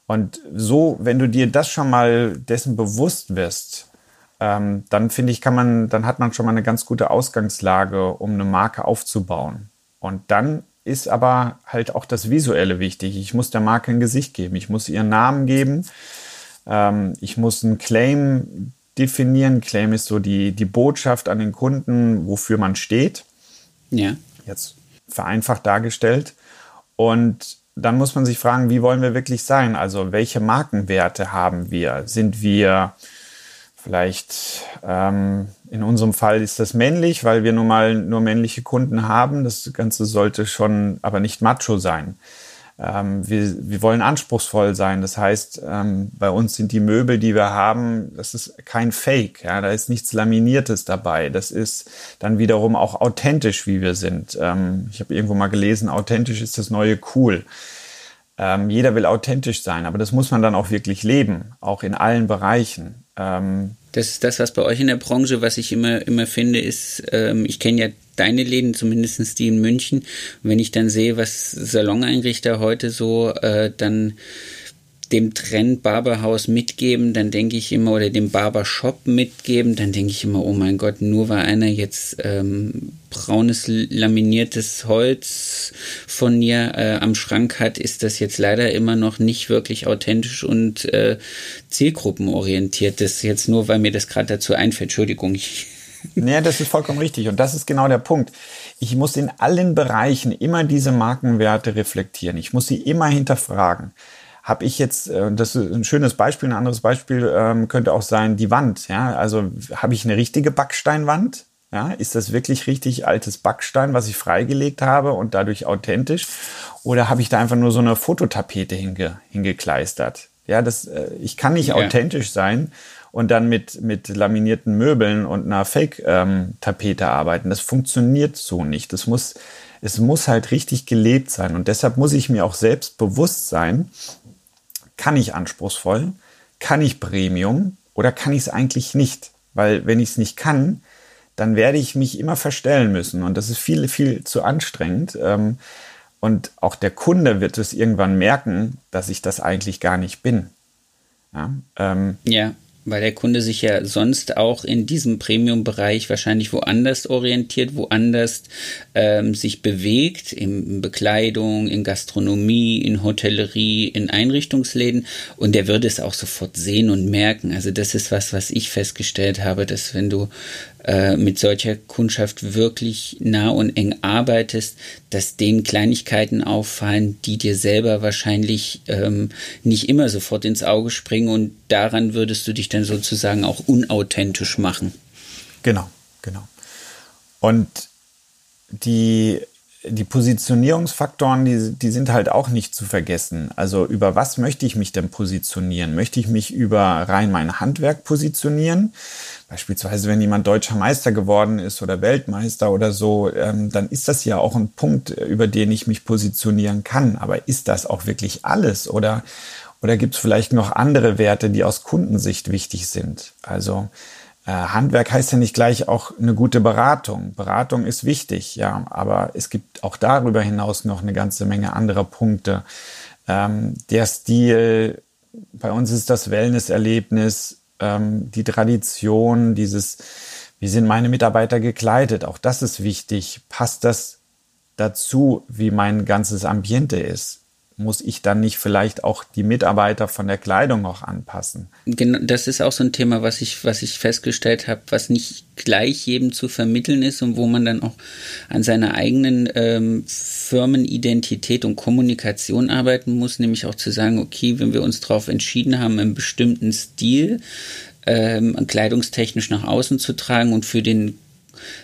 Und 0.07 0.41
so, 0.53 0.97
wenn 1.01 1.19
du 1.19 1.29
dir 1.29 1.47
das 1.47 1.71
schon 1.71 1.89
mal 1.89 2.37
dessen 2.37 2.77
bewusst 2.77 3.37
wirst, 3.37 3.90
ähm, 4.41 4.85
dann 4.89 5.11
finde 5.11 5.33
ich, 5.33 5.41
kann 5.41 5.55
man, 5.55 5.89
dann 5.89 6.07
hat 6.07 6.19
man 6.19 6.33
schon 6.33 6.47
mal 6.47 6.53
eine 6.53 6.63
ganz 6.63 6.87
gute 6.87 7.11
Ausgangslage, 7.11 8.15
um 8.15 8.33
eine 8.33 8.45
Marke 8.45 8.87
aufzubauen. 8.87 9.69
Und 9.99 10.23
dann 10.29 10.65
ist 10.85 11.09
aber 11.09 11.59
halt 11.67 11.95
auch 11.95 12.07
das 12.07 12.31
Visuelle 12.31 12.79
wichtig. 12.79 13.17
Ich 13.19 13.35
muss 13.35 13.51
der 13.51 13.61
Marke 13.61 13.91
ein 13.91 14.01
Gesicht 14.01 14.33
geben. 14.33 14.57
Ich 14.57 14.71
muss 14.71 14.89
ihren 14.89 15.11
Namen 15.11 15.47
geben. 15.47 15.87
Ähm, 16.67 17.13
ich 17.21 17.37
muss 17.37 17.63
einen 17.63 17.77
Claim 17.77 18.73
definieren. 18.97 19.61
Claim 19.61 19.93
ist 19.93 20.07
so 20.07 20.19
die, 20.19 20.53
die 20.53 20.65
Botschaft 20.65 21.29
an 21.29 21.39
den 21.39 21.53
Kunden, 21.53 22.27
wofür 22.27 22.57
man 22.57 22.77
steht. 22.77 23.25
Ja. 23.91 24.17
Jetzt 24.47 24.77
vereinfacht 25.07 25.67
dargestellt. 25.67 26.35
Und 26.97 27.59
dann 27.77 27.99
muss 27.99 28.15
man 28.15 28.25
sich 28.25 28.39
fragen, 28.39 28.71
wie 28.71 28.83
wollen 28.83 29.03
wir 29.03 29.15
wirklich 29.15 29.43
sein? 29.43 29.77
Also 29.77 30.13
welche 30.13 30.41
Markenwerte 30.41 31.33
haben 31.33 31.71
wir? 31.71 32.05
Sind 32.07 32.41
wir 32.41 32.95
vielleicht, 33.83 34.65
ähm, 34.83 35.49
in 35.71 35.83
unserem 35.83 36.13
Fall 36.13 36.43
ist 36.43 36.59
das 36.59 36.75
männlich, 36.75 37.25
weil 37.25 37.45
wir 37.45 37.53
nun 37.53 37.67
mal 37.67 37.95
nur 37.95 38.21
männliche 38.21 38.63
Kunden 38.63 39.09
haben. 39.09 39.45
Das 39.45 39.71
Ganze 39.73 40.05
sollte 40.05 40.47
schon 40.47 40.99
aber 41.03 41.21
nicht 41.21 41.43
macho 41.43 41.79
sein. 41.79 42.17
Ähm, 42.79 43.29
wir, 43.29 43.69
wir 43.69 43.83
wollen 43.83 44.01
anspruchsvoll 44.01 44.75
sein. 44.75 45.03
Das 45.03 45.19
heißt, 45.19 45.63
ähm, 45.67 46.11
bei 46.13 46.31
uns 46.31 46.55
sind 46.57 46.73
die 46.73 46.81
Möbel, 46.81 47.19
die 47.19 47.35
wir 47.35 47.51
haben, 47.51 48.13
das 48.17 48.35
ist 48.35 48.65
kein 48.65 48.91
Fake. 48.91 49.45
Ja, 49.45 49.61
da 49.61 49.71
ist 49.71 49.91
nichts 49.91 50.13
Laminiertes 50.13 50.87
dabei. 50.87 51.29
Das 51.29 51.51
ist 51.51 51.91
dann 52.19 52.39
wiederum 52.39 52.77
auch 52.77 53.01
authentisch, 53.01 53.67
wie 53.67 53.83
wir 53.83 53.95
sind. 53.95 54.39
Ähm, 54.41 54.89
ich 54.93 55.01
habe 55.01 55.15
irgendwo 55.15 55.35
mal 55.35 55.49
gelesen, 55.49 55.89
authentisch 55.91 56.41
ist 56.41 56.57
das 56.57 56.71
neue 56.71 56.99
cool. 57.15 57.45
Ähm, 58.39 58.71
jeder 58.71 58.95
will 58.95 59.05
authentisch 59.05 59.63
sein, 59.63 59.85
aber 59.85 59.99
das 59.99 60.13
muss 60.13 60.31
man 60.31 60.41
dann 60.41 60.55
auch 60.55 60.71
wirklich 60.71 61.03
leben, 61.03 61.53
auch 61.61 61.83
in 61.83 61.95
allen 61.95 62.27
Bereichen. 62.27 63.05
Ähm, 63.19 63.77
das 63.93 64.09
ist 64.09 64.25
das, 64.25 64.39
was 64.39 64.53
bei 64.53 64.63
euch 64.63 64.81
in 64.81 64.87
der 64.87 64.97
Branche, 64.97 65.43
was 65.43 65.59
ich 65.59 65.73
immer, 65.73 66.07
immer 66.07 66.27
finde, 66.27 66.61
ist, 66.61 67.03
ähm, 67.13 67.45
ich 67.45 67.59
kenne 67.59 67.81
ja 67.81 67.89
deine 68.17 68.45
Läden, 68.45 68.75
zumindest 68.75 69.39
die 69.39 69.49
in 69.49 69.61
München. 69.61 70.01
Und 70.01 70.51
wenn 70.51 70.59
ich 70.59 70.71
dann 70.71 70.89
sehe, 70.89 71.17
was 71.17 71.51
Saloneinrichter 71.51 72.61
heute 72.61 72.91
so 72.91 73.31
äh, 73.31 73.73
dann 73.77 74.15
dem 75.13 75.35
Trend 75.35 75.83
Barberhaus 75.83 76.49
mitgeben, 76.49 77.13
dann 77.13 77.31
denke 77.31 77.57
ich 77.57 77.73
immer, 77.73 77.93
oder 77.93 78.11
dem 78.11 78.31
Barbershop 78.31 79.07
mitgeben, 79.07 79.77
dann 79.77 79.93
denke 79.93 80.11
ich 80.11 80.25
immer, 80.25 80.45
oh 80.45 80.53
mein 80.53 80.79
Gott, 80.79 81.01
nur 81.01 81.29
weil 81.29 81.41
einer 81.41 81.67
jetzt 81.67 82.19
ähm, 82.23 82.93
braunes 83.11 83.65
laminiertes 83.67 84.87
Holz 84.87 85.73
von 86.07 86.39
mir 86.39 86.73
äh, 86.77 86.99
am 87.01 87.15
Schrank 87.15 87.59
hat, 87.59 87.79
ist 87.79 88.03
das 88.03 88.19
jetzt 88.21 88.39
leider 88.39 88.71
immer 88.73 88.97
noch 88.97 89.19
nicht 89.19 89.51
wirklich 89.51 89.87
authentisch 89.87 90.45
und 90.45 90.85
äh, 90.93 91.19
zielgruppenorientiert. 91.69 93.01
Das 93.01 93.23
jetzt 93.23 93.49
nur, 93.49 93.69
weil 93.69 93.81
mir 93.81 93.93
das 93.93 94.07
gerade 94.07 94.29
dazu 94.29 94.55
einfällt. 94.55 94.91
Entschuldigung, 94.91 95.37
Nee, 96.15 96.41
das 96.41 96.61
ist 96.61 96.71
vollkommen 96.71 96.99
richtig. 96.99 97.29
Und 97.29 97.39
das 97.39 97.55
ist 97.55 97.67
genau 97.67 97.87
der 97.89 97.99
Punkt. 97.99 98.33
Ich 98.79 98.97
muss 98.97 99.17
in 99.17 99.31
allen 99.39 99.75
Bereichen 99.75 100.33
immer 100.33 100.65
diese 100.65 100.93
Markenwerte 100.93 101.77
reflektieren. 101.77 102.37
Ich 102.37 102.53
muss 102.53 102.67
sie 102.67 102.77
immer 102.77 103.07
hinterfragen. 103.07 103.93
Habe 104.51 104.65
ich 104.65 104.81
jetzt, 104.81 105.09
äh, 105.09 105.31
das 105.31 105.55
ist 105.55 105.73
ein 105.73 105.85
schönes 105.85 106.15
Beispiel, 106.15 106.49
ein 106.49 106.57
anderes 106.57 106.81
Beispiel 106.81 107.33
ähm, 107.33 107.69
könnte 107.69 107.93
auch 107.93 108.03
sein, 108.03 108.37
die 108.37 108.51
Wand. 108.51 108.89
Ja, 108.89 109.15
also 109.15 109.49
habe 109.77 109.95
ich 109.95 110.05
eine 110.05 110.17
richtige 110.17 110.51
Backsteinwand? 110.51 111.47
Ja, 111.73 111.93
ist 111.93 112.17
das 112.17 112.33
wirklich 112.33 112.67
richtig 112.67 113.07
altes 113.07 113.39
Backstein, 113.39 113.93
was 113.93 114.09
ich 114.09 114.17
freigelegt 114.17 114.83
habe 114.83 115.13
und 115.13 115.35
dadurch 115.35 115.67
authentisch? 115.67 116.27
Oder 116.83 117.09
habe 117.09 117.23
ich 117.23 117.29
da 117.29 117.39
einfach 117.39 117.55
nur 117.55 117.71
so 117.71 117.79
eine 117.79 117.95
Fototapete 117.95 118.75
hinge, 118.75 119.21
hingekleistert? 119.31 120.31
Ja, 120.49 120.63
das, 120.63 120.85
äh, 120.87 121.15
ich 121.21 121.37
kann 121.37 121.53
nicht 121.53 121.69
ja. 121.69 121.77
authentisch 121.77 122.33
sein 122.33 122.73
und 123.13 123.31
dann 123.31 123.49
mit, 123.49 123.81
mit 123.83 124.09
laminierten 124.09 124.77
Möbeln 124.77 125.27
und 125.27 125.47
einer 125.47 125.65
Fake-Tapete 125.65 127.05
ähm, 127.05 127.11
arbeiten. 127.11 127.51
Das 127.51 127.61
funktioniert 127.61 128.37
so 128.37 128.65
nicht. 128.65 128.93
Das 128.93 129.07
muss, 129.07 129.35
es 129.81 129.99
muss 129.99 130.27
halt 130.27 130.51
richtig 130.51 130.87
gelebt 130.87 131.31
sein. 131.31 131.55
Und 131.55 131.69
deshalb 131.69 131.99
muss 131.99 132.13
ich 132.13 132.29
mir 132.29 132.45
auch 132.45 132.55
selbst 132.55 132.99
bewusst 132.99 133.49
sein, 133.49 133.91
kann 135.01 135.17
ich 135.17 135.35
anspruchsvoll, 135.35 136.13
kann 136.59 136.83
ich 136.83 137.01
Premium 137.01 137.79
oder 137.95 138.13
kann 138.13 138.35
ich 138.35 138.41
es 138.41 138.49
eigentlich 138.51 138.95
nicht? 138.95 139.31
Weil 139.55 139.87
wenn 139.87 139.99
ich 139.99 140.11
es 140.11 140.19
nicht 140.19 140.37
kann, 140.37 140.83
dann 141.37 141.57
werde 141.57 141.79
ich 141.79 141.95
mich 141.95 142.19
immer 142.19 142.37
verstellen 142.37 142.93
müssen. 142.93 143.23
Und 143.23 143.35
das 143.39 143.49
ist 143.49 143.57
viel, 143.57 143.89
viel 143.89 144.25
zu 144.25 144.43
anstrengend. 144.43 145.19
Ähm, 145.19 145.57
und 146.21 146.53
auch 146.57 146.75
der 146.75 146.91
Kunde 146.91 147.41
wird 147.41 147.57
es 147.57 147.73
irgendwann 147.73 148.19
merken, 148.19 148.77
dass 148.91 149.09
ich 149.09 149.23
das 149.23 149.41
eigentlich 149.41 149.81
gar 149.81 149.97
nicht 149.97 150.23
bin. 150.23 150.51
Ja, 151.33 151.55
ähm, 151.77 152.19
ja 152.25 152.53
weil 152.85 153.01
der 153.01 153.13
Kunde 153.13 153.43
sich 153.43 153.63
ja 153.63 153.85
sonst 153.85 154.37
auch 154.37 154.65
in 154.65 154.87
diesem 154.87 155.19
Premium-Bereich 155.19 156.09
wahrscheinlich 156.09 156.53
woanders 156.53 157.07
orientiert, 157.07 157.75
woanders 157.75 158.45
ähm, 158.95 159.35
sich 159.35 159.63
bewegt, 159.63 160.33
in 160.33 160.81
Bekleidung, 160.81 161.69
in 161.69 161.85
Gastronomie, 161.85 162.79
in 162.79 163.03
Hotellerie, 163.03 163.89
in 163.89 164.11
Einrichtungsläden 164.11 165.07
und 165.37 165.55
der 165.55 165.67
würde 165.69 165.87
es 165.87 166.01
auch 166.01 166.15
sofort 166.15 166.57
sehen 166.57 166.91
und 166.91 167.07
merken. 167.07 167.53
Also 167.53 167.71
das 167.71 167.95
ist 167.95 168.11
was, 168.11 168.33
was 168.33 168.51
ich 168.51 168.71
festgestellt 168.71 169.45
habe, 169.45 169.67
dass 169.67 169.95
wenn 169.95 170.09
du 170.09 170.29
äh, 170.85 171.17
mit 171.17 171.39
solcher 171.39 171.77
Kundschaft 171.77 172.55
wirklich 172.55 173.17
nah 173.21 173.51
und 173.51 173.77
eng 173.77 173.97
arbeitest, 174.03 174.77
dass 175.11 175.37
denen 175.37 175.63
Kleinigkeiten 175.63 176.43
auffallen, 176.43 177.19
die 177.25 177.37
dir 177.39 177.57
selber 177.57 178.03
wahrscheinlich 178.03 178.83
ähm, 178.89 179.31
nicht 179.63 179.89
immer 179.89 180.09
sofort 180.09 180.45
ins 180.45 180.63
Auge 180.63 180.91
springen 180.91 181.29
und 181.29 181.53
daran 181.69 182.15
würdest 182.15 182.47
du 182.49 182.53
dich 182.53 182.69
dann 182.69 182.85
sozusagen 182.85 183.45
auch 183.45 183.61
unauthentisch 183.67 184.59
machen. 184.59 184.93
Genau, 185.63 185.91
genau. 186.23 186.49
Und 187.41 187.69
die 188.71 189.41
die 189.83 190.05
Positionierungsfaktoren, 190.05 191.47
die, 191.47 191.73
die 191.73 191.91
sind 191.91 192.13
halt 192.13 192.31
auch 192.31 192.49
nicht 192.49 192.75
zu 192.75 192.85
vergessen. 192.85 193.51
Also 193.57 193.87
über 193.87 194.15
was 194.15 194.37
möchte 194.37 194.67
ich 194.67 194.77
mich 194.77 194.93
denn 194.93 195.09
positionieren? 195.09 195.95
Möchte 195.95 196.21
ich 196.21 196.29
mich 196.29 196.53
über 196.53 196.81
rein 196.81 197.33
mein 197.33 197.61
Handwerk 197.61 198.05
positionieren? 198.05 198.93
Beispielsweise, 199.49 200.09
wenn 200.09 200.21
jemand 200.21 200.47
deutscher 200.47 200.77
Meister 200.77 201.13
geworden 201.13 201.59
ist 201.59 201.81
oder 201.81 202.03
Weltmeister 202.03 202.71
oder 202.71 202.93
so, 202.93 203.33
ähm, 203.33 203.71
dann 203.71 203.89
ist 203.89 204.07
das 204.07 204.25
ja 204.27 204.37
auch 204.37 204.55
ein 204.55 204.69
Punkt, 204.69 205.11
über 205.11 205.47
den 205.47 205.73
ich 205.73 205.87
mich 205.87 206.05
positionieren 206.05 206.85
kann. 206.85 207.17
Aber 207.17 207.49
ist 207.49 207.69
das 207.69 207.87
auch 207.87 208.05
wirklich 208.05 208.45
alles? 208.45 208.89
Oder, 208.89 209.25
oder 209.81 209.97
gibt 209.97 210.15
es 210.15 210.21
vielleicht 210.21 210.53
noch 210.53 210.73
andere 210.73 211.17
Werte, 211.17 211.49
die 211.49 211.65
aus 211.65 211.85
Kundensicht 211.85 212.51
wichtig 212.51 212.87
sind? 212.87 213.33
Also 213.43 213.89
Handwerk 214.47 215.13
heißt 215.13 215.33
ja 215.33 215.39
nicht 215.39 215.55
gleich 215.55 215.87
auch 215.89 216.13
eine 216.19 216.35
gute 216.35 216.61
Beratung. 216.61 217.35
Beratung 217.35 217.85
ist 217.85 218.05
wichtig, 218.05 218.57
ja, 218.57 218.85
aber 218.91 219.31
es 219.35 219.51
gibt 219.51 219.85
auch 219.85 219.97
darüber 219.97 220.41
hinaus 220.41 220.85
noch 220.85 221.03
eine 221.03 221.13
ganze 221.13 221.45
Menge 221.45 221.75
anderer 221.75 222.05
Punkte. 222.05 222.65
Ähm, 223.29 223.75
der 223.91 224.07
Stil, 224.07 225.03
bei 225.53 225.71
uns 225.71 225.91
ist 225.91 226.11
das 226.11 226.31
Wellnesserlebnis, 226.31 227.59
ähm, 227.81 228.31
die 228.31 228.45
Tradition, 228.45 229.55
dieses, 229.55 229.99
wie 230.59 230.69
sind 230.69 230.87
meine 230.87 231.09
Mitarbeiter 231.09 231.61
gekleidet, 231.61 232.25
auch 232.25 232.39
das 232.39 232.63
ist 232.63 232.83
wichtig. 232.83 233.43
Passt 233.49 233.85
das 233.85 234.21
dazu, 234.77 235.45
wie 235.49 235.71
mein 235.71 236.07
ganzes 236.07 236.45
Ambiente 236.45 236.99
ist? 236.99 237.40
Muss 237.81 238.01
ich 238.01 238.23
dann 238.23 238.41
nicht 238.41 238.59
vielleicht 238.59 239.03
auch 239.03 239.25
die 239.25 239.43
Mitarbeiter 239.43 240.07
von 240.07 240.29
der 240.29 240.39
Kleidung 240.39 240.87
auch 240.87 241.03
anpassen? 241.03 241.69
Genau, 241.87 242.19
das 242.23 242.47
ist 242.47 242.61
auch 242.61 242.73
so 242.73 242.85
ein 242.85 242.93
Thema, 242.93 243.23
was 243.23 243.41
ich, 243.41 243.65
was 243.65 243.83
ich 243.83 243.99
festgestellt 243.99 244.69
habe, 244.69 244.83
was 244.91 245.09
nicht 245.09 245.45
gleich 245.57 246.07
jedem 246.07 246.33
zu 246.33 246.49
vermitteln 246.49 247.03
ist 247.03 247.23
und 247.23 247.37
wo 247.37 247.47
man 247.47 247.65
dann 247.65 247.83
auch 247.83 247.95
an 248.49 248.63
seiner 248.63 248.95
eigenen 248.95 249.49
ähm, 249.55 250.05
Firmenidentität 250.07 251.65
und 251.65 251.77
Kommunikation 251.77 252.71
arbeiten 252.71 253.13
muss, 253.13 253.39
nämlich 253.39 253.67
auch 253.67 253.75
zu 253.75 253.91
sagen, 253.91 254.19
okay, 254.19 254.59
wenn 254.59 254.73
wir 254.73 254.83
uns 254.83 255.01
darauf 255.01 255.29
entschieden 255.29 255.79
haben, 255.81 255.99
einen 255.99 256.15
bestimmten 256.15 256.73
Stil 256.73 257.41
ähm, 258.07 258.57
kleidungstechnisch 258.67 259.51
nach 259.51 259.65
außen 259.65 259.99
zu 259.99 260.15
tragen 260.15 260.53
und 260.53 260.65
für 260.65 260.83
den 260.83 261.19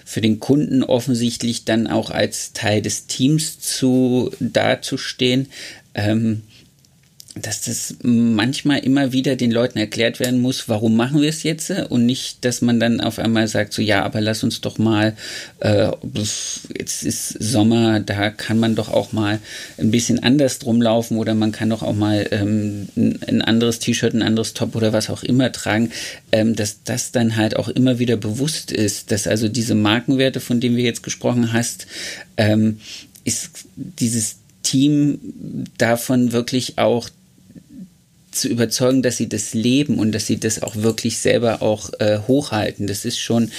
für 0.05 0.21
den 0.21 0.41
Kunden 0.41 0.83
offensichtlich 0.83 1.65
dann 1.65 1.87
auch 1.87 2.11
als 2.11 2.53
Teil 2.53 2.83
des 2.83 3.07
Teams 3.07 3.61
zu 3.61 4.33
dazustehen. 4.41 5.49
Ähm, 5.97 6.43
dass 7.41 7.63
das 7.63 7.97
manchmal 8.03 8.79
immer 8.79 9.13
wieder 9.13 9.37
den 9.37 9.51
Leuten 9.51 9.79
erklärt 9.79 10.21
werden 10.21 10.41
muss, 10.41 10.69
warum 10.69 10.97
machen 10.97 11.21
wir 11.21 11.29
es 11.29 11.43
jetzt? 11.43 11.71
Und 11.71 12.07
nicht, 12.07 12.45
dass 12.45 12.63
man 12.63 12.81
dann 12.81 13.01
auf 13.01 13.19
einmal 13.19 13.47
sagt, 13.47 13.75
so 13.75 13.83
ja, 13.83 14.03
aber 14.05 14.23
lass 14.23 14.43
uns 14.43 14.63
doch 14.63 14.79
mal, 14.79 15.15
äh, 15.61 15.91
jetzt 16.79 17.03
ist 17.03 17.29
Sommer, 17.29 18.01
da 18.01 18.31
kann 18.31 18.59
man 18.59 18.75
doch 18.75 18.89
auch 18.89 19.13
mal 19.13 19.39
ein 19.77 19.91
bisschen 19.91 20.23
anders 20.23 20.59
drum 20.59 20.81
laufen 20.81 21.19
oder 21.19 21.35
man 21.35 21.53
kann 21.53 21.71
doch 21.71 21.83
auch 21.83 21.95
mal 21.95 22.27
ähm, 22.31 22.89
ein 22.97 23.43
anderes 23.43 23.81
T-Shirt, 23.81 24.15
ein 24.15 24.23
anderes 24.23 24.55
Top 24.55 24.75
oder 24.75 24.95
was 24.95 25.11
auch 25.11 25.23
immer 25.23 25.53
tragen, 25.53 25.91
ähm, 26.33 26.57
dass 26.57 26.85
das 26.85 27.13
dann 27.13 27.37
halt 27.37 27.57
auch 27.57 27.69
immer 27.69 27.99
wieder 27.99 28.17
bewusst 28.17 28.73
ist, 28.73 29.11
dass 29.11 29.27
also 29.27 29.49
diese 29.49 29.75
Markenwerte, 29.75 30.41
von 30.41 30.61
denen 30.61 30.77
wir 30.77 30.85
jetzt 30.85 31.03
gesprochen 31.03 31.53
hast, 31.53 31.87
ähm, 32.39 32.81
ist 33.25 33.67
dieses 33.77 34.37
Team 34.67 35.65
davon 35.79 36.33
wirklich 36.33 36.79
auch 36.79 37.09
zu 38.33 38.49
überzeugen, 38.49 39.03
dass 39.03 39.17
sie 39.17 39.29
das 39.29 39.55
leben 39.55 39.99
und 39.99 40.13
dass 40.13 40.27
sie 40.27 40.39
das 40.39 40.63
auch 40.63 40.77
wirklich 40.77 41.19
selber 41.19 41.63
auch 41.63 41.91
äh, 42.01 42.19
hochhalten. 42.27 42.87
Das 42.87 43.05
ist 43.05 43.19
schon 43.19 43.51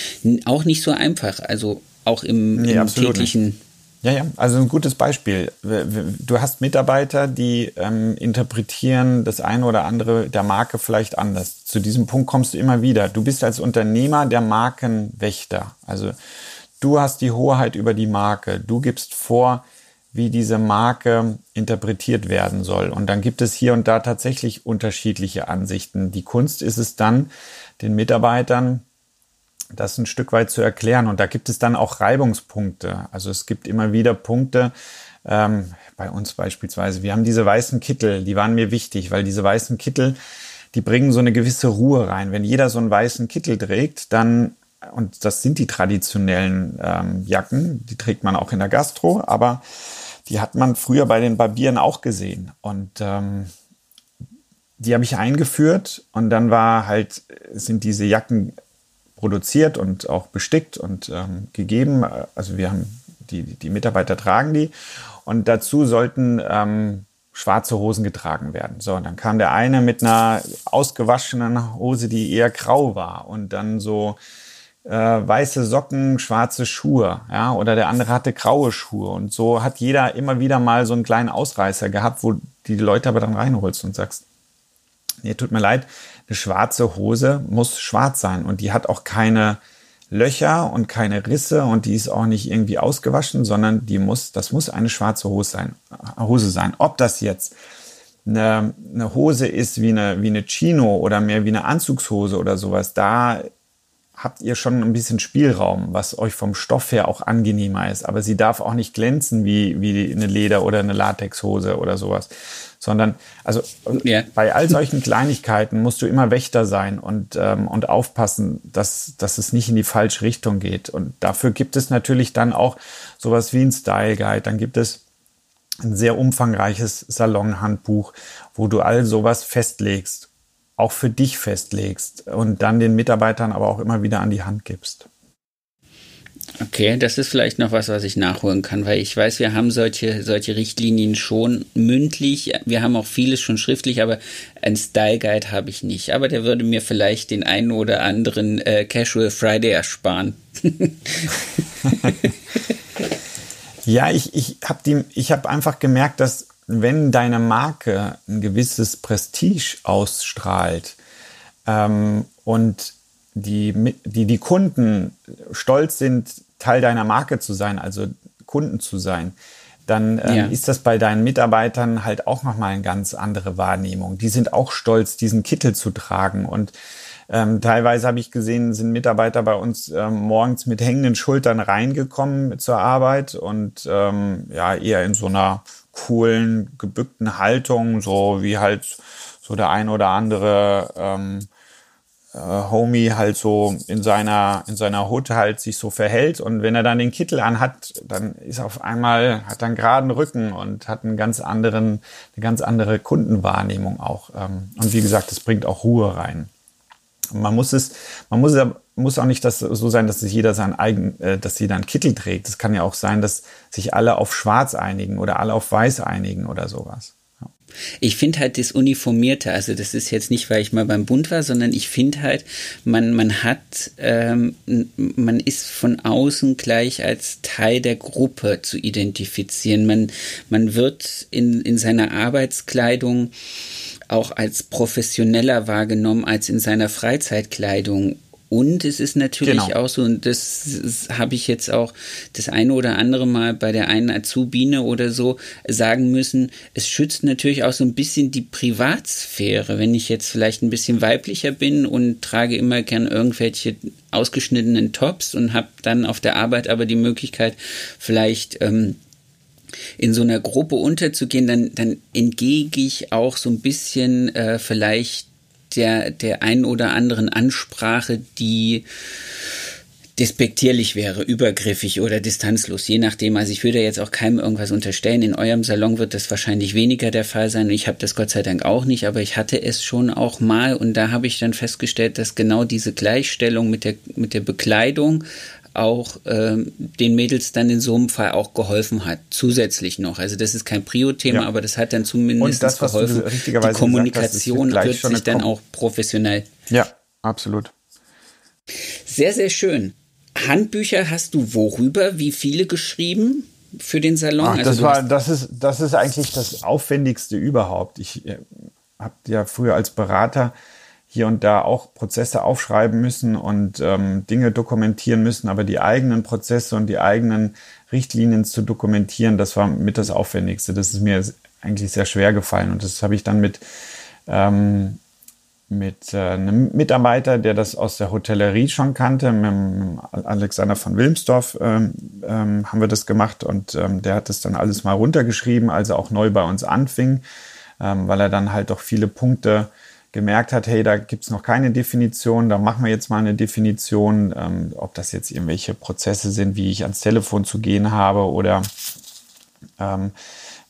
auch 0.45 0.65
nicht 0.65 0.83
so 0.83 0.91
einfach. 0.91 1.39
Also 1.39 1.81
auch 2.05 2.23
im, 2.23 2.61
nee, 2.61 2.73
im 2.73 2.87
täglichen. 2.87 3.45
Nicht. 3.45 3.57
Ja, 4.03 4.11
ja, 4.11 4.27
also 4.35 4.57
ein 4.57 4.67
gutes 4.67 4.93
Beispiel. 4.93 5.51
Du 5.63 6.39
hast 6.39 6.61
Mitarbeiter, 6.61 7.27
die 7.27 7.73
ähm, 7.75 8.15
interpretieren 8.17 9.23
das 9.23 9.41
eine 9.41 9.65
oder 9.65 9.85
andere 9.85 10.29
der 10.29 10.43
Marke 10.43 10.77
vielleicht 10.77 11.17
anders. 11.17 11.65
Zu 11.65 11.79
diesem 11.79 12.05
Punkt 12.05 12.27
kommst 12.27 12.53
du 12.53 12.59
immer 12.59 12.81
wieder. 12.83 13.09
Du 13.09 13.23
bist 13.23 13.43
als 13.43 13.59
Unternehmer 13.59 14.27
der 14.27 14.41
Markenwächter. 14.41 15.75
Also 15.85 16.11
du 16.79 16.99
hast 16.99 17.21
die 17.21 17.31
Hoheit 17.31 17.75
über 17.75 17.95
die 17.95 18.07
Marke. 18.07 18.59
Du 18.59 18.81
gibst 18.81 19.15
vor, 19.15 19.65
wie 20.17 20.29
diese 20.29 20.57
Marke 20.57 21.37
interpretiert 21.53 22.27
werden 22.27 22.63
soll. 22.63 22.89
Und 22.89 23.07
dann 23.07 23.21
gibt 23.21 23.41
es 23.41 23.53
hier 23.53 23.73
und 23.73 23.87
da 23.87 23.99
tatsächlich 23.99 24.65
unterschiedliche 24.65 25.47
Ansichten. 25.47 26.11
Die 26.11 26.23
Kunst 26.23 26.61
ist 26.61 26.77
es 26.77 26.95
dann, 26.95 27.31
den 27.81 27.95
Mitarbeitern 27.95 28.81
das 29.69 29.97
ein 29.97 30.05
Stück 30.05 30.31
weit 30.31 30.49
zu 30.49 30.61
erklären. 30.61 31.07
Und 31.07 31.19
da 31.19 31.27
gibt 31.27 31.49
es 31.49 31.59
dann 31.59 31.75
auch 31.75 31.99
Reibungspunkte. 31.99 33.07
Also 33.11 33.29
es 33.29 33.45
gibt 33.45 33.67
immer 33.67 33.91
wieder 33.91 34.13
Punkte, 34.13 34.71
ähm, 35.25 35.73
bei 35.97 36.09
uns 36.09 36.33
beispielsweise. 36.33 37.03
Wir 37.03 37.11
haben 37.11 37.23
diese 37.23 37.45
weißen 37.45 37.79
Kittel, 37.79 38.23
die 38.23 38.35
waren 38.35 38.55
mir 38.55 38.71
wichtig, 38.71 39.11
weil 39.11 39.23
diese 39.23 39.43
weißen 39.43 39.77
Kittel, 39.77 40.15
die 40.75 40.81
bringen 40.81 41.11
so 41.11 41.19
eine 41.19 41.31
gewisse 41.31 41.67
Ruhe 41.67 42.07
rein. 42.07 42.31
Wenn 42.31 42.43
jeder 42.43 42.69
so 42.69 42.79
einen 42.79 42.89
weißen 42.89 43.27
Kittel 43.27 43.57
trägt, 43.57 44.13
dann, 44.13 44.55
und 44.91 45.25
das 45.25 45.41
sind 45.41 45.59
die 45.59 45.67
traditionellen 45.67 46.79
ähm, 46.81 47.23
Jacken, 47.25 47.85
die 47.85 47.97
trägt 47.97 48.23
man 48.23 48.35
auch 48.35 48.51
in 48.51 48.59
der 48.59 48.69
Gastro, 48.69 49.23
aber 49.25 49.61
die 50.29 50.39
hat 50.39 50.55
man 50.55 50.75
früher 50.75 51.05
bei 51.05 51.19
den 51.19 51.37
Barbieren 51.37 51.77
auch 51.77 52.01
gesehen. 52.01 52.51
Und 52.61 52.91
ähm, 52.99 53.47
die 54.77 54.93
habe 54.93 55.03
ich 55.03 55.17
eingeführt 55.17 56.03
und 56.11 56.29
dann 56.29 56.51
war 56.51 56.87
halt, 56.87 57.23
sind 57.51 57.83
diese 57.83 58.05
Jacken 58.05 58.53
produziert 59.15 59.77
und 59.77 60.09
auch 60.09 60.27
bestickt 60.27 60.77
und 60.77 61.09
ähm, 61.09 61.47
gegeben. 61.53 62.05
Also 62.35 62.57
wir 62.57 62.71
haben 62.71 63.01
die, 63.31 63.43
die 63.43 63.69
Mitarbeiter 63.69 64.15
tragen 64.15 64.53
die 64.53 64.71
und 65.25 65.47
dazu 65.47 65.85
sollten 65.85 66.41
ähm, 66.47 67.05
schwarze 67.33 67.77
Hosen 67.77 68.03
getragen 68.03 68.53
werden. 68.53 68.79
So, 68.79 68.95
und 68.95 69.05
dann 69.05 69.15
kam 69.15 69.37
der 69.37 69.51
eine 69.51 69.81
mit 69.81 70.01
einer 70.01 70.41
ausgewaschenen 70.65 71.75
Hose, 71.75 72.07
die 72.07 72.31
eher 72.31 72.49
grau 72.49 72.95
war 72.95 73.27
und 73.27 73.53
dann 73.53 73.79
so 73.79 74.15
äh, 74.87 75.27
weiße 75.27 75.65
Socken, 75.65 76.17
schwarze 76.17 76.65
Schuhe, 76.65 77.21
ja, 77.29 77.51
oder 77.51 77.75
der 77.75 77.89
andere 77.89 78.09
hatte 78.09 78.31
graue 78.33 78.71
Schuhe. 78.71 79.09
Und 79.09 79.33
so 79.33 79.61
hat 79.61 79.79
jeder 79.79 80.15
immer 80.15 80.39
wieder 80.39 80.59
mal 80.59 80.85
so 80.85 80.93
einen 80.93 81.03
kleinen 81.03 81.29
Ausreißer 81.29 81.89
gehabt, 81.89 82.23
wo 82.23 82.35
die 82.67 82.77
Leute 82.77 83.09
aber 83.09 83.19
dann 83.19 83.35
reinholst 83.35 83.83
und 83.83 83.95
sagst, 83.95 84.23
nee, 85.23 85.33
tut 85.33 85.51
mir 85.51 85.59
leid, 85.59 85.87
eine 86.27 86.35
schwarze 86.35 86.95
Hose 86.95 87.43
muss 87.49 87.79
schwarz 87.79 88.21
sein 88.21 88.45
und 88.45 88.61
die 88.61 88.71
hat 88.71 88.87
auch 88.87 89.03
keine 89.03 89.57
Löcher 90.09 90.71
und 90.71 90.87
keine 90.87 91.25
Risse 91.27 91.65
und 91.65 91.85
die 91.85 91.95
ist 91.95 92.07
auch 92.07 92.25
nicht 92.25 92.49
irgendwie 92.49 92.79
ausgewaschen, 92.79 93.43
sondern 93.43 93.85
die 93.85 93.99
muss, 93.99 94.31
das 94.31 94.53
muss 94.53 94.69
eine 94.69 94.89
schwarze 94.89 95.27
Hose 95.27 95.51
sein. 95.51 95.75
Hose 96.17 96.49
sein. 96.49 96.75
Ob 96.77 96.97
das 96.97 97.19
jetzt 97.19 97.55
eine, 98.25 98.73
eine 98.93 99.13
Hose 99.13 99.47
ist 99.47 99.81
wie 99.81 99.89
eine, 99.89 100.21
wie 100.21 100.27
eine 100.27 100.43
Chino 100.43 100.95
oder 100.97 101.19
mehr 101.19 101.43
wie 101.43 101.49
eine 101.49 101.65
Anzugshose 101.65 102.37
oder 102.37 102.57
sowas, 102.57 102.93
da 102.93 103.41
habt 104.17 104.41
ihr 104.41 104.55
schon 104.55 104.81
ein 104.81 104.93
bisschen 104.93 105.19
Spielraum, 105.19 105.89
was 105.91 106.17
euch 106.17 106.33
vom 106.33 106.55
Stoff 106.55 106.91
her 106.91 107.07
auch 107.07 107.21
angenehmer 107.21 107.91
ist. 107.91 108.03
Aber 108.03 108.23
sie 108.23 108.35
darf 108.35 108.61
auch 108.61 108.73
nicht 108.73 108.95
glänzen 108.95 109.45
wie, 109.45 109.79
wie 109.79 110.11
eine 110.11 110.25
Leder- 110.25 110.63
oder 110.63 110.79
eine 110.79 110.93
Latexhose 110.93 111.77
oder 111.77 111.99
sowas. 111.99 112.27
Sondern, 112.79 113.13
also 113.43 113.61
yeah. 114.03 114.23
bei 114.33 114.55
all 114.55 114.69
solchen 114.69 115.03
Kleinigkeiten 115.03 115.83
musst 115.83 116.01
du 116.01 116.07
immer 116.07 116.31
Wächter 116.31 116.65
sein 116.65 116.97
und, 116.97 117.35
ähm, 117.35 117.67
und 117.67 117.89
aufpassen, 117.89 118.59
dass, 118.63 119.13
dass 119.19 119.37
es 119.37 119.53
nicht 119.53 119.69
in 119.69 119.75
die 119.75 119.83
falsche 119.83 120.23
Richtung 120.23 120.59
geht. 120.59 120.89
Und 120.89 121.13
dafür 121.19 121.51
gibt 121.51 121.75
es 121.75 121.91
natürlich 121.91 122.33
dann 122.33 122.53
auch 122.53 122.77
sowas 123.19 123.53
wie 123.53 123.61
ein 123.61 123.71
Style 123.71 124.15
Guide. 124.15 124.41
Dann 124.41 124.57
gibt 124.57 124.77
es 124.77 125.05
ein 125.83 125.95
sehr 125.95 126.17
umfangreiches 126.17 127.05
Salonhandbuch, 127.07 128.13
wo 128.55 128.67
du 128.67 128.81
all 128.81 129.05
sowas 129.05 129.43
festlegst 129.43 130.29
auch 130.77 130.91
für 130.91 131.09
dich 131.09 131.37
festlegst 131.37 132.27
und 132.27 132.61
dann 132.61 132.79
den 132.79 132.95
Mitarbeitern 132.95 133.51
aber 133.51 133.67
auch 133.67 133.79
immer 133.79 134.03
wieder 134.03 134.21
an 134.21 134.29
die 134.29 134.43
Hand 134.43 134.63
gibst. 134.63 135.09
Okay, 136.59 136.97
das 136.97 137.17
ist 137.17 137.27
vielleicht 137.27 137.59
noch 137.59 137.71
was, 137.71 137.89
was 137.89 138.03
ich 138.03 138.15
nachholen 138.15 138.61
kann, 138.61 138.85
weil 138.85 138.99
ich 138.99 139.15
weiß, 139.15 139.39
wir 139.39 139.53
haben 139.53 139.69
solche, 139.69 140.23
solche 140.23 140.55
Richtlinien 140.55 141.15
schon 141.15 141.65
mündlich. 141.75 142.53
Wir 142.65 142.81
haben 142.81 142.95
auch 142.95 143.05
vieles 143.05 143.41
schon 143.41 143.57
schriftlich, 143.57 144.01
aber 144.01 144.17
ein 144.61 144.75
Style 144.75 145.19
Guide 145.19 145.51
habe 145.51 145.69
ich 145.69 145.83
nicht. 145.83 146.13
Aber 146.13 146.27
der 146.27 146.43
würde 146.43 146.63
mir 146.63 146.81
vielleicht 146.81 147.29
den 147.31 147.43
einen 147.43 147.71
oder 147.71 148.01
anderen 148.01 148.59
äh, 148.59 148.85
Casual 148.85 149.29
Friday 149.29 149.71
ersparen. 149.71 150.35
ja, 153.85 154.09
ich, 154.09 154.33
ich 154.33 154.57
habe 154.63 155.05
hab 155.15 155.45
einfach 155.45 155.77
gemerkt, 155.79 156.19
dass 156.19 156.47
wenn 156.67 157.11
deine 157.11 157.39
Marke 157.39 158.17
ein 158.27 158.41
gewisses 158.41 158.97
Prestige 158.97 159.77
ausstrahlt 159.83 160.97
ähm, 161.65 162.25
und 162.43 162.93
die, 163.33 163.93
die, 164.05 164.25
die 164.25 164.37
Kunden 164.37 165.15
stolz 165.51 165.97
sind, 165.97 166.29
Teil 166.59 166.81
deiner 166.81 167.03
Marke 167.03 167.39
zu 167.39 167.53
sein, 167.53 167.79
also 167.79 168.07
Kunden 168.45 168.79
zu 168.79 168.97
sein, 168.97 169.33
dann 169.85 170.19
ähm, 170.23 170.35
ja. 170.35 170.45
ist 170.47 170.67
das 170.67 170.79
bei 170.79 170.97
deinen 170.97 171.23
Mitarbeitern 171.23 172.03
halt 172.03 172.27
auch 172.27 172.43
nochmal 172.43 172.73
eine 172.73 172.81
ganz 172.81 173.13
andere 173.13 173.57
Wahrnehmung. 173.57 174.17
Die 174.17 174.29
sind 174.29 174.53
auch 174.53 174.71
stolz, 174.71 175.15
diesen 175.15 175.43
Kittel 175.43 175.73
zu 175.73 175.91
tragen. 175.91 176.45
Und 176.45 176.73
ähm, 177.29 177.61
teilweise 177.61 178.07
habe 178.07 178.19
ich 178.19 178.31
gesehen, 178.31 178.73
sind 178.73 178.91
Mitarbeiter 178.91 179.43
bei 179.43 179.53
uns 179.53 179.89
ähm, 179.89 180.15
morgens 180.15 180.65
mit 180.65 180.81
hängenden 180.81 181.15
Schultern 181.15 181.59
reingekommen 181.59 182.59
zur 182.59 182.77
Arbeit 182.79 183.35
und 183.35 183.87
ähm, 183.89 184.47
ja, 184.49 184.75
eher 184.75 185.05
in 185.05 185.13
so 185.13 185.27
einer 185.27 185.63
coolen, 185.97 186.75
gebückten 186.77 187.37
Haltung, 187.37 188.01
so 188.01 188.41
wie 188.41 188.57
halt 188.57 188.97
so 189.41 189.55
der 189.55 189.69
ein 189.69 189.89
oder 189.89 190.07
andere 190.09 190.93
ähm, 190.95 191.39
äh, 192.33 192.39
Homie 192.39 193.13
halt 193.13 193.37
so 193.37 193.75
in 193.87 194.03
seiner, 194.03 194.63
in 194.67 194.75
seiner 194.75 195.09
Hut 195.09 195.29
halt 195.29 195.59
sich 195.59 195.77
so 195.77 195.89
verhält. 195.89 196.39
Und 196.39 196.61
wenn 196.61 196.75
er 196.75 196.83
dann 196.83 196.99
den 196.99 197.11
Kittel 197.11 197.39
anhat, 197.39 197.93
dann 198.05 198.35
ist 198.35 198.59
auf 198.59 198.81
einmal, 198.81 199.45
hat 199.47 199.63
einen 199.63 199.75
geraden 199.75 200.11
Rücken 200.11 200.51
und 200.51 200.87
hat 200.87 201.03
einen 201.03 201.17
ganz 201.17 201.39
anderen, 201.39 202.01
eine 202.35 202.41
ganz 202.41 202.61
andere 202.61 202.99
Kundenwahrnehmung 202.99 203.99
auch. 203.99 204.29
Ähm, 204.35 204.71
und 204.77 204.93
wie 204.93 205.01
gesagt, 205.01 205.31
es 205.31 205.39
bringt 205.39 205.65
auch 205.65 205.83
Ruhe 205.83 206.15
rein. 206.15 206.49
Man 207.33 207.55
muss 207.55 207.73
es, 207.73 207.93
man 208.29 208.39
muss, 208.39 208.53
muss 208.97 209.19
auch 209.19 209.25
nicht 209.25 209.45
das 209.45 209.59
so 209.59 209.89
sein, 209.89 210.07
dass 210.07 210.19
sich 210.19 210.33
jeder 210.33 210.53
sein 210.53 210.77
eigen, 210.77 211.19
äh, 211.19 211.37
dass 211.37 211.59
jeder 211.59 211.75
einen 211.75 211.85
Kittel 211.85 212.15
trägt. 212.15 212.49
Es 212.49 212.57
kann 212.57 212.73
ja 212.73 212.83
auch 212.83 212.93
sein, 212.93 213.21
dass 213.21 213.43
sich 213.69 213.93
alle 213.93 214.17
auf 214.17 214.35
Schwarz 214.35 214.75
einigen 214.75 215.19
oder 215.19 215.39
alle 215.39 215.53
auf 215.53 215.71
Weiß 215.71 216.01
einigen 216.01 216.47
oder 216.47 216.67
sowas. 216.67 217.13
Ich 217.99 218.15
finde 218.15 218.39
halt 218.39 218.57
das 218.57 218.71
Uniformierte, 218.71 219.51
also 219.51 219.75
das 219.75 219.93
ist 219.93 220.09
jetzt 220.09 220.31
nicht, 220.31 220.49
weil 220.49 220.61
ich 220.61 220.73
mal 220.73 220.85
beim 220.85 221.05
Bund 221.05 221.29
war, 221.29 221.43
sondern 221.43 221.73
ich 221.73 221.89
finde 221.89 222.21
halt, 222.21 222.45
man, 222.85 223.13
man 223.13 223.43
hat, 223.43 223.91
ähm, 223.97 224.55
man 224.95 225.39
ist 225.39 225.67
von 225.67 225.99
außen 225.99 226.57
gleich 226.57 227.03
als 227.03 227.39
Teil 227.43 227.81
der 227.81 227.97
Gruppe 227.97 228.61
zu 228.63 228.77
identifizieren. 228.77 229.85
Man, 229.85 230.11
man 230.49 230.73
wird 230.73 231.27
in, 231.29 231.61
in 231.61 231.77
seiner 231.77 232.11
Arbeitskleidung 232.11 233.31
auch 234.07 234.31
als 234.31 234.63
professioneller 234.63 235.67
wahrgenommen 235.67 236.23
als 236.25 236.49
in 236.49 236.59
seiner 236.59 236.89
Freizeitkleidung. 236.89 238.15
Und 238.49 238.85
es 238.85 238.99
ist 239.01 239.17
natürlich 239.17 239.65
genau. 239.65 239.81
auch 239.81 239.89
so, 239.89 240.03
und 240.03 240.25
das, 240.25 241.07
habe 241.09 241.35
ich 241.35 241.47
jetzt 241.47 241.69
auch 241.71 241.93
das 242.33 242.47
eine 242.47 242.73
oder 242.73 242.97
andere 242.97 243.27
Mal 243.27 243.53
bei 243.53 243.73
der 243.73 243.89
einen 243.89 244.09
Azubine 244.09 244.83
oder 244.83 245.11
so 245.11 245.37
sagen 245.67 246.11
müssen, 246.11 246.51
es 246.73 246.87
schützt 246.87 247.23
natürlich 247.23 247.63
auch 247.63 247.73
so 247.73 247.83
ein 247.83 247.93
bisschen 247.93 248.31
die 248.31 248.41
Privatsphäre. 248.41 249.79
Wenn 249.79 249.93
ich 249.93 250.07
jetzt 250.07 250.29
vielleicht 250.29 250.61
ein 250.61 250.69
bisschen 250.69 251.01
weiblicher 251.01 251.51
bin 251.51 251.85
und 251.85 252.21
trage 252.21 252.55
immer 252.55 252.83
gern 252.83 253.07
irgendwelche 253.07 253.75
ausgeschnittenen 254.11 254.93
Tops 254.93 255.35
und 255.35 255.51
habe 255.51 255.67
dann 255.81 256.05
auf 256.05 256.21
der 256.21 256.37
Arbeit 256.37 256.69
aber 256.69 256.85
die 256.85 256.95
Möglichkeit, 256.95 257.55
vielleicht 257.99 258.61
ähm, 258.61 258.95
in 259.97 260.13
so 260.13 260.21
einer 260.21 260.39
Gruppe 260.39 260.75
unterzugehen, 260.75 261.47
dann, 261.47 261.75
dann 261.75 261.97
entgehe 262.13 262.69
ich 262.75 263.11
auch 263.11 263.35
so 263.35 263.49
ein 263.49 263.59
bisschen 263.59 264.33
äh, 264.35 264.57
vielleicht 264.59 265.27
der, 265.77 266.11
der 266.11 266.43
ein 266.43 266.65
oder 266.65 266.91
anderen 266.91 267.29
Ansprache, 267.29 268.19
die 268.37 268.83
despektierlich 270.19 270.95
wäre, 270.95 271.21
übergriffig 271.21 272.01
oder 272.01 272.19
distanzlos, 272.19 272.87
je 272.87 272.97
nachdem. 272.97 273.37
Also 273.37 273.51
ich 273.51 273.63
würde 273.63 273.79
jetzt 273.79 273.99
auch 273.99 274.09
keinem 274.09 274.39
irgendwas 274.39 274.71
unterstellen. 274.71 275.21
In 275.21 275.35
eurem 275.35 275.63
Salon 275.63 275.99
wird 275.99 276.15
das 276.15 276.29
wahrscheinlich 276.31 276.73
weniger 276.73 277.11
der 277.11 277.23
Fall 277.23 277.51
sein. 277.51 277.69
Ich 277.69 277.87
habe 277.87 277.99
das 277.99 278.15
Gott 278.15 278.31
sei 278.31 278.41
Dank 278.41 278.65
auch 278.65 278.85
nicht, 278.85 279.05
aber 279.05 279.21
ich 279.21 279.37
hatte 279.37 279.61
es 279.61 279.83
schon 279.83 280.09
auch 280.09 280.39
mal 280.39 280.73
und 280.73 280.95
da 280.95 281.11
habe 281.11 281.27
ich 281.27 281.37
dann 281.37 281.53
festgestellt, 281.53 282.17
dass 282.17 282.33
genau 282.33 282.63
diese 282.63 282.93
Gleichstellung 282.93 283.69
mit 283.69 283.83
der, 283.83 283.93
mit 284.15 284.33
der 284.33 284.39
Bekleidung 284.39 285.23
auch 285.77 286.17
ähm, 286.25 286.71
den 286.77 287.15
Mädels 287.15 287.51
dann 287.51 287.69
in 287.69 287.79
so 287.79 287.95
einem 287.95 288.09
Fall 288.09 288.31
auch 288.31 288.53
geholfen 288.53 289.05
hat, 289.05 289.19
zusätzlich 289.29 289.99
noch. 289.99 290.19
Also 290.19 290.35
das 290.35 290.55
ist 290.55 290.65
kein 290.65 290.83
Prio-Thema, 290.83 291.41
ja. 291.41 291.47
aber 291.47 291.61
das 291.61 291.77
hat 291.77 291.93
dann 291.93 292.05
zumindest 292.05 292.63
das, 292.63 292.79
geholfen. 292.79 293.23
Die 293.45 293.51
Kommunikation 293.73 294.75
hast, 294.75 294.85
wird 294.85 295.13
sich 295.15 295.23
dann 295.23 295.41
auch 295.41 295.61
professionell. 295.71 296.43
Ja, 296.69 296.87
absolut. 297.21 297.71
Sehr, 299.05 299.33
sehr 299.33 299.49
schön. 299.49 299.93
Handbücher 300.47 301.09
hast 301.09 301.33
du 301.33 301.53
worüber? 301.53 302.17
Wie 302.17 302.31
viele 302.31 302.65
geschrieben? 302.65 303.43
für 303.79 304.01
den 304.01 304.17
Salon? 304.17 304.47
Ach, 304.47 304.57
also 304.57 304.69
das, 304.69 304.81
war, 304.81 305.03
das, 305.03 305.29
ist, 305.29 305.49
das 305.51 305.81
ist 305.81 305.93
eigentlich 305.93 306.31
das 306.31 306.63
Aufwendigste 306.63 307.37
überhaupt. 307.37 307.99
Ich 307.99 308.25
äh, 308.25 308.39
habe 308.99 309.15
ja 309.27 309.45
früher 309.45 309.75
als 309.75 309.89
Berater 309.89 310.53
hier 311.17 311.27
und 311.27 311.43
da 311.43 311.61
auch 311.61 311.95
Prozesse 311.95 312.43
aufschreiben 312.43 313.01
müssen 313.01 313.35
und 313.35 313.79
ähm, 313.79 314.27
Dinge 314.27 314.51
dokumentieren 314.51 315.23
müssen, 315.23 315.49
aber 315.49 315.63
die 315.63 315.79
eigenen 315.79 316.21
Prozesse 316.21 316.75
und 316.75 316.85
die 316.85 316.99
eigenen 316.99 317.55
Richtlinien 317.91 318.45
zu 318.45 318.61
dokumentieren, 318.61 319.39
das 319.39 319.57
war 319.57 319.65
mit 319.65 319.97
das 319.97 320.11
Aufwendigste. 320.11 320.75
Das 320.75 320.93
ist 320.93 321.01
mir 321.01 321.23
eigentlich 321.61 321.91
sehr 321.91 322.05
schwer 322.05 322.33
gefallen 322.33 322.71
und 322.71 322.83
das 322.83 323.01
habe 323.01 323.15
ich 323.15 323.23
dann 323.23 323.41
mit 323.41 323.59
ähm, 324.27 324.99
mit 325.69 326.13
äh, 326.13 326.29
einem 326.29 326.69
Mitarbeiter, 326.73 327.39
der 327.39 327.55
das 327.55 327.75
aus 327.75 327.97
der 327.97 328.11
Hotellerie 328.11 328.69
schon 328.69 328.93
kannte, 328.93 329.31
mit, 329.31 329.99
Alexander 330.11 330.75
von 330.75 330.95
Wilmsdorf, 330.95 331.57
ähm, 331.59 331.93
ähm, 332.23 332.71
haben 332.71 332.79
wir 332.79 332.87
das 332.87 333.05
gemacht 333.05 333.43
und 333.43 333.75
ähm, 333.75 334.01
der 334.01 334.15
hat 334.15 334.29
das 334.29 334.39
dann 334.39 334.55
alles 334.55 334.83
mal 334.83 334.93
runtergeschrieben, 334.93 335.69
als 335.69 335.89
er 335.89 335.97
auch 335.97 336.11
neu 336.11 336.29
bei 336.29 336.43
uns 336.43 336.63
anfing, 336.63 337.21
ähm, 337.81 338.07
weil 338.07 338.21
er 338.21 338.29
dann 338.29 338.53
halt 338.53 338.69
doch 338.69 338.79
viele 338.79 339.07
Punkte 339.07 339.67
gemerkt 340.11 340.53
hat, 340.53 340.67
hey, 340.67 340.83
da 340.83 340.97
gibt's 340.97 341.29
noch 341.29 341.43
keine 341.43 341.71
Definition, 341.71 342.49
da 342.49 342.57
machen 342.57 342.83
wir 342.83 342.91
jetzt 342.91 343.09
mal 343.09 343.19
eine 343.19 343.33
Definition, 343.33 344.33
ähm, 344.35 344.73
ob 344.75 344.93
das 344.93 345.11
jetzt 345.11 345.31
irgendwelche 345.31 345.73
Prozesse 345.73 346.31
sind, 346.31 346.55
wie 346.55 346.71
ich 346.71 346.83
ans 346.83 347.01
Telefon 347.01 347.45
zu 347.45 347.59
gehen 347.59 347.91
habe 347.91 348.25
oder 348.25 348.61
ähm, 349.79 350.11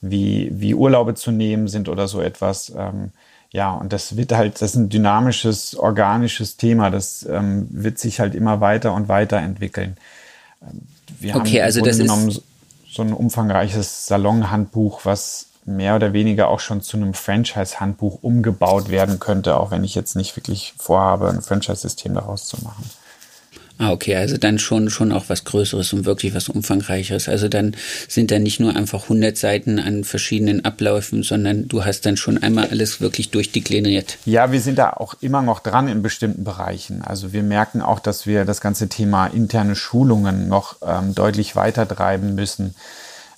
wie, 0.02 0.52
wie 0.54 0.74
Urlaube 0.74 1.16
zu 1.16 1.32
nehmen 1.32 1.68
sind 1.68 1.90
oder 1.90 2.08
so 2.08 2.22
etwas. 2.22 2.72
Ähm, 2.76 3.12
ja, 3.52 3.72
und 3.74 3.94
das 3.94 4.18
wird 4.18 4.34
halt, 4.34 4.56
das 4.56 4.72
ist 4.72 4.76
ein 4.76 4.90
dynamisches, 4.90 5.76
organisches 5.76 6.58
Thema, 6.58 6.90
das 6.90 7.26
ähm, 7.30 7.68
wird 7.72 8.00
sich 8.00 8.20
halt 8.20 8.36
immer 8.36 8.60
weiter 8.60 8.94
und 8.94 9.08
weiter 9.08 9.38
entwickeln. 9.38 9.98
Ähm, 10.62 10.82
wir 11.20 11.36
okay, 11.36 11.60
haben 11.60 11.66
also 11.66 11.82
das 11.82 12.00
ist 12.00 12.42
so 12.90 13.02
ein 13.02 13.14
umfangreiches 13.14 14.08
Salonhandbuch, 14.08 15.06
was 15.06 15.48
mehr 15.68 15.96
oder 15.96 16.14
weniger 16.14 16.48
auch 16.48 16.60
schon 16.60 16.82
zu 16.82 16.98
einem 16.98 17.14
Franchise-Handbuch 17.14 18.24
umgebaut 18.24 18.90
werden 18.90 19.20
könnte, 19.20 19.58
auch 19.58 19.72
wenn 19.72 19.84
ich 19.84 19.96
jetzt 19.96 20.16
nicht 20.16 20.36
wirklich 20.36 20.74
vorhabe, 20.78 21.30
ein 21.30 21.42
Franchise-System 21.42 22.14
daraus 22.14 22.48
zu 22.48 22.58
machen. 22.64 22.90
Ah, 23.80 23.92
okay, 23.92 24.16
also 24.16 24.38
dann 24.38 24.58
schon, 24.58 24.90
schon 24.90 25.12
auch 25.12 25.26
was 25.28 25.44
Größeres 25.44 25.94
und 25.94 26.06
wirklich 26.06 26.34
was 26.34 26.50
Umfangreicheres. 26.50 27.30
Also 27.30 27.48
dann 27.48 27.76
sind 28.08 28.32
da 28.32 28.40
nicht 28.40 28.60
nur 28.60 28.76
einfach 28.76 29.04
100 29.04 29.38
Seiten 29.38 29.78
an 29.78 30.04
verschiedenen 30.04 30.66
Abläufen, 30.66 31.22
sondern 31.22 31.68
du 31.68 31.86
hast 31.86 32.08
dann 32.08 32.18
schon 32.18 32.42
einmal 32.42 32.70
alles 32.72 33.02
wirklich 33.02 33.30
durchdekliniert. 33.30 34.18
Ja, 34.26 34.52
wir 34.52 34.62
sind 34.62 34.80
da 34.80 34.94
auch 34.94 35.16
immer 35.22 35.44
noch 35.44 35.60
dran 35.60 35.88
in 35.88 36.02
bestimmten 36.02 36.44
Bereichen. 36.44 37.04
Also 37.04 37.34
wir 37.34 37.44
merken 37.44 37.84
auch, 37.84 38.00
dass 38.00 38.26
wir 38.26 38.46
das 38.46 38.62
ganze 38.62 38.90
Thema 38.90 39.28
interne 39.28 39.76
Schulungen 39.76 40.48
noch 40.48 40.78
ähm, 40.82 41.14
deutlich 41.14 41.56
weiter 41.56 41.88
treiben 41.88 42.34
müssen. 42.34 42.74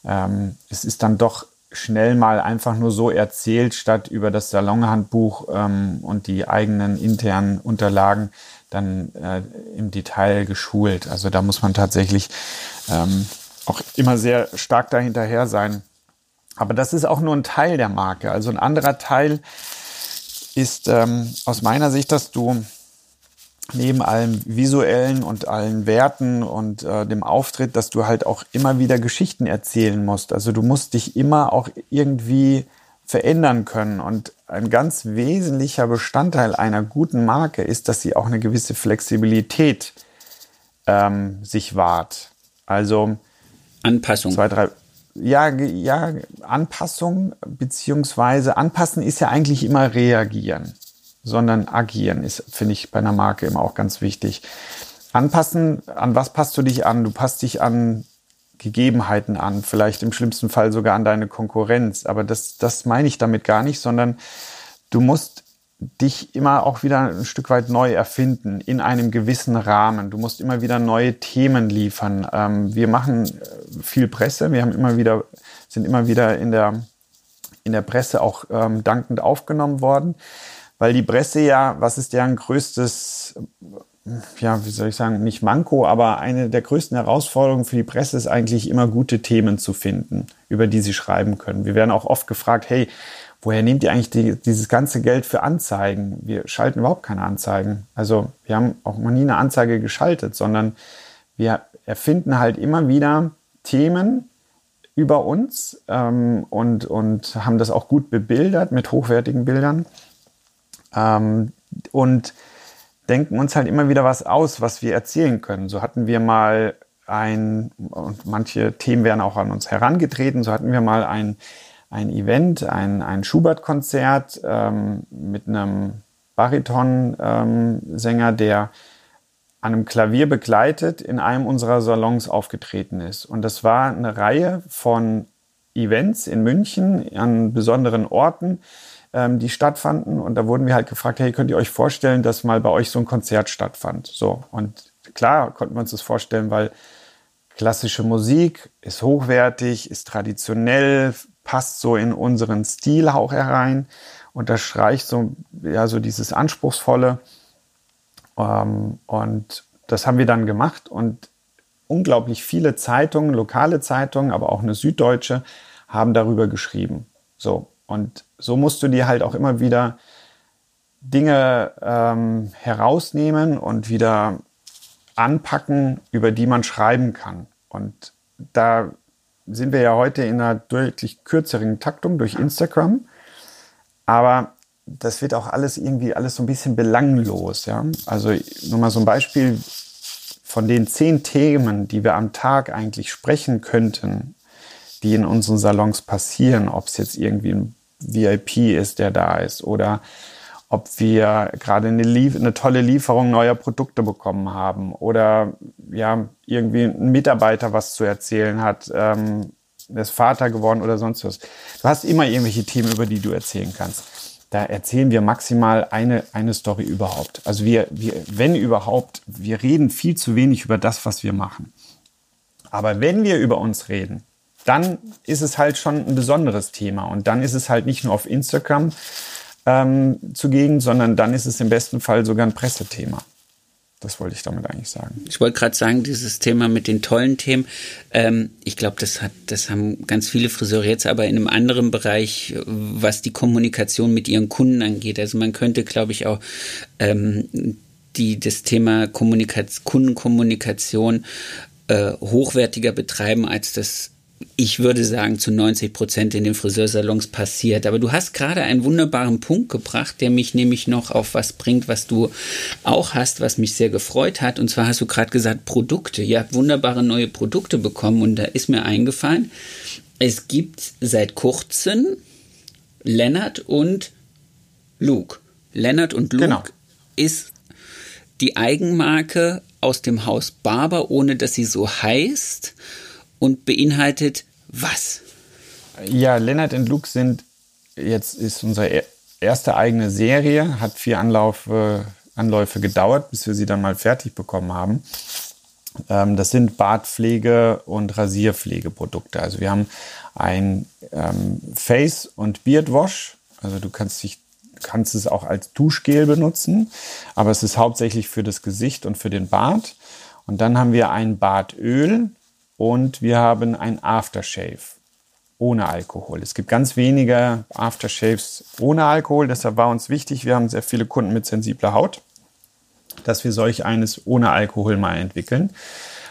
Ähm, 0.06 0.56
es 0.70 0.86
ist 0.86 1.04
dann 1.04 1.18
doch 1.18 1.48
schnell 1.72 2.16
mal 2.16 2.40
einfach 2.40 2.76
nur 2.76 2.92
so 2.92 3.10
erzählt, 3.10 3.74
statt 3.74 4.08
über 4.08 4.32
das 4.32 4.50
Salonhandbuch 4.50 5.48
ähm, 5.54 6.00
und 6.02 6.28
die 6.28 6.48
eigenen 6.48 7.02
internen 7.02 7.60
Unterlagen 7.60 8.32
dann 8.70 9.14
äh, 9.16 9.42
im 9.78 9.92
Detail 9.92 10.46
geschult. 10.46 11.08
Also 11.08 11.30
da 11.30 11.42
muss 11.42 11.62
man 11.62 11.74
tatsächlich 11.74 12.30
ähm, 12.90 13.26
auch 13.66 13.82
immer 13.96 14.18
sehr 14.18 14.50
stark 14.56 14.90
dahinterher 14.90 15.48
sein. 15.48 15.84
Aber 16.56 16.74
das 16.74 16.94
ist 16.94 17.06
auch 17.06 17.20
nur 17.20 17.36
ein 17.36 17.44
Teil 17.44 17.78
der 17.78 17.90
Marke. 17.90 18.32
Also 18.32 18.50
ein 18.50 18.60
anderer 18.60 18.98
Teil 18.98 19.40
ist 20.56 20.88
ähm, 20.88 21.34
aus 21.46 21.62
meiner 21.62 21.92
Sicht, 21.92 22.12
dass 22.12 22.32
du 22.32 22.66
neben 23.74 24.02
allem 24.02 24.42
visuellen 24.46 25.24
und 25.24 25.48
allen 25.48 25.86
Werten 25.86 26.44
und 26.44 26.84
äh, 26.84 27.06
dem 27.06 27.24
Auftritt, 27.24 27.76
dass 27.76 27.90
du 27.90 28.06
halt 28.06 28.26
auch 28.26 28.44
immer 28.52 28.80
wieder 28.80 29.00
Geschichten 29.00 29.46
erzählen 29.46 30.04
musst. 30.04 30.34
Also 30.34 30.52
du 30.52 30.62
musst 30.62 30.94
dich 30.94 31.16
immer 31.16 31.54
auch 31.54 31.70
irgendwie 31.90 32.66
verändern 33.06 33.66
können. 33.66 34.00
Und 34.00 34.34
ein 34.48 34.70
ganz 34.70 35.06
wesentlicher 35.06 35.88
Bestandteil 35.88 36.56
einer 36.56 36.84
guten 36.84 37.26
Marke 37.26 37.62
ist, 37.62 37.88
dass 37.88 38.02
sie 38.02 38.16
auch 38.16 38.26
eine 38.26 38.40
gewisse 38.40 38.76
Flexibilität 38.76 39.94
ähm, 40.86 41.44
sich 41.44 41.76
wahrt. 41.76 42.32
Also 42.66 43.18
Anpassung. 43.84 44.32
Zwei, 44.32 44.48
drei, 44.48 44.70
ja, 45.16 45.50
ja, 45.50 46.14
Anpassung 46.42 47.34
beziehungsweise 47.46 48.58
anpassen 48.58 49.02
ist 49.02 49.20
ja 49.20 49.30
eigentlich 49.30 49.64
immer 49.64 49.94
reagieren 49.94 50.74
sondern 51.24 51.68
agieren 51.68 52.24
ist, 52.24 52.44
finde 52.50 52.74
ich, 52.74 52.92
bei 52.92 53.00
einer 53.00 53.12
Marke 53.12 53.46
immer 53.46 53.62
auch 53.62 53.74
ganz 53.74 54.02
wichtig. 54.02 54.42
Anpassen, 55.12 55.82
an 55.88 56.16
was 56.16 56.34
passt 56.34 56.58
du 56.58 56.62
dich 56.62 56.86
an? 56.86 57.04
Du 57.04 57.12
passt 57.12 57.42
dich 57.42 57.62
an 57.62 58.06
Gegebenheiten 58.58 59.38
an, 59.38 59.64
vielleicht 59.64 60.04
im 60.04 60.12
schlimmsten 60.12 60.50
Fall 60.50 60.72
sogar 60.72 60.94
an 60.96 61.06
deine 61.06 61.28
Konkurrenz. 61.28 62.06
Aber 62.06 62.24
das, 62.24 62.58
das 62.58 62.86
meine 62.86 63.08
ich 63.08 63.18
damit 63.18 63.44
gar 63.44 63.64
nicht, 63.64 63.80
sondern 63.80 64.20
du 64.90 65.02
musst 65.02 65.44
dich 65.80 66.36
immer 66.36 66.66
auch 66.66 66.84
wieder 66.84 67.00
ein 67.00 67.26
Stück 67.26 67.50
weit 67.50 67.70
neu 67.70 67.94
erfinden 67.94 68.60
in 68.60 68.82
einem 68.82 69.12
gewissen 69.12 69.56
Rahmen. 69.56 70.10
Du 70.10 70.18
musst 70.18 70.42
immer 70.42 70.62
wieder 70.62 70.78
neue 70.78 71.20
Themen 71.22 71.70
liefern. 71.70 72.28
Ähm, 72.34 72.76
wir 72.76 72.90
machen 72.90 73.26
äh, 73.26 73.82
viel 73.82 74.10
Presse. 74.10 74.52
Wir 74.52 74.62
haben 74.62 74.74
immer 74.74 74.98
wieder, 74.98 75.24
sind 75.70 75.86
immer 75.86 76.08
wieder 76.08 76.38
in 76.38 76.52
der, 76.52 76.84
in 77.64 77.72
der 77.72 77.82
Presse 77.82 78.22
auch 78.22 78.44
ähm, 78.52 78.84
dankend 78.84 79.22
aufgenommen 79.22 79.80
worden 79.80 80.16
weil 80.80 80.94
die 80.94 81.04
Presse 81.04 81.42
ja, 81.42 81.76
was 81.80 81.98
ist 81.98 82.14
deren 82.14 82.38
größtes, 82.38 83.36
ja, 84.40 84.66
wie 84.66 84.70
soll 84.70 84.88
ich 84.88 84.96
sagen, 84.96 85.24
nicht 85.24 85.44
Manko, 85.44 85.86
aber 85.86 86.20
eine 86.20 86.50
der 86.50 86.62
größten 86.62 86.98
Herausforderungen 86.98 87.66
für 87.66 87.76
die 87.76 87.84
Presse 87.84 88.18
ist 88.18 88.28
eigentlich 88.28 88.70
immer 88.70 88.88
gute 88.88 89.22
Themen 89.22 89.60
zu 89.60 89.74
finden, 89.74 90.26
über 90.48 90.68
die 90.68 90.82
sie 90.82 90.94
schreiben 90.94 91.38
können. 91.38 91.66
Wir 91.66 91.76
werden 91.76 91.92
auch 91.92 92.06
oft 92.06 92.26
gefragt, 92.26 92.70
hey, 92.70 92.88
woher 93.42 93.62
nehmt 93.62 93.84
ihr 93.84 93.92
eigentlich 93.92 94.10
die, 94.10 94.36
dieses 94.36 94.70
ganze 94.70 95.02
Geld 95.02 95.26
für 95.26 95.44
Anzeigen? 95.44 96.18
Wir 96.22 96.48
schalten 96.48 96.80
überhaupt 96.80 97.04
keine 97.04 97.22
Anzeigen. 97.22 97.86
Also 97.94 98.32
wir 98.46 98.56
haben 98.56 98.76
auch 98.84 98.98
noch 98.98 99.12
nie 99.12 99.22
eine 99.22 99.36
Anzeige 99.36 99.82
geschaltet, 99.82 100.34
sondern 100.36 100.76
wir 101.36 101.62
erfinden 101.86 102.40
halt 102.40 102.58
immer 102.58 102.88
wieder 102.88 103.32
Themen 103.64 104.30
über 104.96 105.26
uns 105.26 105.82
ähm, 105.88 106.46
und, 106.50 106.86
und 106.86 107.36
haben 107.36 107.58
das 107.58 107.70
auch 107.70 107.88
gut 107.88 108.10
bebildert 108.10 108.72
mit 108.72 108.92
hochwertigen 108.92 109.46
Bildern 109.46 109.86
ähm, 110.96 111.54
und 111.92 112.34
denken 113.08 113.40
uns 113.40 113.56
halt 113.56 113.68
immer 113.68 113.90
wieder 113.90 114.04
was 114.04 114.24
aus, 114.24 114.62
was 114.62 114.82
wir 114.82 114.94
erzählen 114.94 115.42
können. 115.42 115.70
So 115.70 115.82
hatten 115.82 116.08
wir 116.08 116.20
mal 116.20 116.76
ein, 117.08 117.72
und 117.78 118.26
manche 118.26 118.74
Themen 118.78 119.04
werden 119.04 119.22
auch 119.22 119.38
an 119.38 119.52
uns 119.52 119.72
herangetreten, 119.72 120.44
so 120.44 120.52
hatten 120.52 120.72
wir 120.72 120.82
mal 120.82 121.04
ein, 121.04 121.38
ein 121.90 122.10
Event, 122.12 122.64
ein, 122.64 123.02
ein 123.02 123.24
Schubert-Konzert 123.24 124.42
ähm, 124.44 125.04
mit 125.10 125.48
einem 125.48 126.04
Bariton-Sänger, 126.36 128.30
ähm, 128.30 128.38
der 128.38 128.70
an 129.62 129.74
einem 129.74 129.86
Klavier 129.86 130.30
begleitet 130.30 131.02
in 131.02 131.20
einem 131.20 131.46
unserer 131.46 131.82
Salons 131.82 132.30
aufgetreten 132.30 133.02
ist. 133.02 133.26
Und 133.26 133.42
das 133.42 133.64
war 133.64 133.92
eine 133.92 134.16
Reihe 134.16 134.64
von 134.70 135.26
Events 135.76 136.28
in 136.28 136.44
München 136.44 137.14
an 137.16 137.54
besonderen 137.54 138.06
Orten, 138.06 138.60
ähm, 139.14 139.40
die 139.40 139.50
stattfanden. 139.50 140.20
Und 140.20 140.36
da 140.36 140.48
wurden 140.48 140.68
wir 140.68 140.76
halt 140.76 140.88
gefragt, 140.88 141.20
hey, 141.20 141.32
könnt 141.32 141.50
ihr 141.50 141.58
euch 141.58 141.70
vorstellen, 141.70 142.24
dass 142.24 142.44
mal 142.44 142.62
bei 142.62 142.70
euch 142.70 142.90
so 142.90 143.00
ein 143.00 143.06
Konzert 143.06 143.50
stattfand? 143.50 144.08
So. 144.08 144.44
Und 144.52 144.94
klar 145.14 145.54
konnten 145.54 145.76
wir 145.76 145.82
uns 145.82 145.92
das 145.92 146.02
vorstellen, 146.02 146.50
weil 146.50 146.72
klassische 147.56 148.04
Musik 148.04 148.70
ist 148.82 149.02
hochwertig, 149.02 149.92
ist 149.92 150.08
traditionell, 150.08 151.14
passt 151.44 151.82
so 151.82 151.96
in 151.96 152.14
unseren 152.14 152.64
Stil 152.64 153.10
auch 153.10 153.32
herein, 153.32 153.88
unterstreicht 154.34 155.08
so, 155.08 155.32
ja, 155.64 155.88
so 155.88 156.00
dieses 156.00 156.32
Anspruchsvolle. 156.32 157.20
Ähm, 158.38 159.00
und 159.08 159.66
das 159.88 160.06
haben 160.06 160.20
wir 160.20 160.26
dann 160.26 160.46
gemacht 160.46 160.88
und 160.88 161.30
unglaublich 161.88 162.44
viele 162.44 162.76
Zeitungen, 162.76 163.34
lokale 163.34 163.80
Zeitungen, 163.80 164.32
aber 164.32 164.52
auch 164.52 164.62
eine 164.62 164.76
süddeutsche, 164.76 165.44
haben 165.88 166.14
darüber 166.14 166.48
geschrieben. 166.48 167.08
So. 167.38 167.68
Und 167.90 168.24
so 168.38 168.56
musst 168.56 168.84
du 168.84 168.88
dir 168.88 169.08
halt 169.08 169.24
auch 169.24 169.34
immer 169.34 169.60
wieder 169.60 169.98
Dinge 171.02 171.72
ähm, 171.82 172.52
herausnehmen 172.54 173.58
und 173.58 173.90
wieder 173.90 174.40
anpacken, 175.16 176.00
über 176.12 176.32
die 176.32 176.46
man 176.46 176.64
schreiben 176.64 177.14
kann. 177.14 177.48
Und 177.68 178.14
da 178.54 178.92
sind 179.48 179.74
wir 179.74 179.82
ja 179.82 179.96
heute 179.96 180.22
in 180.22 180.40
einer 180.40 180.54
deutlich 180.54 181.24
kürzeren 181.24 181.80
Taktung 181.80 182.20
durch 182.20 182.36
Instagram. 182.36 183.06
Aber 184.06 184.54
das 184.86 185.24
wird 185.24 185.34
auch 185.34 185.48
alles 185.48 185.78
irgendwie 185.78 186.14
alles 186.14 186.36
so 186.36 186.44
ein 186.44 186.48
bisschen 186.48 186.76
belanglos. 186.76 187.66
Ja? 187.66 187.84
Also 188.06 188.36
nur 188.70 188.80
mal 188.80 188.92
so 188.92 189.00
ein 189.00 189.06
Beispiel 189.06 189.60
von 190.44 190.68
den 190.68 190.86
zehn 190.86 191.24
Themen, 191.24 191.88
die 191.88 192.04
wir 192.04 192.14
am 192.14 192.34
Tag 192.34 192.72
eigentlich 192.72 193.12
sprechen 193.12 193.62
könnten, 193.62 194.36
die 195.02 195.16
in 195.16 195.26
unseren 195.26 195.58
Salons 195.58 196.04
passieren, 196.04 196.70
ob 196.70 196.88
es 196.88 196.98
jetzt 196.98 197.18
irgendwie 197.18 197.54
ein 197.54 197.76
VIP 198.00 198.58
ist, 198.58 199.00
der 199.00 199.12
da 199.12 199.38
ist 199.38 199.64
oder 199.64 200.02
ob 200.70 200.88
wir 201.00 201.52
gerade 201.60 201.88
eine, 201.88 202.04
eine, 202.04 202.54
tolle 202.54 202.82
Lieferung 202.82 203.32
neuer 203.32 203.56
Produkte 203.56 204.04
bekommen 204.04 204.54
haben 204.54 204.94
oder 204.94 205.54
ja, 205.92 206.30
irgendwie 206.46 206.84
ein 206.84 207.12
Mitarbeiter 207.12 207.74
was 207.74 207.96
zu 207.96 208.04
erzählen 208.04 208.62
hat, 208.62 208.92
ähm, 208.94 209.54
ist 209.96 210.12
Vater 210.12 210.52
geworden 210.52 210.84
oder 210.84 211.00
sonst 211.00 211.26
was. 211.26 211.40
Du 211.40 211.84
hast 211.84 212.04
immer 212.04 212.28
irgendwelche 212.28 212.64
Themen, 212.64 212.92
über 212.92 213.08
die 213.08 213.20
du 213.20 213.32
erzählen 213.32 213.74
kannst. 213.76 214.04
Da 214.52 214.64
erzählen 214.66 215.10
wir 215.10 215.22
maximal 215.22 215.88
eine, 215.90 216.24
eine 216.34 216.54
Story 216.54 216.84
überhaupt. 216.84 217.42
Also 217.46 217.66
wir, 217.66 217.88
wir, 217.90 218.14
wenn 218.32 218.56
überhaupt, 218.56 219.22
wir 219.26 219.64
reden 219.64 219.90
viel 219.90 220.16
zu 220.16 220.36
wenig 220.36 220.66
über 220.66 220.78
das, 220.78 221.06
was 221.06 221.24
wir 221.24 221.34
machen. 221.34 221.74
Aber 222.70 223.00
wenn 223.00 223.24
wir 223.24 223.38
über 223.38 223.58
uns 223.58 223.90
reden, 223.90 224.24
dann 224.66 224.98
ist 225.26 225.42
es 225.42 225.58
halt 225.58 225.78
schon 225.78 226.06
ein 226.08 226.16
besonderes 226.16 226.72
Thema. 226.72 227.06
Und 227.06 227.28
dann 227.28 227.42
ist 227.42 227.54
es 227.54 227.70
halt 227.70 227.86
nicht 227.86 228.04
nur 228.04 228.14
auf 228.14 228.30
Instagram, 228.30 228.92
ähm, 229.66 230.20
zugegen, 230.34 230.80
sondern 230.80 231.16
dann 231.16 231.34
ist 231.34 231.46
es 231.46 231.60
im 231.60 231.70
besten 231.70 232.02
Fall 232.02 232.26
sogar 232.26 232.46
ein 232.46 232.54
Pressethema. 232.54 233.24
Das 234.02 234.22
wollte 234.22 234.36
ich 234.36 234.44
damit 234.44 234.66
eigentlich 234.70 234.90
sagen. 234.90 235.26
Ich 235.28 235.42
wollte 235.42 235.60
gerade 235.60 235.76
sagen, 235.76 236.04
dieses 236.04 236.40
Thema 236.40 236.70
mit 236.70 236.88
den 236.88 237.02
tollen 237.02 237.36
Themen, 237.36 237.68
ähm, 238.12 238.52
ich 238.64 238.78
glaube, 238.78 238.96
das 238.98 239.22
hat, 239.22 239.32
das 239.48 239.70
haben 239.70 240.08
ganz 240.08 240.30
viele 240.30 240.48
Friseure 240.48 240.86
jetzt 240.86 241.06
aber 241.06 241.26
in 241.26 241.36
einem 241.36 241.48
anderen 241.48 241.92
Bereich, 241.92 242.56
was 242.66 243.22
die 243.22 243.34
Kommunikation 243.34 244.14
mit 244.14 244.30
ihren 244.30 244.48
Kunden 244.48 244.82
angeht. 244.82 245.20
Also 245.20 245.38
man 245.38 245.52
könnte, 245.52 245.84
glaube 245.84 246.14
ich, 246.14 246.28
auch 246.28 246.40
ähm, 247.00 247.78
die, 248.16 248.40
das 248.40 248.64
Thema 248.64 249.08
Kommunikation, 249.08 249.84
Kundenkommunikation 249.84 251.26
äh, 251.90 252.14
hochwertiger 252.14 252.94
betreiben, 252.94 253.46
als 253.46 253.74
das 253.74 254.12
ich 254.56 254.80
würde 254.80 255.04
sagen, 255.04 255.38
zu 255.38 255.52
90 255.52 255.94
Prozent 255.94 256.36
in 256.36 256.44
den 256.44 256.54
Friseursalons 256.54 257.28
passiert. 257.28 257.86
Aber 257.86 258.00
du 258.00 258.12
hast 258.12 258.34
gerade 258.34 258.62
einen 258.62 258.84
wunderbaren 258.84 259.40
Punkt 259.40 259.70
gebracht, 259.70 260.22
der 260.22 260.30
mich 260.30 260.54
nämlich 260.54 260.88
noch 260.88 261.12
auf 261.12 261.34
was 261.34 261.54
bringt, 261.54 261.88
was 261.88 262.08
du 262.08 262.32
auch 262.84 263.14
hast, 263.14 263.42
was 263.42 263.58
mich 263.58 263.74
sehr 263.74 263.90
gefreut 263.90 264.42
hat. 264.42 264.60
Und 264.60 264.70
zwar 264.70 264.88
hast 264.88 265.02
du 265.02 265.06
gerade 265.06 265.32
gesagt, 265.32 265.66
Produkte. 265.66 266.22
Ihr 266.22 266.40
habt 266.40 266.54
wunderbare 266.54 267.04
neue 267.04 267.28
Produkte 267.28 267.78
bekommen 267.78 268.22
und 268.22 268.36
da 268.36 268.46
ist 268.46 268.70
mir 268.70 268.84
eingefallen, 268.84 269.52
es 270.20 270.48
gibt 270.48 270.94
seit 271.02 271.36
kurzem 271.36 272.06
Lennart 273.04 273.60
und 273.60 274.12
Luke. 275.00 275.40
Lennart 275.74 276.14
und 276.14 276.34
Luke 276.34 276.46
genau. 276.46 276.64
ist 277.16 277.52
die 278.42 278.58
Eigenmarke 278.58 279.62
aus 279.82 280.02
dem 280.02 280.26
Haus 280.26 280.52
Barber, 280.52 281.12
ohne 281.12 281.36
dass 281.36 281.54
sie 281.54 281.66
so 281.66 281.90
heißt 281.90 282.76
und 283.40 283.66
beinhaltet 283.66 284.46
was? 284.68 285.22
Ja, 286.06 286.38
Lennart 286.38 286.74
und 286.74 286.88
Luke 286.88 287.08
sind 287.08 287.44
jetzt 287.96 288.36
ist 288.36 288.64
unsere 288.64 289.04
erste 289.40 289.76
eigene 289.76 290.10
Serie, 290.12 290.80
hat 290.80 290.94
vier 290.98 291.20
Anlaufe, 291.20 292.06
Anläufe 292.36 292.80
gedauert, 292.80 293.32
bis 293.32 293.48
wir 293.48 293.54
sie 293.54 293.66
dann 293.66 293.82
mal 293.82 293.96
fertig 293.96 294.36
bekommen 294.36 294.74
haben. 294.74 295.04
Ähm, 296.10 296.36
das 296.36 296.52
sind 296.52 296.78
Bartpflege- 296.78 297.82
und 297.84 298.18
Rasierpflegeprodukte. 298.18 299.42
Also 299.42 299.60
wir 299.60 299.72
haben 299.72 299.90
ein 300.36 300.86
ähm, 301.12 301.62
Face- 301.76 302.26
und 302.26 302.64
Beardwash. 302.64 303.38
Also 303.62 303.80
du 303.80 303.90
kannst 303.90 304.24
dich 304.24 304.40
kannst 304.82 305.14
es 305.14 305.28
auch 305.28 305.44
als 305.44 305.74
Duschgel 305.74 306.26
benutzen, 306.26 306.90
aber 307.36 307.52
es 307.52 307.64
ist 307.64 307.76
hauptsächlich 307.76 308.30
für 308.30 308.44
das 308.44 308.62
Gesicht 308.62 309.06
und 309.06 309.18
für 309.18 309.30
den 309.30 309.50
Bart. 309.50 309.98
Und 310.46 310.62
dann 310.62 310.78
haben 310.78 310.94
wir 310.94 311.10
ein 311.12 311.38
Bartöl, 311.38 312.30
und 312.80 313.22
wir 313.22 313.38
haben 313.38 313.76
ein 313.76 314.02
Aftershave 314.02 314.80
ohne 315.58 315.90
Alkohol. 315.90 316.42
Es 316.42 316.54
gibt 316.54 316.70
ganz 316.70 316.96
wenige 316.96 317.66
Aftershaves 317.76 318.64
ohne 318.80 319.04
Alkohol, 319.04 319.50
deshalb 319.50 319.76
war 319.76 319.90
uns 319.90 320.08
wichtig, 320.08 320.46
wir 320.46 320.56
haben 320.56 320.70
sehr 320.70 320.82
viele 320.82 321.06
Kunden 321.06 321.34
mit 321.34 321.46
sensibler 321.46 321.94
Haut, 321.94 322.22
dass 323.26 323.44
wir 323.44 323.52
solch 323.52 323.84
eines 323.84 324.26
ohne 324.26 324.52
Alkohol 324.52 324.96
mal 324.96 325.18
entwickeln, 325.18 325.72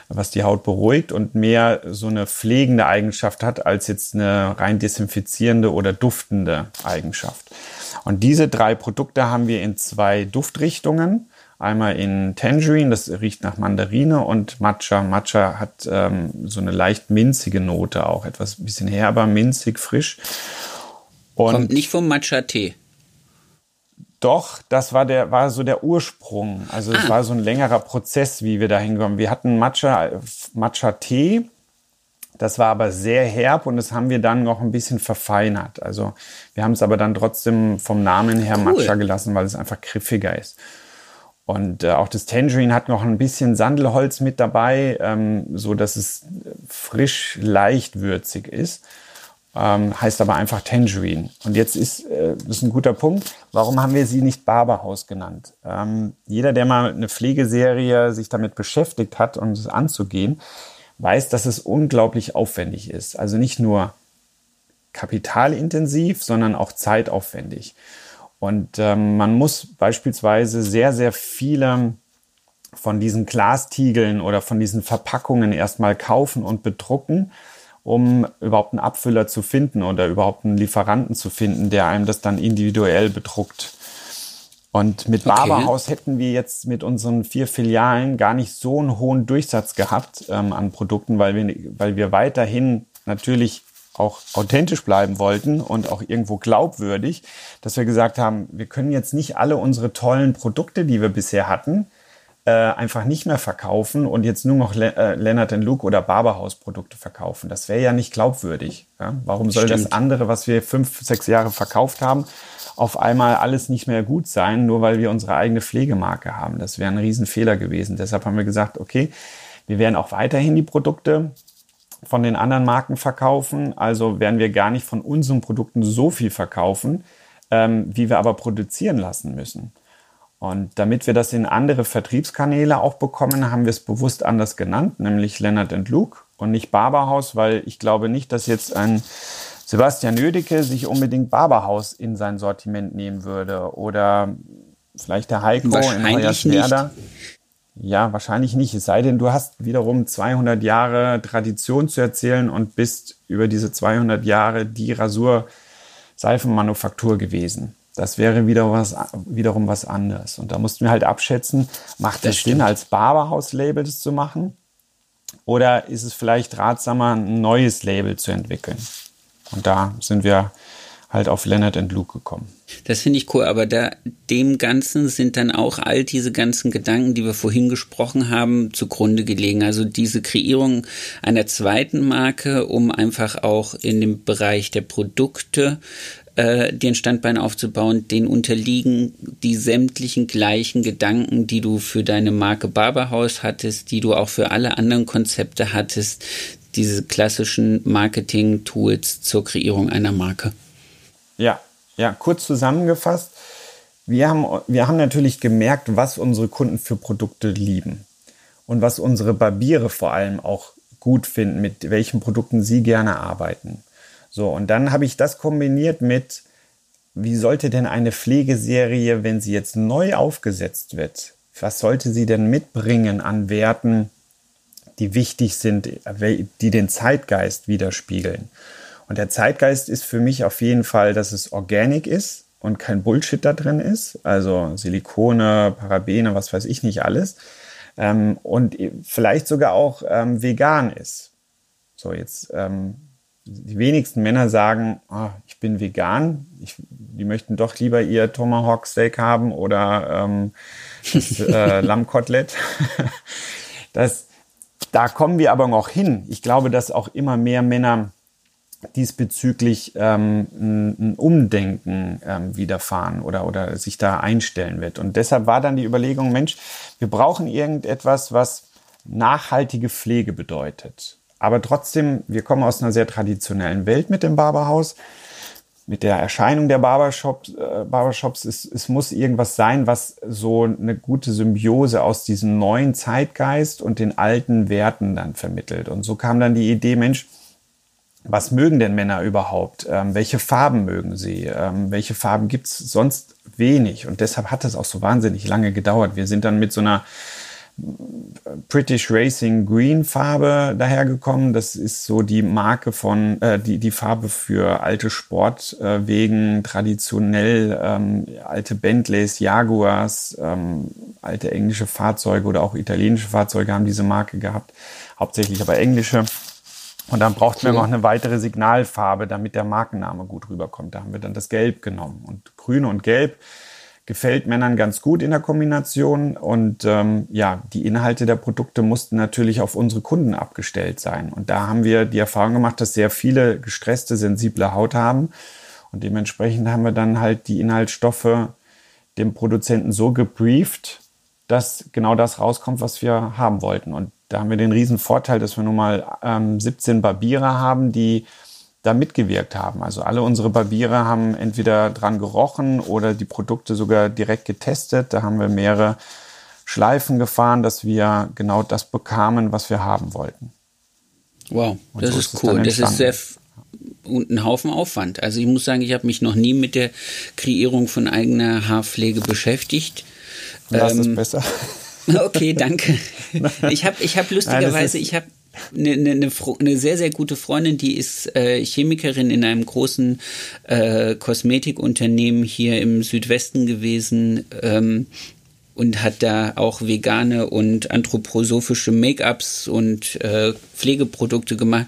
was 0.09 0.30
die 0.30 0.42
Haut 0.42 0.62
beruhigt 0.64 1.12
und 1.12 1.34
mehr 1.34 1.82
so 1.84 2.07
eine 2.07 2.26
pflegende 2.26 2.86
Eigenschaft 2.86 3.42
hat 3.42 3.66
als 3.66 3.86
jetzt 3.86 4.14
eine 4.14 4.59
rein 4.59 4.78
desinfizierende 4.78 5.70
oder 5.70 5.92
duftende 5.92 6.68
Eigenschaft. 6.82 7.51
Und 8.07 8.20
diese 8.20 8.49
drei 8.49 8.74
Produkte 8.74 9.26
haben 9.26 9.49
wir 9.49 9.61
in 9.61 9.76
zwei 9.76 10.24
Duftrichtungen. 10.24 11.28
Einmal 11.61 11.97
in 11.97 12.37
Tangerine, 12.37 12.91
das 12.91 13.11
riecht 13.21 13.43
nach 13.43 13.59
Mandarine 13.59 14.25
und 14.25 14.61
Matcha. 14.61 15.03
Matcha 15.03 15.59
hat 15.59 15.89
ähm, 15.91 16.31
so 16.45 16.61
eine 16.61 16.71
leicht 16.71 17.11
minzige 17.11 17.59
Note 17.59 18.07
auch, 18.07 18.25
etwas 18.25 18.65
bisschen 18.65 18.87
herber, 18.87 19.27
minzig, 19.27 19.81
frisch. 19.81 20.19
Und 21.35 21.53
Kommt 21.53 21.73
nicht 21.73 21.89
vom 21.89 22.07
Matcha-Tee. 22.07 22.75
Doch, 24.21 24.61
das 24.69 24.93
war 24.93 25.05
der, 25.05 25.33
war 25.33 25.51
so 25.51 25.65
der 25.65 25.83
Ursprung. 25.83 26.67
Also 26.71 26.93
es 26.93 27.07
ah. 27.07 27.09
war 27.09 27.25
so 27.25 27.33
ein 27.33 27.41
längerer 27.41 27.81
Prozess, 27.81 28.43
wie 28.43 28.61
wir 28.61 28.69
da 28.69 28.79
hinkommen. 28.79 29.19
Wir 29.19 29.31
hatten 29.31 29.59
Matcha, 29.59 30.11
Matcha-Tee. 30.55 31.49
Das 32.37 32.61
war 32.61 32.69
aber 32.69 32.93
sehr 32.93 33.25
herb 33.25 33.67
und 33.67 33.77
das 33.77 33.91
haben 33.91 34.11
wir 34.11 34.21
dann 34.21 34.45
noch 34.45 34.61
ein 34.61 34.71
bisschen 34.71 35.01
verfeinert. 35.01 35.83
Also 35.83 36.15
wir 36.55 36.63
haben 36.63 36.73
es 36.73 36.83
aber 36.83 36.97
dann 36.97 37.15
trotzdem 37.15 37.81
vom 37.81 38.05
Namen 38.05 38.41
her 38.41 38.57
cool. 38.59 38.75
Matcha 38.75 38.95
gelassen, 38.95 39.35
weil 39.35 39.45
es 39.45 39.57
einfach 39.57 39.81
griffiger 39.81 40.39
ist. 40.39 40.57
Und 41.49 41.82
äh, 41.82 41.92
auch 41.92 42.09
das 42.09 42.26
Tangerine 42.26 42.74
hat 42.74 42.90
noch 42.90 43.03
ein 43.03 43.16
bisschen 43.16 43.57
Sandelholz 43.57 44.20
mit 44.20 44.38
dabei, 44.38 44.99
ähm, 45.01 45.46
so 45.57 45.72
dass 45.72 45.96
es 45.96 46.26
frisch, 46.68 47.38
leicht 47.40 48.01
würzig 48.01 48.49
ist. 48.49 48.84
Ähm, 49.57 49.99
heißt 49.99 50.20
aber 50.20 50.34
einfach 50.34 50.61
Tangerine. 50.61 51.30
Und 51.46 51.57
jetzt 51.57 51.74
ist 51.74 52.05
äh, 52.05 52.36
das 52.36 52.59
ist 52.59 52.64
ein 52.64 52.70
guter 52.70 52.92
Punkt. 52.92 53.34
Warum 53.51 53.80
haben 53.80 53.94
wir 53.94 54.05
sie 54.05 54.20
nicht 54.20 54.44
Barberhaus 54.44 55.07
genannt? 55.07 55.55
Ähm, 55.64 56.12
jeder, 56.26 56.53
der 56.53 56.66
mal 56.66 56.90
eine 56.90 57.09
Pflegeserie 57.09 58.12
sich 58.12 58.28
damit 58.28 58.55
beschäftigt 58.55 59.18
hat, 59.18 59.38
um 59.38 59.53
es 59.53 59.66
anzugehen, 59.66 60.42
weiß, 60.99 61.30
dass 61.30 61.46
es 61.46 61.61
unglaublich 61.61 62.34
aufwendig 62.34 62.90
ist. 62.90 63.18
Also 63.18 63.38
nicht 63.38 63.59
nur 63.59 63.94
kapitalintensiv, 64.92 66.22
sondern 66.22 66.55
auch 66.55 66.72
zeitaufwendig. 66.72 67.74
Und 68.39 68.78
ähm, 68.78 69.16
man 69.16 69.34
muss 69.34 69.66
beispielsweise 69.66 70.62
sehr, 70.62 70.93
sehr 70.93 71.12
viele 71.12 71.95
von 72.74 73.01
diesen 73.01 73.26
Glastiegeln 73.26 74.20
oder 74.20 74.41
von 74.41 74.61
diesen 74.61 74.82
Verpackungen 74.82 75.53
erstmal 75.53 75.97
kaufen 75.97 76.45
und 76.45 76.62
bedrucken, 76.62 77.32
um 77.82 78.26
überhaupt 78.41 78.74
einen 78.74 78.80
Abfüller 78.80 79.26
zu 79.26 79.43
finden 79.43 79.82
oder 79.82 80.07
überhaupt 80.07 80.45
einen 80.45 80.57
Lieferanten 80.57 81.14
zu 81.14 81.30
finden, 81.30 81.70
der 81.70 81.86
einem 81.86 82.07
das 82.07 82.20
dann 82.20 82.39
individuell 82.39 83.11
bedruckt. 83.11 83.74
Und 84.70 85.09
mit 85.09 85.26
okay. 85.26 85.34
Barberhaus 85.34 85.89
hätten 85.89 86.18
wir 86.18 86.30
jetzt 86.30 86.66
mit 86.66 86.84
unseren 86.84 87.24
vier 87.24 87.49
Filialen 87.49 88.18
gar 88.18 88.34
nicht 88.34 88.55
so 88.55 88.78
einen 88.78 88.99
hohen 88.99 89.26
Durchsatz 89.26 89.74
gehabt 89.74 90.26
ähm, 90.28 90.53
an 90.53 90.70
Produkten, 90.70 91.18
weil 91.18 91.34
wir, 91.34 91.55
weil 91.78 91.97
wir 91.97 92.12
weiterhin 92.12 92.86
natürlich 93.07 93.62
auch 93.99 94.20
authentisch 94.34 94.84
bleiben 94.84 95.18
wollten 95.18 95.61
und 95.61 95.90
auch 95.90 96.03
irgendwo 96.07 96.36
glaubwürdig, 96.36 97.22
dass 97.61 97.76
wir 97.76 97.84
gesagt 97.84 98.18
haben, 98.18 98.49
wir 98.53 98.66
können 98.66 98.92
jetzt 98.92 99.14
nicht 99.14 99.36
alle 99.36 99.57
unsere 99.57 99.92
tollen 99.92 100.32
Produkte, 100.32 100.84
die 100.84 101.01
wir 101.01 101.09
bisher 101.09 101.49
hatten, 101.49 101.86
äh, 102.49 102.51
einfach 102.51 103.05
nicht 103.05 103.26
mehr 103.26 103.36
verkaufen 103.36 104.07
und 104.07 104.24
jetzt 104.24 104.46
nur 104.46 104.57
noch 104.57 104.74
Le 104.74 104.96
äh, 104.96 105.14
Leonard 105.16 105.53
Luke 105.53 105.84
oder 105.84 106.01
Barberhaus 106.01 106.55
Produkte 106.55 106.96
verkaufen. 106.96 107.51
Das 107.51 107.68
wäre 107.68 107.82
ja 107.82 107.92
nicht 107.92 108.11
glaubwürdig. 108.11 108.86
Ja? 108.99 109.16
Warum 109.26 109.51
soll 109.51 109.64
Stimmt. 109.68 109.84
das 109.84 109.92
andere, 109.92 110.28
was 110.28 110.46
wir 110.46 110.62
fünf, 110.62 111.01
sechs 111.03 111.26
Jahre 111.26 111.51
verkauft 111.51 112.01
haben, 112.01 112.24
auf 112.76 112.99
einmal 112.99 113.34
alles 113.34 113.68
nicht 113.68 113.86
mehr 113.86 114.03
gut 114.03 114.26
sein, 114.28 114.64
nur 114.64 114.80
weil 114.80 114.99
wir 114.99 115.11
unsere 115.11 115.34
eigene 115.34 115.61
Pflegemarke 115.61 116.38
haben? 116.38 116.59
Das 116.59 116.78
wäre 116.78 116.90
ein 116.90 116.96
Riesenfehler 116.96 117.59
gewesen. 117.59 117.96
Deshalb 117.96 118.24
haben 118.24 118.38
wir 118.38 118.44
gesagt, 118.44 118.78
okay, 118.78 119.12
wir 119.66 119.78
werden 119.78 119.96
auch 119.96 120.11
weiterhin 120.12 120.57
die 120.57 120.62
Produkte 120.62 121.32
von 122.03 122.22
den 122.22 122.36
anderen 122.36 122.64
Marken 122.64 122.96
verkaufen. 122.96 123.76
Also 123.76 124.20
werden 124.20 124.38
wir 124.38 124.51
gar 124.51 124.70
nicht 124.70 124.84
von 124.84 125.01
unseren 125.01 125.40
Produkten 125.40 125.82
so 125.82 126.11
viel 126.11 126.30
verkaufen, 126.30 127.05
ähm, 127.51 127.90
wie 127.94 128.09
wir 128.09 128.18
aber 128.18 128.34
produzieren 128.34 128.99
lassen 128.99 129.34
müssen. 129.34 129.72
Und 130.38 130.78
damit 130.78 131.07
wir 131.07 131.14
das 131.14 131.32
in 131.32 131.46
andere 131.46 131.84
Vertriebskanäle 131.84 132.80
auch 132.80 132.94
bekommen, 132.94 133.51
haben 133.51 133.64
wir 133.64 133.70
es 133.70 133.80
bewusst 133.80 134.24
anders 134.24 134.57
genannt, 134.57 135.01
nämlich 135.01 135.40
Leonard 135.40 135.88
Luke 135.88 136.20
und 136.36 136.53
nicht 136.53 136.70
Barberhaus, 136.70 137.34
weil 137.34 137.62
ich 137.66 137.80
glaube 137.80 138.09
nicht, 138.09 138.30
dass 138.30 138.46
jetzt 138.46 138.76
ein 138.76 139.03
Sebastian 139.66 140.14
Nödecke 140.14 140.62
sich 140.62 140.86
unbedingt 140.86 141.28
Barberhaus 141.28 141.92
in 141.92 142.16
sein 142.16 142.38
Sortiment 142.38 142.94
nehmen 142.94 143.24
würde 143.24 143.76
oder 143.76 144.36
vielleicht 144.96 145.30
der 145.30 145.42
Heiko 145.42 145.76
in 145.76 146.09
Hoyerswerda. 146.09 146.92
Ja, 147.81 148.12
wahrscheinlich 148.12 148.55
nicht. 148.55 148.74
Es 148.74 148.87
sei 148.87 149.03
denn, 149.03 149.18
du 149.18 149.31
hast 149.31 149.64
wiederum 149.64 150.05
200 150.07 150.62
Jahre 150.62 151.20
Tradition 151.22 151.89
zu 151.89 152.01
erzählen 152.01 152.51
und 152.51 152.76
bist 152.76 153.16
über 153.29 153.47
diese 153.47 153.70
200 153.70 154.24
Jahre 154.24 154.66
die 154.66 154.93
Rasur-Seifenmanufaktur 154.93 157.18
gewesen. 157.18 157.76
Das 157.95 158.18
wäre 158.18 158.47
wieder 158.47 158.70
was, 158.70 158.95
wiederum 159.26 159.66
was 159.66 159.85
anderes. 159.85 160.39
Und 160.39 160.53
da 160.53 160.59
mussten 160.59 160.85
wir 160.85 160.91
halt 160.91 161.05
abschätzen, 161.05 161.68
macht 161.99 162.24
es 162.24 162.43
Sinn, 162.43 162.61
als 162.61 162.85
Barberhaus-Label 162.85 163.83
das 163.85 164.01
zu 164.01 164.12
machen? 164.12 164.57
Oder 165.45 165.89
ist 165.89 166.05
es 166.05 166.14
vielleicht 166.14 166.57
ratsamer, 166.59 167.16
ein 167.16 167.41
neues 167.41 167.83
Label 167.83 168.16
zu 168.16 168.31
entwickeln? 168.33 168.79
Und 169.53 169.66
da 169.66 169.95
sind 170.01 170.24
wir 170.24 170.53
halt 171.09 171.29
auf 171.29 171.47
Leonard 171.47 171.77
and 171.77 171.91
Luke 171.91 172.19
gekommen. 172.19 172.49
Das 172.85 173.01
finde 173.01 173.19
ich 173.19 173.33
cool, 173.33 173.45
aber 173.45 173.65
da 173.65 173.93
dem 174.29 174.59
Ganzen 174.59 175.09
sind 175.09 175.39
dann 175.39 175.51
auch 175.51 175.79
all 175.79 176.05
diese 176.05 176.33
ganzen 176.33 176.71
Gedanken, 176.71 177.15
die 177.15 177.25
wir 177.25 177.33
vorhin 177.33 177.71
gesprochen 177.71 178.29
haben, 178.29 178.75
zugrunde 178.75 179.25
gelegen. 179.25 179.63
Also 179.63 179.85
diese 179.85 180.21
Kreierung 180.21 180.87
einer 181.23 181.47
zweiten 181.47 182.07
Marke, 182.07 182.67
um 182.67 182.91
einfach 182.91 183.43
auch 183.43 183.75
in 183.75 184.03
dem 184.03 184.25
Bereich 184.25 184.71
der 184.71 184.83
Produkte 184.83 185.79
äh, 186.37 186.75
den 186.75 186.95
Standbein 186.95 187.39
aufzubauen, 187.39 188.07
den 188.07 188.27
unterliegen 188.27 189.15
die 189.43 189.57
sämtlichen 189.57 190.27
gleichen 190.27 190.83
Gedanken, 190.83 191.47
die 191.47 191.63
du 191.63 191.79
für 191.79 192.05
deine 192.05 192.33
Marke 192.33 192.69
Barberhaus 192.69 193.43
hattest, 193.43 193.91
die 193.93 194.01
du 194.01 194.13
auch 194.13 194.29
für 194.29 194.51
alle 194.51 194.77
anderen 194.77 195.07
Konzepte 195.07 195.73
hattest, 195.73 196.23
diese 196.77 197.03
klassischen 197.03 197.81
Marketing-Tools 197.85 199.23
zur 199.23 199.43
Kreierung 199.43 199.89
einer 199.89 200.13
Marke. 200.13 200.53
Ja, 201.39 201.61
ja, 201.97 202.14
kurz 202.18 202.45
zusammengefasst. 202.47 203.30
Wir 204.07 204.28
haben, 204.28 204.47
wir 204.66 204.89
haben 204.89 204.97
natürlich 204.97 205.41
gemerkt, 205.41 205.97
was 205.97 206.18
unsere 206.18 206.49
Kunden 206.49 206.78
für 206.78 206.97
Produkte 206.97 207.49
lieben 207.49 208.05
und 208.66 208.82
was 208.82 208.99
unsere 208.99 209.34
Barbiere 209.34 209.89
vor 209.89 210.12
allem 210.12 210.41
auch 210.41 210.72
gut 211.01 211.26
finden, 211.26 211.61
mit 211.61 211.91
welchen 211.91 212.20
Produkten 212.20 212.62
sie 212.62 212.82
gerne 212.82 213.18
arbeiten. 213.18 213.82
So, 214.30 214.51
und 214.51 214.66
dann 214.66 214.93
habe 214.93 215.05
ich 215.05 215.16
das 215.16 215.39
kombiniert 215.39 216.01
mit, 216.01 216.43
wie 217.14 217.36
sollte 217.36 217.70
denn 217.70 217.86
eine 217.86 218.12
Pflegeserie, 218.12 219.22
wenn 219.22 219.41
sie 219.41 219.53
jetzt 219.53 219.76
neu 219.76 220.14
aufgesetzt 220.14 220.97
wird, 220.97 221.34
was 221.61 221.78
sollte 221.78 222.12
sie 222.12 222.26
denn 222.26 222.49
mitbringen 222.49 223.20
an 223.20 223.49
Werten, 223.49 224.11
die 224.99 225.14
wichtig 225.14 225.57
sind, 225.57 225.89
die 226.61 226.70
den 226.70 226.89
Zeitgeist 226.89 227.68
widerspiegeln? 227.68 228.51
Und 229.09 229.19
der 229.19 229.31
Zeitgeist 229.31 229.89
ist 229.89 230.05
für 230.05 230.21
mich 230.21 230.45
auf 230.45 230.61
jeden 230.61 230.85
Fall, 230.85 231.15
dass 231.15 231.33
es 231.33 231.53
organic 231.53 232.07
ist 232.07 232.45
und 232.61 232.79
kein 232.79 233.03
Bullshit 233.03 233.43
da 233.43 233.55
drin 233.55 233.81
ist. 233.81 234.21
Also 234.25 234.77
Silikone, 234.77 235.75
Parabene, 235.79 236.35
was 236.35 236.53
weiß 236.53 236.67
ich 236.67 236.83
nicht 236.83 237.03
alles. 237.03 237.37
Ähm, 237.97 238.39
und 238.43 238.77
vielleicht 239.03 239.49
sogar 239.49 239.73
auch 239.73 240.03
ähm, 240.07 240.43
vegan 240.43 240.93
ist. 240.93 241.33
So, 241.97 242.13
jetzt, 242.13 242.53
ähm, 242.55 242.97
die 243.45 243.79
wenigsten 243.79 244.23
Männer 244.23 244.51
sagen, 244.51 245.01
oh, 245.09 245.31
ich 245.47 245.59
bin 245.59 245.81
vegan. 245.81 246.47
Ich, 246.61 246.77
die 246.91 247.25
möchten 247.25 247.57
doch 247.57 247.77
lieber 247.79 248.03
ihr 248.03 248.33
Tomahawk 248.33 248.87
Steak 248.87 249.17
haben 249.17 249.53
oder 249.53 250.25
ähm, 250.25 250.53
das 251.15 251.41
äh, 251.41 251.81
Lammkotelett. 251.85 252.55
das, 253.95 254.29
da 254.93 255.09
kommen 255.09 255.39
wir 255.39 255.51
aber 255.51 255.67
noch 255.67 255.89
hin. 255.89 256.25
Ich 256.29 256.43
glaube, 256.43 256.69
dass 256.69 256.91
auch 256.91 257.09
immer 257.15 257.39
mehr 257.39 257.63
Männer 257.63 258.13
diesbezüglich 258.95 259.93
ähm, 259.97 260.47
ein, 260.53 261.14
Umdenken 261.16 262.20
ähm, 262.24 262.57
widerfahren 262.57 263.22
oder, 263.22 263.47
oder 263.47 263.76
sich 263.76 263.99
da 263.99 264.20
einstellen 264.20 264.81
wird. 264.81 264.99
Und 264.99 265.16
deshalb 265.16 265.47
war 265.47 265.61
dann 265.61 265.76
die 265.76 265.85
Überlegung, 265.85 266.31
Mensch, 266.31 266.57
wir 266.99 267.09
brauchen 267.09 267.49
irgendetwas, 267.49 268.33
was 268.33 268.68
nachhaltige 269.05 269.89
Pflege 269.89 270.33
bedeutet. 270.33 271.18
Aber 271.39 271.62
trotzdem, 271.62 272.22
wir 272.29 272.43
kommen 272.43 272.62
aus 272.62 272.83
einer 272.83 272.93
sehr 272.93 273.07
traditionellen 273.07 273.87
Welt 273.87 274.11
mit 274.11 274.22
dem 274.22 274.37
Barberhaus. 274.37 274.97
Mit 275.87 276.03
der 276.03 276.16
Erscheinung 276.16 276.68
der 276.68 276.79
Barbershops, 276.79 277.55
äh, 277.55 277.85
Barbershops 277.85 278.45
es, 278.45 278.64
es 278.66 278.89
muss 278.91 279.11
irgendwas 279.11 279.57
sein, 279.57 279.87
was 279.87 280.16
so 280.26 280.64
eine 280.64 280.95
gute 280.95 281.33
Symbiose 281.33 282.03
aus 282.03 282.24
diesem 282.24 282.59
neuen 282.59 282.95
Zeitgeist 282.95 283.81
und 283.81 283.99
den 283.99 284.18
alten 284.18 284.68
Werten 284.68 285.16
dann 285.16 285.35
vermittelt. 285.35 285.89
Und 285.89 286.03
so 286.03 286.14
kam 286.14 286.41
dann 286.41 286.55
die 286.55 286.70
Idee, 286.70 286.95
Mensch, 286.95 287.26
was 288.29 288.51
mögen 288.51 288.79
denn 288.79 288.95
Männer 288.95 289.22
überhaupt? 289.22 289.87
Ähm, 289.91 290.14
welche 290.14 290.39
Farben 290.39 290.85
mögen 290.85 291.16
sie? 291.16 291.45
Ähm, 291.45 291.91
welche 291.91 292.14
Farben 292.14 292.49
gibt's 292.49 292.79
sonst 292.79 293.35
wenig? 293.57 294.07
Und 294.07 294.20
deshalb 294.20 294.51
hat 294.51 294.64
es 294.64 294.76
auch 294.76 294.85
so 294.85 295.03
wahnsinnig 295.03 295.47
lange 295.49 295.72
gedauert. 295.72 296.16
Wir 296.16 296.26
sind 296.26 296.45
dann 296.45 296.59
mit 296.59 296.72
so 296.72 296.81
einer 296.81 297.05
British 298.68 299.11
Racing 299.11 299.66
Green 299.66 300.05
Farbe 300.05 300.74
dahergekommen. 300.76 301.53
Das 301.53 301.76
ist 301.76 302.05
so 302.05 302.22
die 302.22 302.43
Marke 302.43 302.93
von, 302.93 303.41
äh, 303.41 303.59
die, 303.59 303.79
die 303.79 303.91
Farbe 303.91 304.29
für 304.29 304.83
alte 304.83 305.11
Sportwegen, 305.11 306.59
äh, 306.59 306.62
traditionell 306.62 307.79
ähm, 307.81 308.26
alte 308.45 308.74
Bentleys, 308.74 309.39
Jaguars, 309.39 310.37
ähm, 310.41 310.89
alte 311.22 311.53
englische 311.53 311.87
Fahrzeuge 311.87 312.49
oder 312.49 312.62
auch 312.62 312.74
italienische 312.74 313.29
Fahrzeuge 313.29 313.72
haben 313.72 313.85
diese 313.85 314.03
Marke 314.03 314.39
gehabt. 314.39 314.72
Hauptsächlich 315.18 315.61
aber 315.61 315.79
englische. 315.79 316.24
Und 317.11 317.21
dann 317.21 317.35
brauchten 317.35 317.67
wir 317.67 317.73
noch 317.73 317.85
eine 317.85 318.03
weitere 318.03 318.39
Signalfarbe, 318.39 319.27
damit 319.27 319.55
der 319.55 319.65
Markenname 319.65 320.25
gut 320.25 320.51
rüberkommt. 320.51 320.95
Da 320.95 321.01
haben 321.01 321.13
wir 321.13 321.21
dann 321.21 321.35
das 321.35 321.49
Gelb 321.49 321.81
genommen. 321.81 322.23
Und 322.27 322.57
Grün 322.57 322.85
und 322.85 323.03
Gelb 323.03 323.39
gefällt 324.05 324.47
Männern 324.47 324.77
ganz 324.77 325.01
gut 325.01 325.23
in 325.23 325.31
der 325.31 325.41
Kombination. 325.41 326.37
Und 326.37 326.85
ähm, 326.85 327.27
ja, 327.31 327.63
die 327.73 327.87
Inhalte 327.87 328.27
der 328.27 328.37
Produkte 328.37 328.83
mussten 328.83 329.17
natürlich 329.17 329.61
auf 329.61 329.75
unsere 329.75 330.03
Kunden 330.03 330.35
abgestellt 330.35 331.01
sein. 331.01 331.33
Und 331.33 331.49
da 331.51 331.67
haben 331.67 331.85
wir 331.85 332.05
die 332.05 332.19
Erfahrung 332.19 332.55
gemacht, 332.55 332.81
dass 332.81 332.95
sehr 332.95 333.11
viele 333.11 333.59
gestresste, 333.59 334.17
sensible 334.17 334.73
Haut 334.73 334.95
haben. 334.95 335.31
Und 335.93 336.05
dementsprechend 336.05 336.69
haben 336.69 336.85
wir 336.85 336.93
dann 336.93 337.21
halt 337.21 337.49
die 337.49 337.61
Inhaltsstoffe 337.61 338.49
dem 339.17 339.35
Produzenten 339.35 339.93
so 339.93 340.13
gebrieft, 340.13 341.01
dass 341.49 341.86
genau 341.92 342.14
das 342.14 342.38
rauskommt, 342.38 342.80
was 342.80 343.03
wir 343.03 343.36
haben 343.36 343.62
wollten. 343.62 343.94
Und 343.94 344.12
da 344.28 344.40
haben 344.40 344.51
wir 344.51 344.57
den 344.57 344.72
riesen 344.72 344.99
Vorteil, 344.99 345.38
dass 345.38 345.57
wir 345.57 345.64
nun 345.64 345.76
mal 345.76 346.18
ähm, 346.22 346.61
17 346.61 347.03
Barbiere 347.03 347.55
haben, 347.55 347.90
die 347.90 348.26
da 348.82 348.94
mitgewirkt 348.94 349.57
haben. 349.57 349.82
Also 349.82 350.03
alle 350.03 350.22
unsere 350.22 350.51
Barbiere 350.51 351.05
haben 351.05 351.34
entweder 351.34 351.90
dran 351.90 352.18
gerochen 352.18 352.80
oder 352.80 353.14
die 353.14 353.24
Produkte 353.24 353.74
sogar 353.74 354.09
direkt 354.09 354.44
getestet. 354.44 355.12
Da 355.12 355.22
haben 355.22 355.40
wir 355.40 355.49
mehrere 355.49 355.96
Schleifen 356.64 357.18
gefahren, 357.18 357.62
dass 357.62 357.84
wir 357.84 358.28
genau 358.34 358.62
das 358.62 358.84
bekamen, 358.84 359.51
was 359.51 359.70
wir 359.70 359.82
haben 359.82 360.14
wollten. 360.14 360.53
Wow, 361.51 361.78
und 361.94 362.03
das 362.03 362.12
so 362.12 362.18
ist, 362.18 362.34
ist 362.34 362.44
cool. 362.44 362.62
Das 362.62 362.78
ist 362.78 362.96
sehr 362.99 363.14
und 364.05 364.30
ein 364.30 364.44
Haufen 364.44 364.70
Aufwand. 364.70 365.22
Also 365.22 365.40
ich 365.40 365.46
muss 365.46 365.64
sagen, 365.64 365.82
ich 365.82 365.92
habe 365.92 366.07
mich 366.07 366.22
noch 366.22 366.34
nie 366.34 366.55
mit 366.55 366.74
der 366.74 366.90
Kreierung 367.36 367.88
von 367.88 368.09
eigener 368.09 368.68
Haarpflege 368.68 369.20
beschäftigt. 369.20 370.05
Das 370.71 370.93
ähm, 370.93 371.01
ist 371.01 371.14
besser. 371.14 371.45
Okay, 372.09 372.55
danke. 372.55 372.99
Ich 373.69 373.85
habe 373.85 373.97
ich 374.01 374.16
hab 374.16 374.31
lustigerweise, 374.31 374.97
ich 374.97 375.12
habe 375.14 375.27
eine, 375.77 375.93
eine, 375.93 376.11
eine, 376.12 376.31
eine 376.61 376.77
sehr, 376.79 376.97
sehr 376.97 377.11
gute 377.11 377.37
Freundin, 377.37 377.77
die 377.77 377.99
ist 377.99 378.35
äh, 378.35 378.64
Chemikerin 378.64 379.31
in 379.31 379.45
einem 379.45 379.66
großen 379.66 380.21
äh, 380.64 381.16
Kosmetikunternehmen 381.16 382.45
hier 382.45 382.81
im 382.81 383.03
Südwesten 383.03 383.66
gewesen. 383.66 384.47
Ähm, 384.62 385.07
und 385.79 386.03
hat 386.03 386.24
da 386.24 386.55
auch 386.57 386.83
vegane 386.83 387.49
und 387.49 387.93
anthroposophische 387.93 388.91
Make-ups 388.91 389.68
und 389.68 390.20
äh, 390.22 390.53
Pflegeprodukte 390.74 391.57
gemacht. 391.57 391.87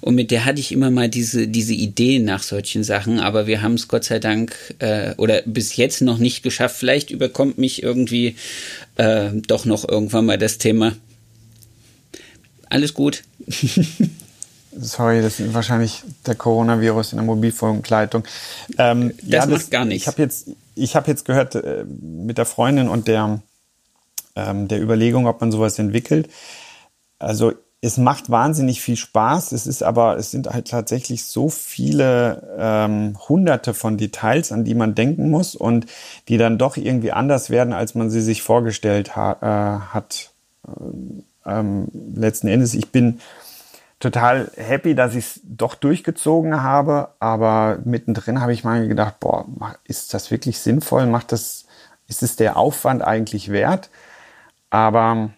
Und 0.00 0.16
mit 0.16 0.32
der 0.32 0.44
hatte 0.44 0.58
ich 0.58 0.72
immer 0.72 0.90
mal 0.90 1.08
diese, 1.08 1.46
diese 1.46 1.72
Idee 1.72 2.18
nach 2.18 2.42
solchen 2.42 2.82
Sachen, 2.82 3.20
aber 3.20 3.46
wir 3.46 3.62
haben 3.62 3.74
es 3.74 3.86
Gott 3.86 4.02
sei 4.02 4.18
Dank 4.18 4.56
äh, 4.80 5.14
oder 5.18 5.42
bis 5.46 5.76
jetzt 5.76 6.02
noch 6.02 6.18
nicht 6.18 6.42
geschafft. 6.42 6.78
Vielleicht 6.78 7.12
überkommt 7.12 7.58
mich 7.58 7.80
irgendwie 7.80 8.34
äh, 8.96 9.28
doch 9.46 9.64
noch 9.64 9.88
irgendwann 9.88 10.26
mal 10.26 10.38
das 10.38 10.58
Thema. 10.58 10.96
Alles 12.68 12.92
gut. 12.92 13.22
Sorry, 14.72 15.22
das 15.22 15.40
ist 15.40 15.54
wahrscheinlich 15.54 16.02
der 16.26 16.34
Coronavirus 16.34 17.12
in 17.12 17.18
der 17.18 17.26
Mobilfunkleitung. 17.26 18.24
Ähm, 18.76 19.12
das 19.22 19.28
ja, 19.28 19.46
macht 19.46 19.62
das, 19.62 19.70
gar 19.70 19.84
nichts. 19.84 20.02
Ich 20.02 20.06
habe 20.06 20.22
jetzt, 20.22 20.48
ich 20.74 20.96
hab 20.96 21.08
jetzt 21.08 21.24
gehört 21.24 21.54
äh, 21.54 21.84
mit 21.84 22.38
der 22.38 22.46
Freundin 22.46 22.88
und 22.88 23.08
der, 23.08 23.40
ähm, 24.36 24.68
der 24.68 24.80
Überlegung, 24.80 25.26
ob 25.26 25.40
man 25.40 25.50
sowas 25.50 25.78
entwickelt. 25.78 26.28
Also 27.18 27.52
es 27.80 27.96
macht 27.96 28.28
wahnsinnig 28.28 28.80
viel 28.80 28.96
Spaß. 28.96 29.52
Es 29.52 29.66
ist 29.66 29.82
aber, 29.82 30.16
es 30.16 30.30
sind 30.30 30.48
halt 30.48 30.68
tatsächlich 30.68 31.24
so 31.24 31.48
viele 31.48 32.56
ähm, 32.58 33.16
Hunderte 33.28 33.72
von 33.72 33.96
Details, 33.96 34.50
an 34.50 34.64
die 34.64 34.74
man 34.74 34.94
denken 34.94 35.30
muss 35.30 35.54
und 35.54 35.86
die 36.28 36.38
dann 36.38 36.58
doch 36.58 36.76
irgendwie 36.76 37.12
anders 37.12 37.50
werden, 37.50 37.72
als 37.72 37.94
man 37.94 38.10
sie 38.10 38.20
sich 38.20 38.42
vorgestellt 38.42 39.14
ha 39.14 39.36
äh, 39.40 39.94
hat. 39.94 40.30
Ähm, 41.46 41.88
letzten 42.14 42.48
Endes, 42.48 42.74
ich 42.74 42.90
bin 42.90 43.20
total 44.00 44.50
happy, 44.56 44.94
dass 44.94 45.14
ich 45.14 45.24
es 45.24 45.40
doch 45.44 45.74
durchgezogen 45.74 46.62
habe, 46.62 47.10
aber 47.18 47.78
mittendrin 47.84 48.40
habe 48.40 48.52
ich 48.52 48.64
mal 48.64 48.86
gedacht, 48.86 49.20
boah, 49.20 49.46
ist 49.84 50.14
das 50.14 50.30
wirklich 50.30 50.60
sinnvoll? 50.60 51.06
Macht 51.06 51.32
das, 51.32 51.66
ist 52.06 52.22
es 52.22 52.36
der 52.36 52.56
Aufwand 52.56 53.02
eigentlich 53.02 53.50
wert? 53.50 53.90
Aber 54.70 55.30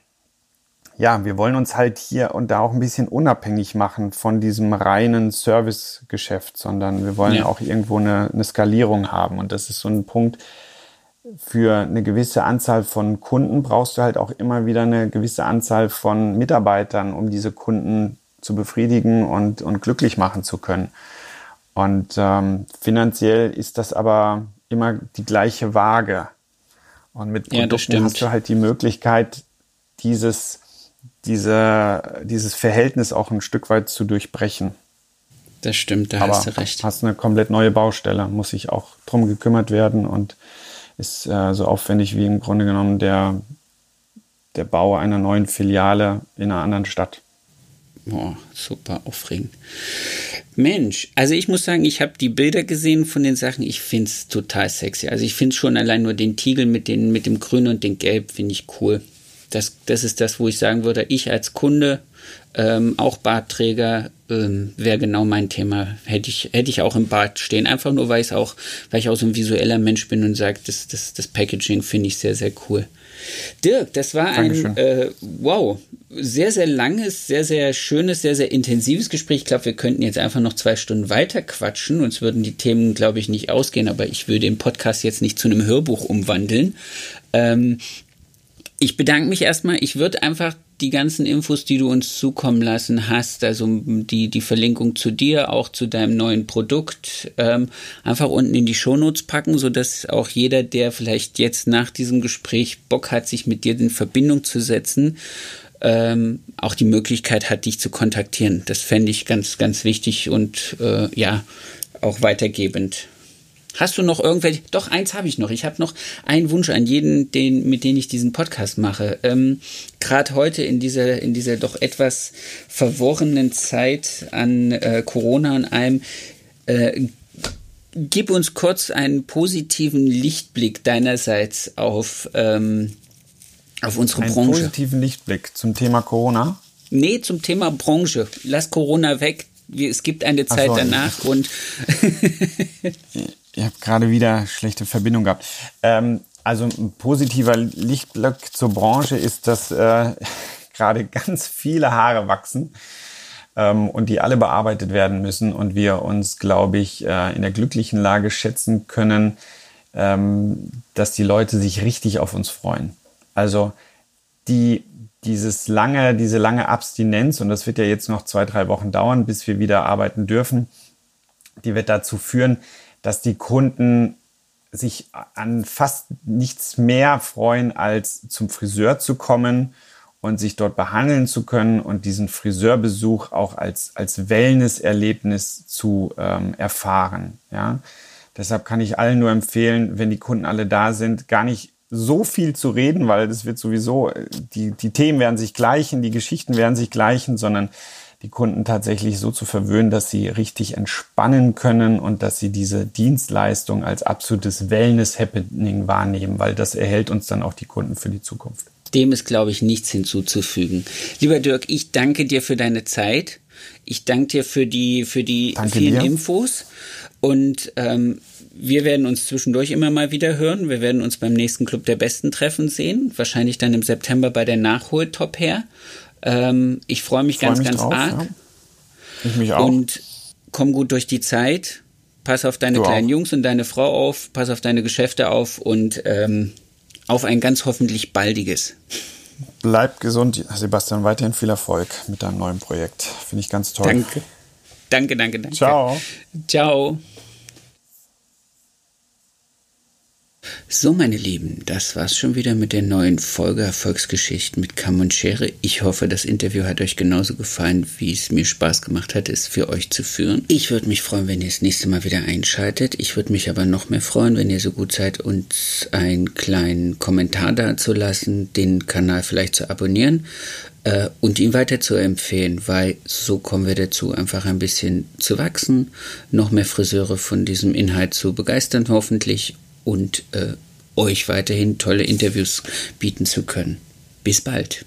ja, 0.96 1.24
wir 1.24 1.38
wollen 1.38 1.54
uns 1.54 1.76
halt 1.76 1.98
hier 1.98 2.34
und 2.34 2.50
da 2.50 2.60
auch 2.60 2.72
ein 2.72 2.80
bisschen 2.80 3.08
unabhängig 3.08 3.74
machen 3.74 4.12
von 4.12 4.40
diesem 4.40 4.74
reinen 4.74 5.30
Servicegeschäft, 5.30 6.58
sondern 6.58 7.04
wir 7.06 7.16
wollen 7.16 7.36
ja. 7.36 7.46
auch 7.46 7.60
irgendwo 7.60 7.96
eine, 7.96 8.28
eine 8.30 8.44
Skalierung 8.44 9.10
haben. 9.10 9.38
Und 9.38 9.52
das 9.52 9.70
ist 9.70 9.80
so 9.80 9.88
ein 9.88 10.04
Punkt, 10.04 10.36
für 11.38 11.76
eine 11.76 12.02
gewisse 12.02 12.44
Anzahl 12.44 12.82
von 12.82 13.20
Kunden 13.20 13.62
brauchst 13.62 13.96
du 13.96 14.02
halt 14.02 14.18
auch 14.18 14.30
immer 14.30 14.66
wieder 14.66 14.82
eine 14.82 15.08
gewisse 15.08 15.44
Anzahl 15.44 15.88
von 15.88 16.36
Mitarbeitern, 16.36 17.14
um 17.14 17.30
diese 17.30 17.52
Kunden 17.52 18.18
zu 18.40 18.54
befriedigen 18.54 19.26
und, 19.26 19.62
und 19.62 19.80
glücklich 19.82 20.16
machen 20.18 20.42
zu 20.42 20.58
können. 20.58 20.88
Und 21.74 22.14
ähm, 22.16 22.66
finanziell 22.80 23.50
ist 23.50 23.78
das 23.78 23.92
aber 23.92 24.46
immer 24.68 24.94
die 25.16 25.24
gleiche 25.24 25.74
Waage. 25.74 26.28
Und 27.12 27.30
mit 27.30 27.48
Produkten 27.48 27.92
ja, 27.92 28.02
hast 28.02 28.20
du 28.20 28.30
halt 28.30 28.48
die 28.48 28.54
Möglichkeit, 28.54 29.44
dieses, 30.00 30.60
diese, 31.24 32.20
dieses 32.24 32.54
Verhältnis 32.54 33.12
auch 33.12 33.30
ein 33.30 33.40
Stück 33.40 33.70
weit 33.70 33.88
zu 33.88 34.04
durchbrechen. 34.04 34.74
Das 35.62 35.76
stimmt, 35.76 36.12
da 36.12 36.22
aber 36.22 36.34
hast 36.34 36.46
du 36.46 36.56
recht. 36.56 36.82
Hast 36.84 37.04
eine 37.04 37.14
komplett 37.14 37.50
neue 37.50 37.70
Baustelle, 37.70 38.28
muss 38.28 38.50
sich 38.50 38.70
auch 38.70 38.88
drum 39.06 39.26
gekümmert 39.26 39.70
werden 39.70 40.06
und 40.06 40.36
ist 40.96 41.26
äh, 41.26 41.54
so 41.54 41.66
aufwendig 41.66 42.16
wie 42.16 42.26
im 42.26 42.40
Grunde 42.40 42.64
genommen 42.64 42.98
der, 42.98 43.40
der 44.56 44.64
Bau 44.64 44.96
einer 44.96 45.18
neuen 45.18 45.46
Filiale 45.46 46.20
in 46.36 46.50
einer 46.50 46.62
anderen 46.62 46.84
Stadt. 46.84 47.20
Oh, 48.10 48.34
super 48.54 49.02
aufregend. 49.04 49.50
Mensch, 50.56 51.08
also 51.14 51.34
ich 51.34 51.48
muss 51.48 51.64
sagen, 51.64 51.84
ich 51.84 52.00
habe 52.00 52.12
die 52.18 52.28
Bilder 52.28 52.64
gesehen 52.64 53.04
von 53.04 53.22
den 53.22 53.36
Sachen. 53.36 53.62
Ich 53.62 53.80
finde 53.80 54.10
es 54.10 54.28
total 54.28 54.68
sexy. 54.68 55.08
Also 55.08 55.24
ich 55.24 55.34
finde 55.34 55.54
schon 55.54 55.76
allein 55.76 56.02
nur 56.02 56.14
den 56.14 56.36
Tiegel 56.36 56.66
mit, 56.66 56.88
den, 56.88 57.12
mit 57.12 57.26
dem 57.26 57.40
Grün 57.40 57.68
und 57.68 57.84
dem 57.84 57.98
Gelb 57.98 58.30
finde 58.30 58.52
ich 58.52 58.66
cool. 58.80 59.02
Das, 59.50 59.76
das 59.86 60.04
ist 60.04 60.20
das, 60.20 60.40
wo 60.40 60.48
ich 60.48 60.58
sagen 60.58 60.84
würde, 60.84 61.06
ich 61.08 61.30
als 61.30 61.52
Kunde, 61.52 62.00
ähm, 62.54 62.94
auch 62.96 63.16
Bartträger, 63.16 64.10
ähm, 64.28 64.72
wäre 64.76 64.98
genau 64.98 65.24
mein 65.24 65.48
Thema. 65.48 65.96
Hätte 66.04 66.30
ich, 66.30 66.50
hätte 66.52 66.70
ich 66.70 66.82
auch 66.82 66.96
im 66.96 67.08
Bad 67.08 67.38
stehen. 67.38 67.66
Einfach 67.66 67.92
nur, 67.92 68.08
weil 68.08 68.24
auch, 68.32 68.54
weil 68.90 69.00
ich 69.00 69.08
auch 69.08 69.16
so 69.16 69.26
ein 69.26 69.34
visueller 69.34 69.78
Mensch 69.78 70.08
bin 70.08 70.24
und 70.24 70.36
sage, 70.36 70.60
das, 70.64 70.88
das, 70.88 71.14
das 71.14 71.26
Packaging 71.26 71.82
finde 71.82 72.08
ich 72.08 72.18
sehr, 72.18 72.34
sehr 72.34 72.52
cool. 72.68 72.86
Dirk, 73.64 73.92
das 73.92 74.14
war 74.14 74.34
Dankeschön. 74.34 74.72
ein 74.72 74.76
äh, 74.76 75.10
wow, 75.20 75.78
sehr, 76.10 76.52
sehr 76.52 76.66
langes, 76.66 77.26
sehr, 77.26 77.44
sehr 77.44 77.72
schönes, 77.72 78.22
sehr, 78.22 78.34
sehr 78.34 78.50
intensives 78.50 79.10
Gespräch. 79.10 79.38
Ich 79.38 79.44
glaube, 79.44 79.66
wir 79.66 79.74
könnten 79.74 80.02
jetzt 80.02 80.18
einfach 80.18 80.40
noch 80.40 80.54
zwei 80.54 80.76
Stunden 80.76 81.08
weiter 81.08 81.42
quatschen. 81.42 82.00
Uns 82.00 82.20
würden 82.20 82.42
die 82.42 82.56
Themen, 82.56 82.94
glaube 82.94 83.18
ich, 83.18 83.28
nicht 83.28 83.50
ausgehen, 83.50 83.88
aber 83.88 84.06
ich 84.06 84.26
würde 84.28 84.40
den 84.40 84.58
Podcast 84.58 85.04
jetzt 85.04 85.22
nicht 85.22 85.38
zu 85.38 85.48
einem 85.48 85.64
Hörbuch 85.64 86.04
umwandeln. 86.04 86.76
Ähm, 87.32 87.78
ich 88.78 88.96
bedanke 88.96 89.28
mich 89.28 89.42
erstmal. 89.42 89.76
Ich 89.80 89.96
würde 89.96 90.22
einfach 90.22 90.56
die 90.80 90.90
ganzen 90.90 91.26
Infos, 91.26 91.64
die 91.64 91.78
du 91.78 91.90
uns 91.90 92.18
zukommen 92.18 92.62
lassen 92.62 93.08
hast, 93.08 93.44
also 93.44 93.66
die, 93.84 94.28
die 94.28 94.40
Verlinkung 94.40 94.96
zu 94.96 95.10
dir, 95.10 95.50
auch 95.50 95.68
zu 95.68 95.86
deinem 95.86 96.16
neuen 96.16 96.46
Produkt, 96.46 97.32
ähm, 97.36 97.68
einfach 98.02 98.28
unten 98.28 98.54
in 98.54 98.66
die 98.66 98.74
Shownotes 98.74 99.24
packen, 99.24 99.58
sodass 99.58 100.06
auch 100.06 100.28
jeder, 100.28 100.62
der 100.62 100.92
vielleicht 100.92 101.38
jetzt 101.38 101.66
nach 101.66 101.90
diesem 101.90 102.20
Gespräch 102.20 102.78
Bock 102.88 103.10
hat, 103.10 103.28
sich 103.28 103.46
mit 103.46 103.64
dir 103.64 103.78
in 103.78 103.90
Verbindung 103.90 104.44
zu 104.44 104.60
setzen, 104.60 105.18
ähm, 105.80 106.40
auch 106.56 106.74
die 106.74 106.84
Möglichkeit 106.84 107.50
hat, 107.50 107.66
dich 107.66 107.80
zu 107.80 107.90
kontaktieren. 107.90 108.62
Das 108.66 108.80
fände 108.80 109.10
ich 109.10 109.24
ganz, 109.24 109.58
ganz 109.58 109.84
wichtig 109.84 110.28
und 110.28 110.76
äh, 110.80 111.08
ja, 111.14 111.44
auch 112.00 112.22
weitergebend. 112.22 113.08
Hast 113.76 113.96
du 113.98 114.02
noch 114.02 114.20
irgendwelche? 114.20 114.62
Doch, 114.70 114.88
eins 114.88 115.14
habe 115.14 115.28
ich 115.28 115.38
noch. 115.38 115.50
Ich 115.50 115.64
habe 115.64 115.76
noch 115.78 115.94
einen 116.24 116.50
Wunsch 116.50 116.70
an 116.70 116.86
jeden, 116.86 117.30
den, 117.30 117.68
mit 117.68 117.84
dem 117.84 117.96
ich 117.96 118.08
diesen 118.08 118.32
Podcast 118.32 118.78
mache. 118.78 119.18
Ähm, 119.22 119.60
Gerade 120.00 120.34
heute 120.34 120.62
in 120.62 120.80
dieser, 120.80 121.22
in 121.22 121.34
dieser 121.34 121.56
doch 121.56 121.80
etwas 121.80 122.32
verworrenen 122.68 123.52
Zeit 123.52 124.26
an 124.32 124.72
äh, 124.72 125.02
Corona 125.04 125.54
und 125.54 125.66
allem, 125.66 126.02
äh, 126.66 127.06
gib 127.94 128.30
uns 128.30 128.54
kurz 128.54 128.90
einen 128.90 129.24
positiven 129.24 130.06
Lichtblick 130.06 130.82
deinerseits 130.84 131.76
auf, 131.78 132.28
ähm, 132.34 132.96
auf 133.82 133.96
unsere 133.96 134.22
einen 134.22 134.34
Branche. 134.34 134.48
Einen 134.50 134.52
positiven 134.52 135.00
Lichtblick 135.00 135.56
zum 135.56 135.74
Thema 135.74 136.02
Corona? 136.02 136.60
Nee, 136.90 137.20
zum 137.20 137.40
Thema 137.40 137.70
Branche. 137.70 138.26
Lass 138.42 138.70
Corona 138.70 139.20
weg. 139.20 139.46
Es 139.76 140.02
gibt 140.02 140.24
eine 140.24 140.46
Zeit 140.46 140.66
so, 140.66 140.76
danach 140.76 141.24
und 141.24 141.48
Ich 143.54 143.64
habe 143.64 143.74
gerade 143.80 144.10
wieder 144.10 144.46
schlechte 144.46 144.86
Verbindung 144.86 145.24
gehabt. 145.24 145.44
Ähm, 145.82 146.20
also 146.44 146.64
ein 146.64 146.92
positiver 146.92 147.56
Lichtblick 147.56 148.52
zur 148.52 148.72
Branche 148.72 149.16
ist, 149.16 149.46
dass 149.46 149.70
äh, 149.70 150.14
gerade 150.74 151.04
ganz 151.04 151.46
viele 151.46 151.92
Haare 151.92 152.28
wachsen 152.28 152.74
ähm, 153.56 153.88
und 153.90 154.08
die 154.08 154.20
alle 154.20 154.36
bearbeitet 154.36 154.92
werden 154.92 155.20
müssen 155.20 155.52
und 155.52 155.74
wir 155.74 156.02
uns, 156.02 156.38
glaube 156.38 156.78
ich, 156.78 157.04
äh, 157.06 157.34
in 157.34 157.42
der 157.42 157.50
glücklichen 157.50 158.00
Lage 158.00 158.30
schätzen 158.30 158.86
können, 158.86 159.36
ähm, 159.94 160.70
dass 160.94 161.12
die 161.12 161.24
Leute 161.24 161.58
sich 161.58 161.82
richtig 161.82 162.20
auf 162.20 162.34
uns 162.34 162.48
freuen. 162.48 162.96
Also 163.34 163.72
die 164.48 164.84
dieses 165.24 165.68
lange, 165.68 166.14
diese 166.14 166.38
lange 166.38 166.68
Abstinenz, 166.68 167.40
und 167.42 167.50
das 167.50 167.66
wird 167.66 167.76
ja 167.76 167.84
jetzt 167.84 168.08
noch 168.08 168.24
zwei, 168.24 168.46
drei 168.46 168.68
Wochen 168.68 168.90
dauern, 168.90 169.26
bis 169.26 169.46
wir 169.46 169.58
wieder 169.58 169.84
arbeiten 169.84 170.26
dürfen, 170.26 170.68
die 171.64 171.74
wird 171.74 171.90
dazu 171.90 172.16
führen, 172.16 172.56
dass 173.02 173.22
die 173.22 173.34
Kunden 173.34 174.16
sich 174.72 175.08
an 175.34 175.64
fast 175.64 176.06
nichts 176.24 176.78
mehr 176.78 177.18
freuen, 177.18 177.76
als 177.76 178.28
zum 178.28 178.48
Friseur 178.48 178.98
zu 178.98 179.16
kommen 179.16 179.74
und 180.20 180.38
sich 180.38 180.56
dort 180.56 180.76
behandeln 180.76 181.26
zu 181.26 181.44
können 181.44 181.80
und 181.80 182.04
diesen 182.04 182.28
Friseurbesuch 182.28 183.32
auch 183.32 183.56
als, 183.56 183.92
als 183.94 184.28
Wellness-Erlebnis 184.28 185.66
zu 185.66 186.12
ähm, 186.18 186.54
erfahren. 186.58 187.38
Ja? 187.50 187.78
Deshalb 188.36 188.64
kann 188.64 188.80
ich 188.80 188.98
allen 188.98 189.18
nur 189.18 189.30
empfehlen, 189.30 189.98
wenn 189.98 190.10
die 190.10 190.18
Kunden 190.18 190.44
alle 190.44 190.66
da 190.66 190.92
sind, 190.92 191.26
gar 191.26 191.44
nicht 191.44 191.72
so 191.90 192.22
viel 192.22 192.54
zu 192.54 192.70
reden, 192.70 193.08
weil 193.08 193.26
das 193.26 193.44
wird 193.44 193.58
sowieso, 193.58 194.12
die, 194.54 194.70
die 194.70 194.90
Themen 194.90 195.18
werden 195.18 195.36
sich 195.36 195.54
gleichen, 195.54 196.02
die 196.02 196.12
Geschichten 196.12 196.56
werden 196.56 196.76
sich 196.76 196.90
gleichen, 196.90 197.36
sondern 197.36 197.68
die 198.22 198.28
Kunden 198.28 198.64
tatsächlich 198.64 199.18
so 199.18 199.30
zu 199.30 199.46
verwöhnen, 199.46 199.90
dass 199.90 200.10
sie 200.10 200.28
richtig 200.28 200.76
entspannen 200.76 201.54
können 201.54 201.98
und 201.98 202.22
dass 202.22 202.38
sie 202.38 202.50
diese 202.50 202.84
Dienstleistung 202.84 203.82
als 203.82 204.02
absolutes 204.02 204.68
Wellness-Happening 204.68 205.86
wahrnehmen, 205.86 206.38
weil 206.38 206.54
das 206.54 206.74
erhält 206.74 207.10
uns 207.10 207.26
dann 207.26 207.42
auch 207.42 207.54
die 207.54 207.64
Kunden 207.64 207.96
für 207.96 208.10
die 208.10 208.20
Zukunft. 208.20 208.66
Dem 208.92 209.12
ist, 209.12 209.24
glaube 209.24 209.50
ich, 209.50 209.62
nichts 209.62 209.90
hinzuzufügen. 209.90 210.84
Lieber 211.20 211.38
Dirk, 211.38 211.64
ich 211.68 211.92
danke 211.92 212.26
dir 212.26 212.42
für 212.42 212.56
deine 212.56 212.84
Zeit. 212.84 213.40
Ich 213.84 214.04
danke 214.04 214.26
dir 214.26 214.44
für 214.44 214.66
die, 214.66 215.04
für 215.04 215.24
die 215.24 215.54
danke 215.54 215.78
vielen 215.78 216.00
dir. 216.00 216.04
Infos. 216.04 216.66
Und 217.20 217.72
ähm, 217.76 218.20
wir 218.52 218.84
werden 218.84 219.06
uns 219.06 219.26
zwischendurch 219.26 219.70
immer 219.70 219.90
mal 219.90 220.10
wieder 220.10 220.36
hören. 220.36 220.68
Wir 220.68 220.80
werden 220.80 221.02
uns 221.02 221.16
beim 221.16 221.32
nächsten 221.32 221.64
Club 221.64 221.86
der 221.86 221.96
Besten 221.96 222.30
Treffen 222.30 222.68
sehen. 222.68 223.12
Wahrscheinlich 223.16 223.58
dann 223.58 223.74
im 223.74 223.82
September 223.82 224.30
bei 224.30 224.44
der 224.44 224.56
Nachhol-Top 224.56 225.38
her. 225.38 225.64
Ähm, 226.22 226.80
ich 226.86 227.02
freue 227.02 227.22
mich 227.22 227.38
freu 227.38 227.46
ganz, 227.46 227.58
mich 227.58 227.68
ganz 227.68 227.80
drauf, 227.80 227.92
arg. 227.92 228.20
Ja. 228.20 228.26
Ich 229.24 229.36
mich 229.36 229.52
auch. 229.52 229.66
Und 229.66 230.02
komm 230.52 230.72
gut 230.72 230.92
durch 230.92 231.06
die 231.06 231.20
Zeit. 231.20 231.82
Pass 232.24 232.44
auf 232.44 232.58
deine 232.58 232.78
du 232.78 232.82
kleinen 232.82 233.06
auch. 233.06 233.10
Jungs 233.10 233.32
und 233.32 233.42
deine 233.42 233.64
Frau 233.64 234.08
auf. 234.08 234.30
Pass 234.32 234.50
auf 234.50 234.60
deine 234.60 234.82
Geschäfte 234.82 235.30
auf 235.30 235.58
und 235.58 236.02
ähm, 236.04 236.52
auf 237.06 237.24
ein 237.24 237.40
ganz 237.40 237.64
hoffentlich 237.64 238.12
baldiges. 238.12 238.74
Bleib 239.62 240.00
gesund, 240.00 240.44
Sebastian. 240.54 241.02
Weiterhin 241.02 241.32
viel 241.32 241.48
Erfolg 241.48 241.88
mit 242.08 242.22
deinem 242.22 242.38
neuen 242.38 242.58
Projekt. 242.58 243.02
Finde 243.02 243.40
ich 243.40 243.48
ganz 243.48 243.72
toll. 243.72 243.86
Danke. 243.86 244.22
Danke, 244.90 245.16
danke, 245.16 245.38
danke. 245.38 245.56
Ciao. 245.56 246.00
Ciao. 246.46 246.98
So, 250.72 250.94
meine 250.94 251.18
Lieben, 251.18 251.62
das 251.66 251.96
war's 251.96 252.16
schon 252.16 252.34
wieder 252.34 252.54
mit 252.54 252.72
der 252.72 252.80
neuen 252.80 253.18
Folge 253.18 253.60
Erfolgsgeschichten 253.60 254.60
mit 254.60 254.76
Kamm 254.76 255.00
und 255.00 255.12
Schere. 255.12 255.52
Ich 255.60 255.82
hoffe, 255.82 256.08
das 256.08 256.24
Interview 256.24 256.64
hat 256.64 256.80
euch 256.80 256.96
genauso 256.96 257.34
gefallen, 257.34 257.86
wie 257.98 258.12
es 258.12 258.30
mir 258.30 258.46
Spaß 258.46 258.80
gemacht 258.80 259.14
hat, 259.14 259.28
es 259.28 259.46
für 259.46 259.68
euch 259.68 259.90
zu 259.90 260.02
führen. 260.02 260.44
Ich 260.48 260.70
würde 260.70 260.88
mich 260.88 261.02
freuen, 261.02 261.28
wenn 261.28 261.42
ihr 261.42 261.48
das 261.48 261.60
nächste 261.60 261.88
Mal 261.88 262.04
wieder 262.04 262.22
einschaltet. 262.24 262.94
Ich 262.98 263.16
würde 263.16 263.32
mich 263.32 263.50
aber 263.50 263.66
noch 263.66 263.90
mehr 263.90 264.00
freuen, 264.00 264.36
wenn 264.36 264.48
ihr 264.48 264.60
so 264.60 264.70
gut 264.70 264.92
seid, 264.92 265.20
uns 265.20 265.88
einen 265.90 266.34
kleinen 266.34 266.98
Kommentar 266.98 267.52
dazulassen, 267.52 268.50
den 268.54 268.86
Kanal 268.86 269.22
vielleicht 269.22 269.56
zu 269.56 269.68
abonnieren 269.68 270.24
äh, 270.84 271.10
und 271.20 271.38
ihn 271.38 271.52
weiter 271.52 271.80
zu 271.80 271.96
empfehlen, 271.96 272.62
weil 272.66 272.96
so 273.04 273.38
kommen 273.38 273.66
wir 273.66 273.74
dazu, 273.74 274.12
einfach 274.12 274.46
ein 274.46 274.58
bisschen 274.58 275.06
zu 275.18 275.36
wachsen, 275.36 275.90
noch 276.30 276.50
mehr 276.50 276.64
Friseure 276.64 277.18
von 277.18 277.44
diesem 277.44 277.74
Inhalt 277.74 278.14
zu 278.14 278.32
begeistern, 278.32 278.86
hoffentlich 278.88 279.56
und 279.90 280.22
äh, 280.30 280.52
euch 280.94 281.28
weiterhin 281.28 281.78
tolle 281.78 282.04
Interviews 282.04 282.62
bieten 283.00 283.26
zu 283.26 283.42
können. 283.42 283.78
Bis 284.22 284.40
bald. 284.40 284.84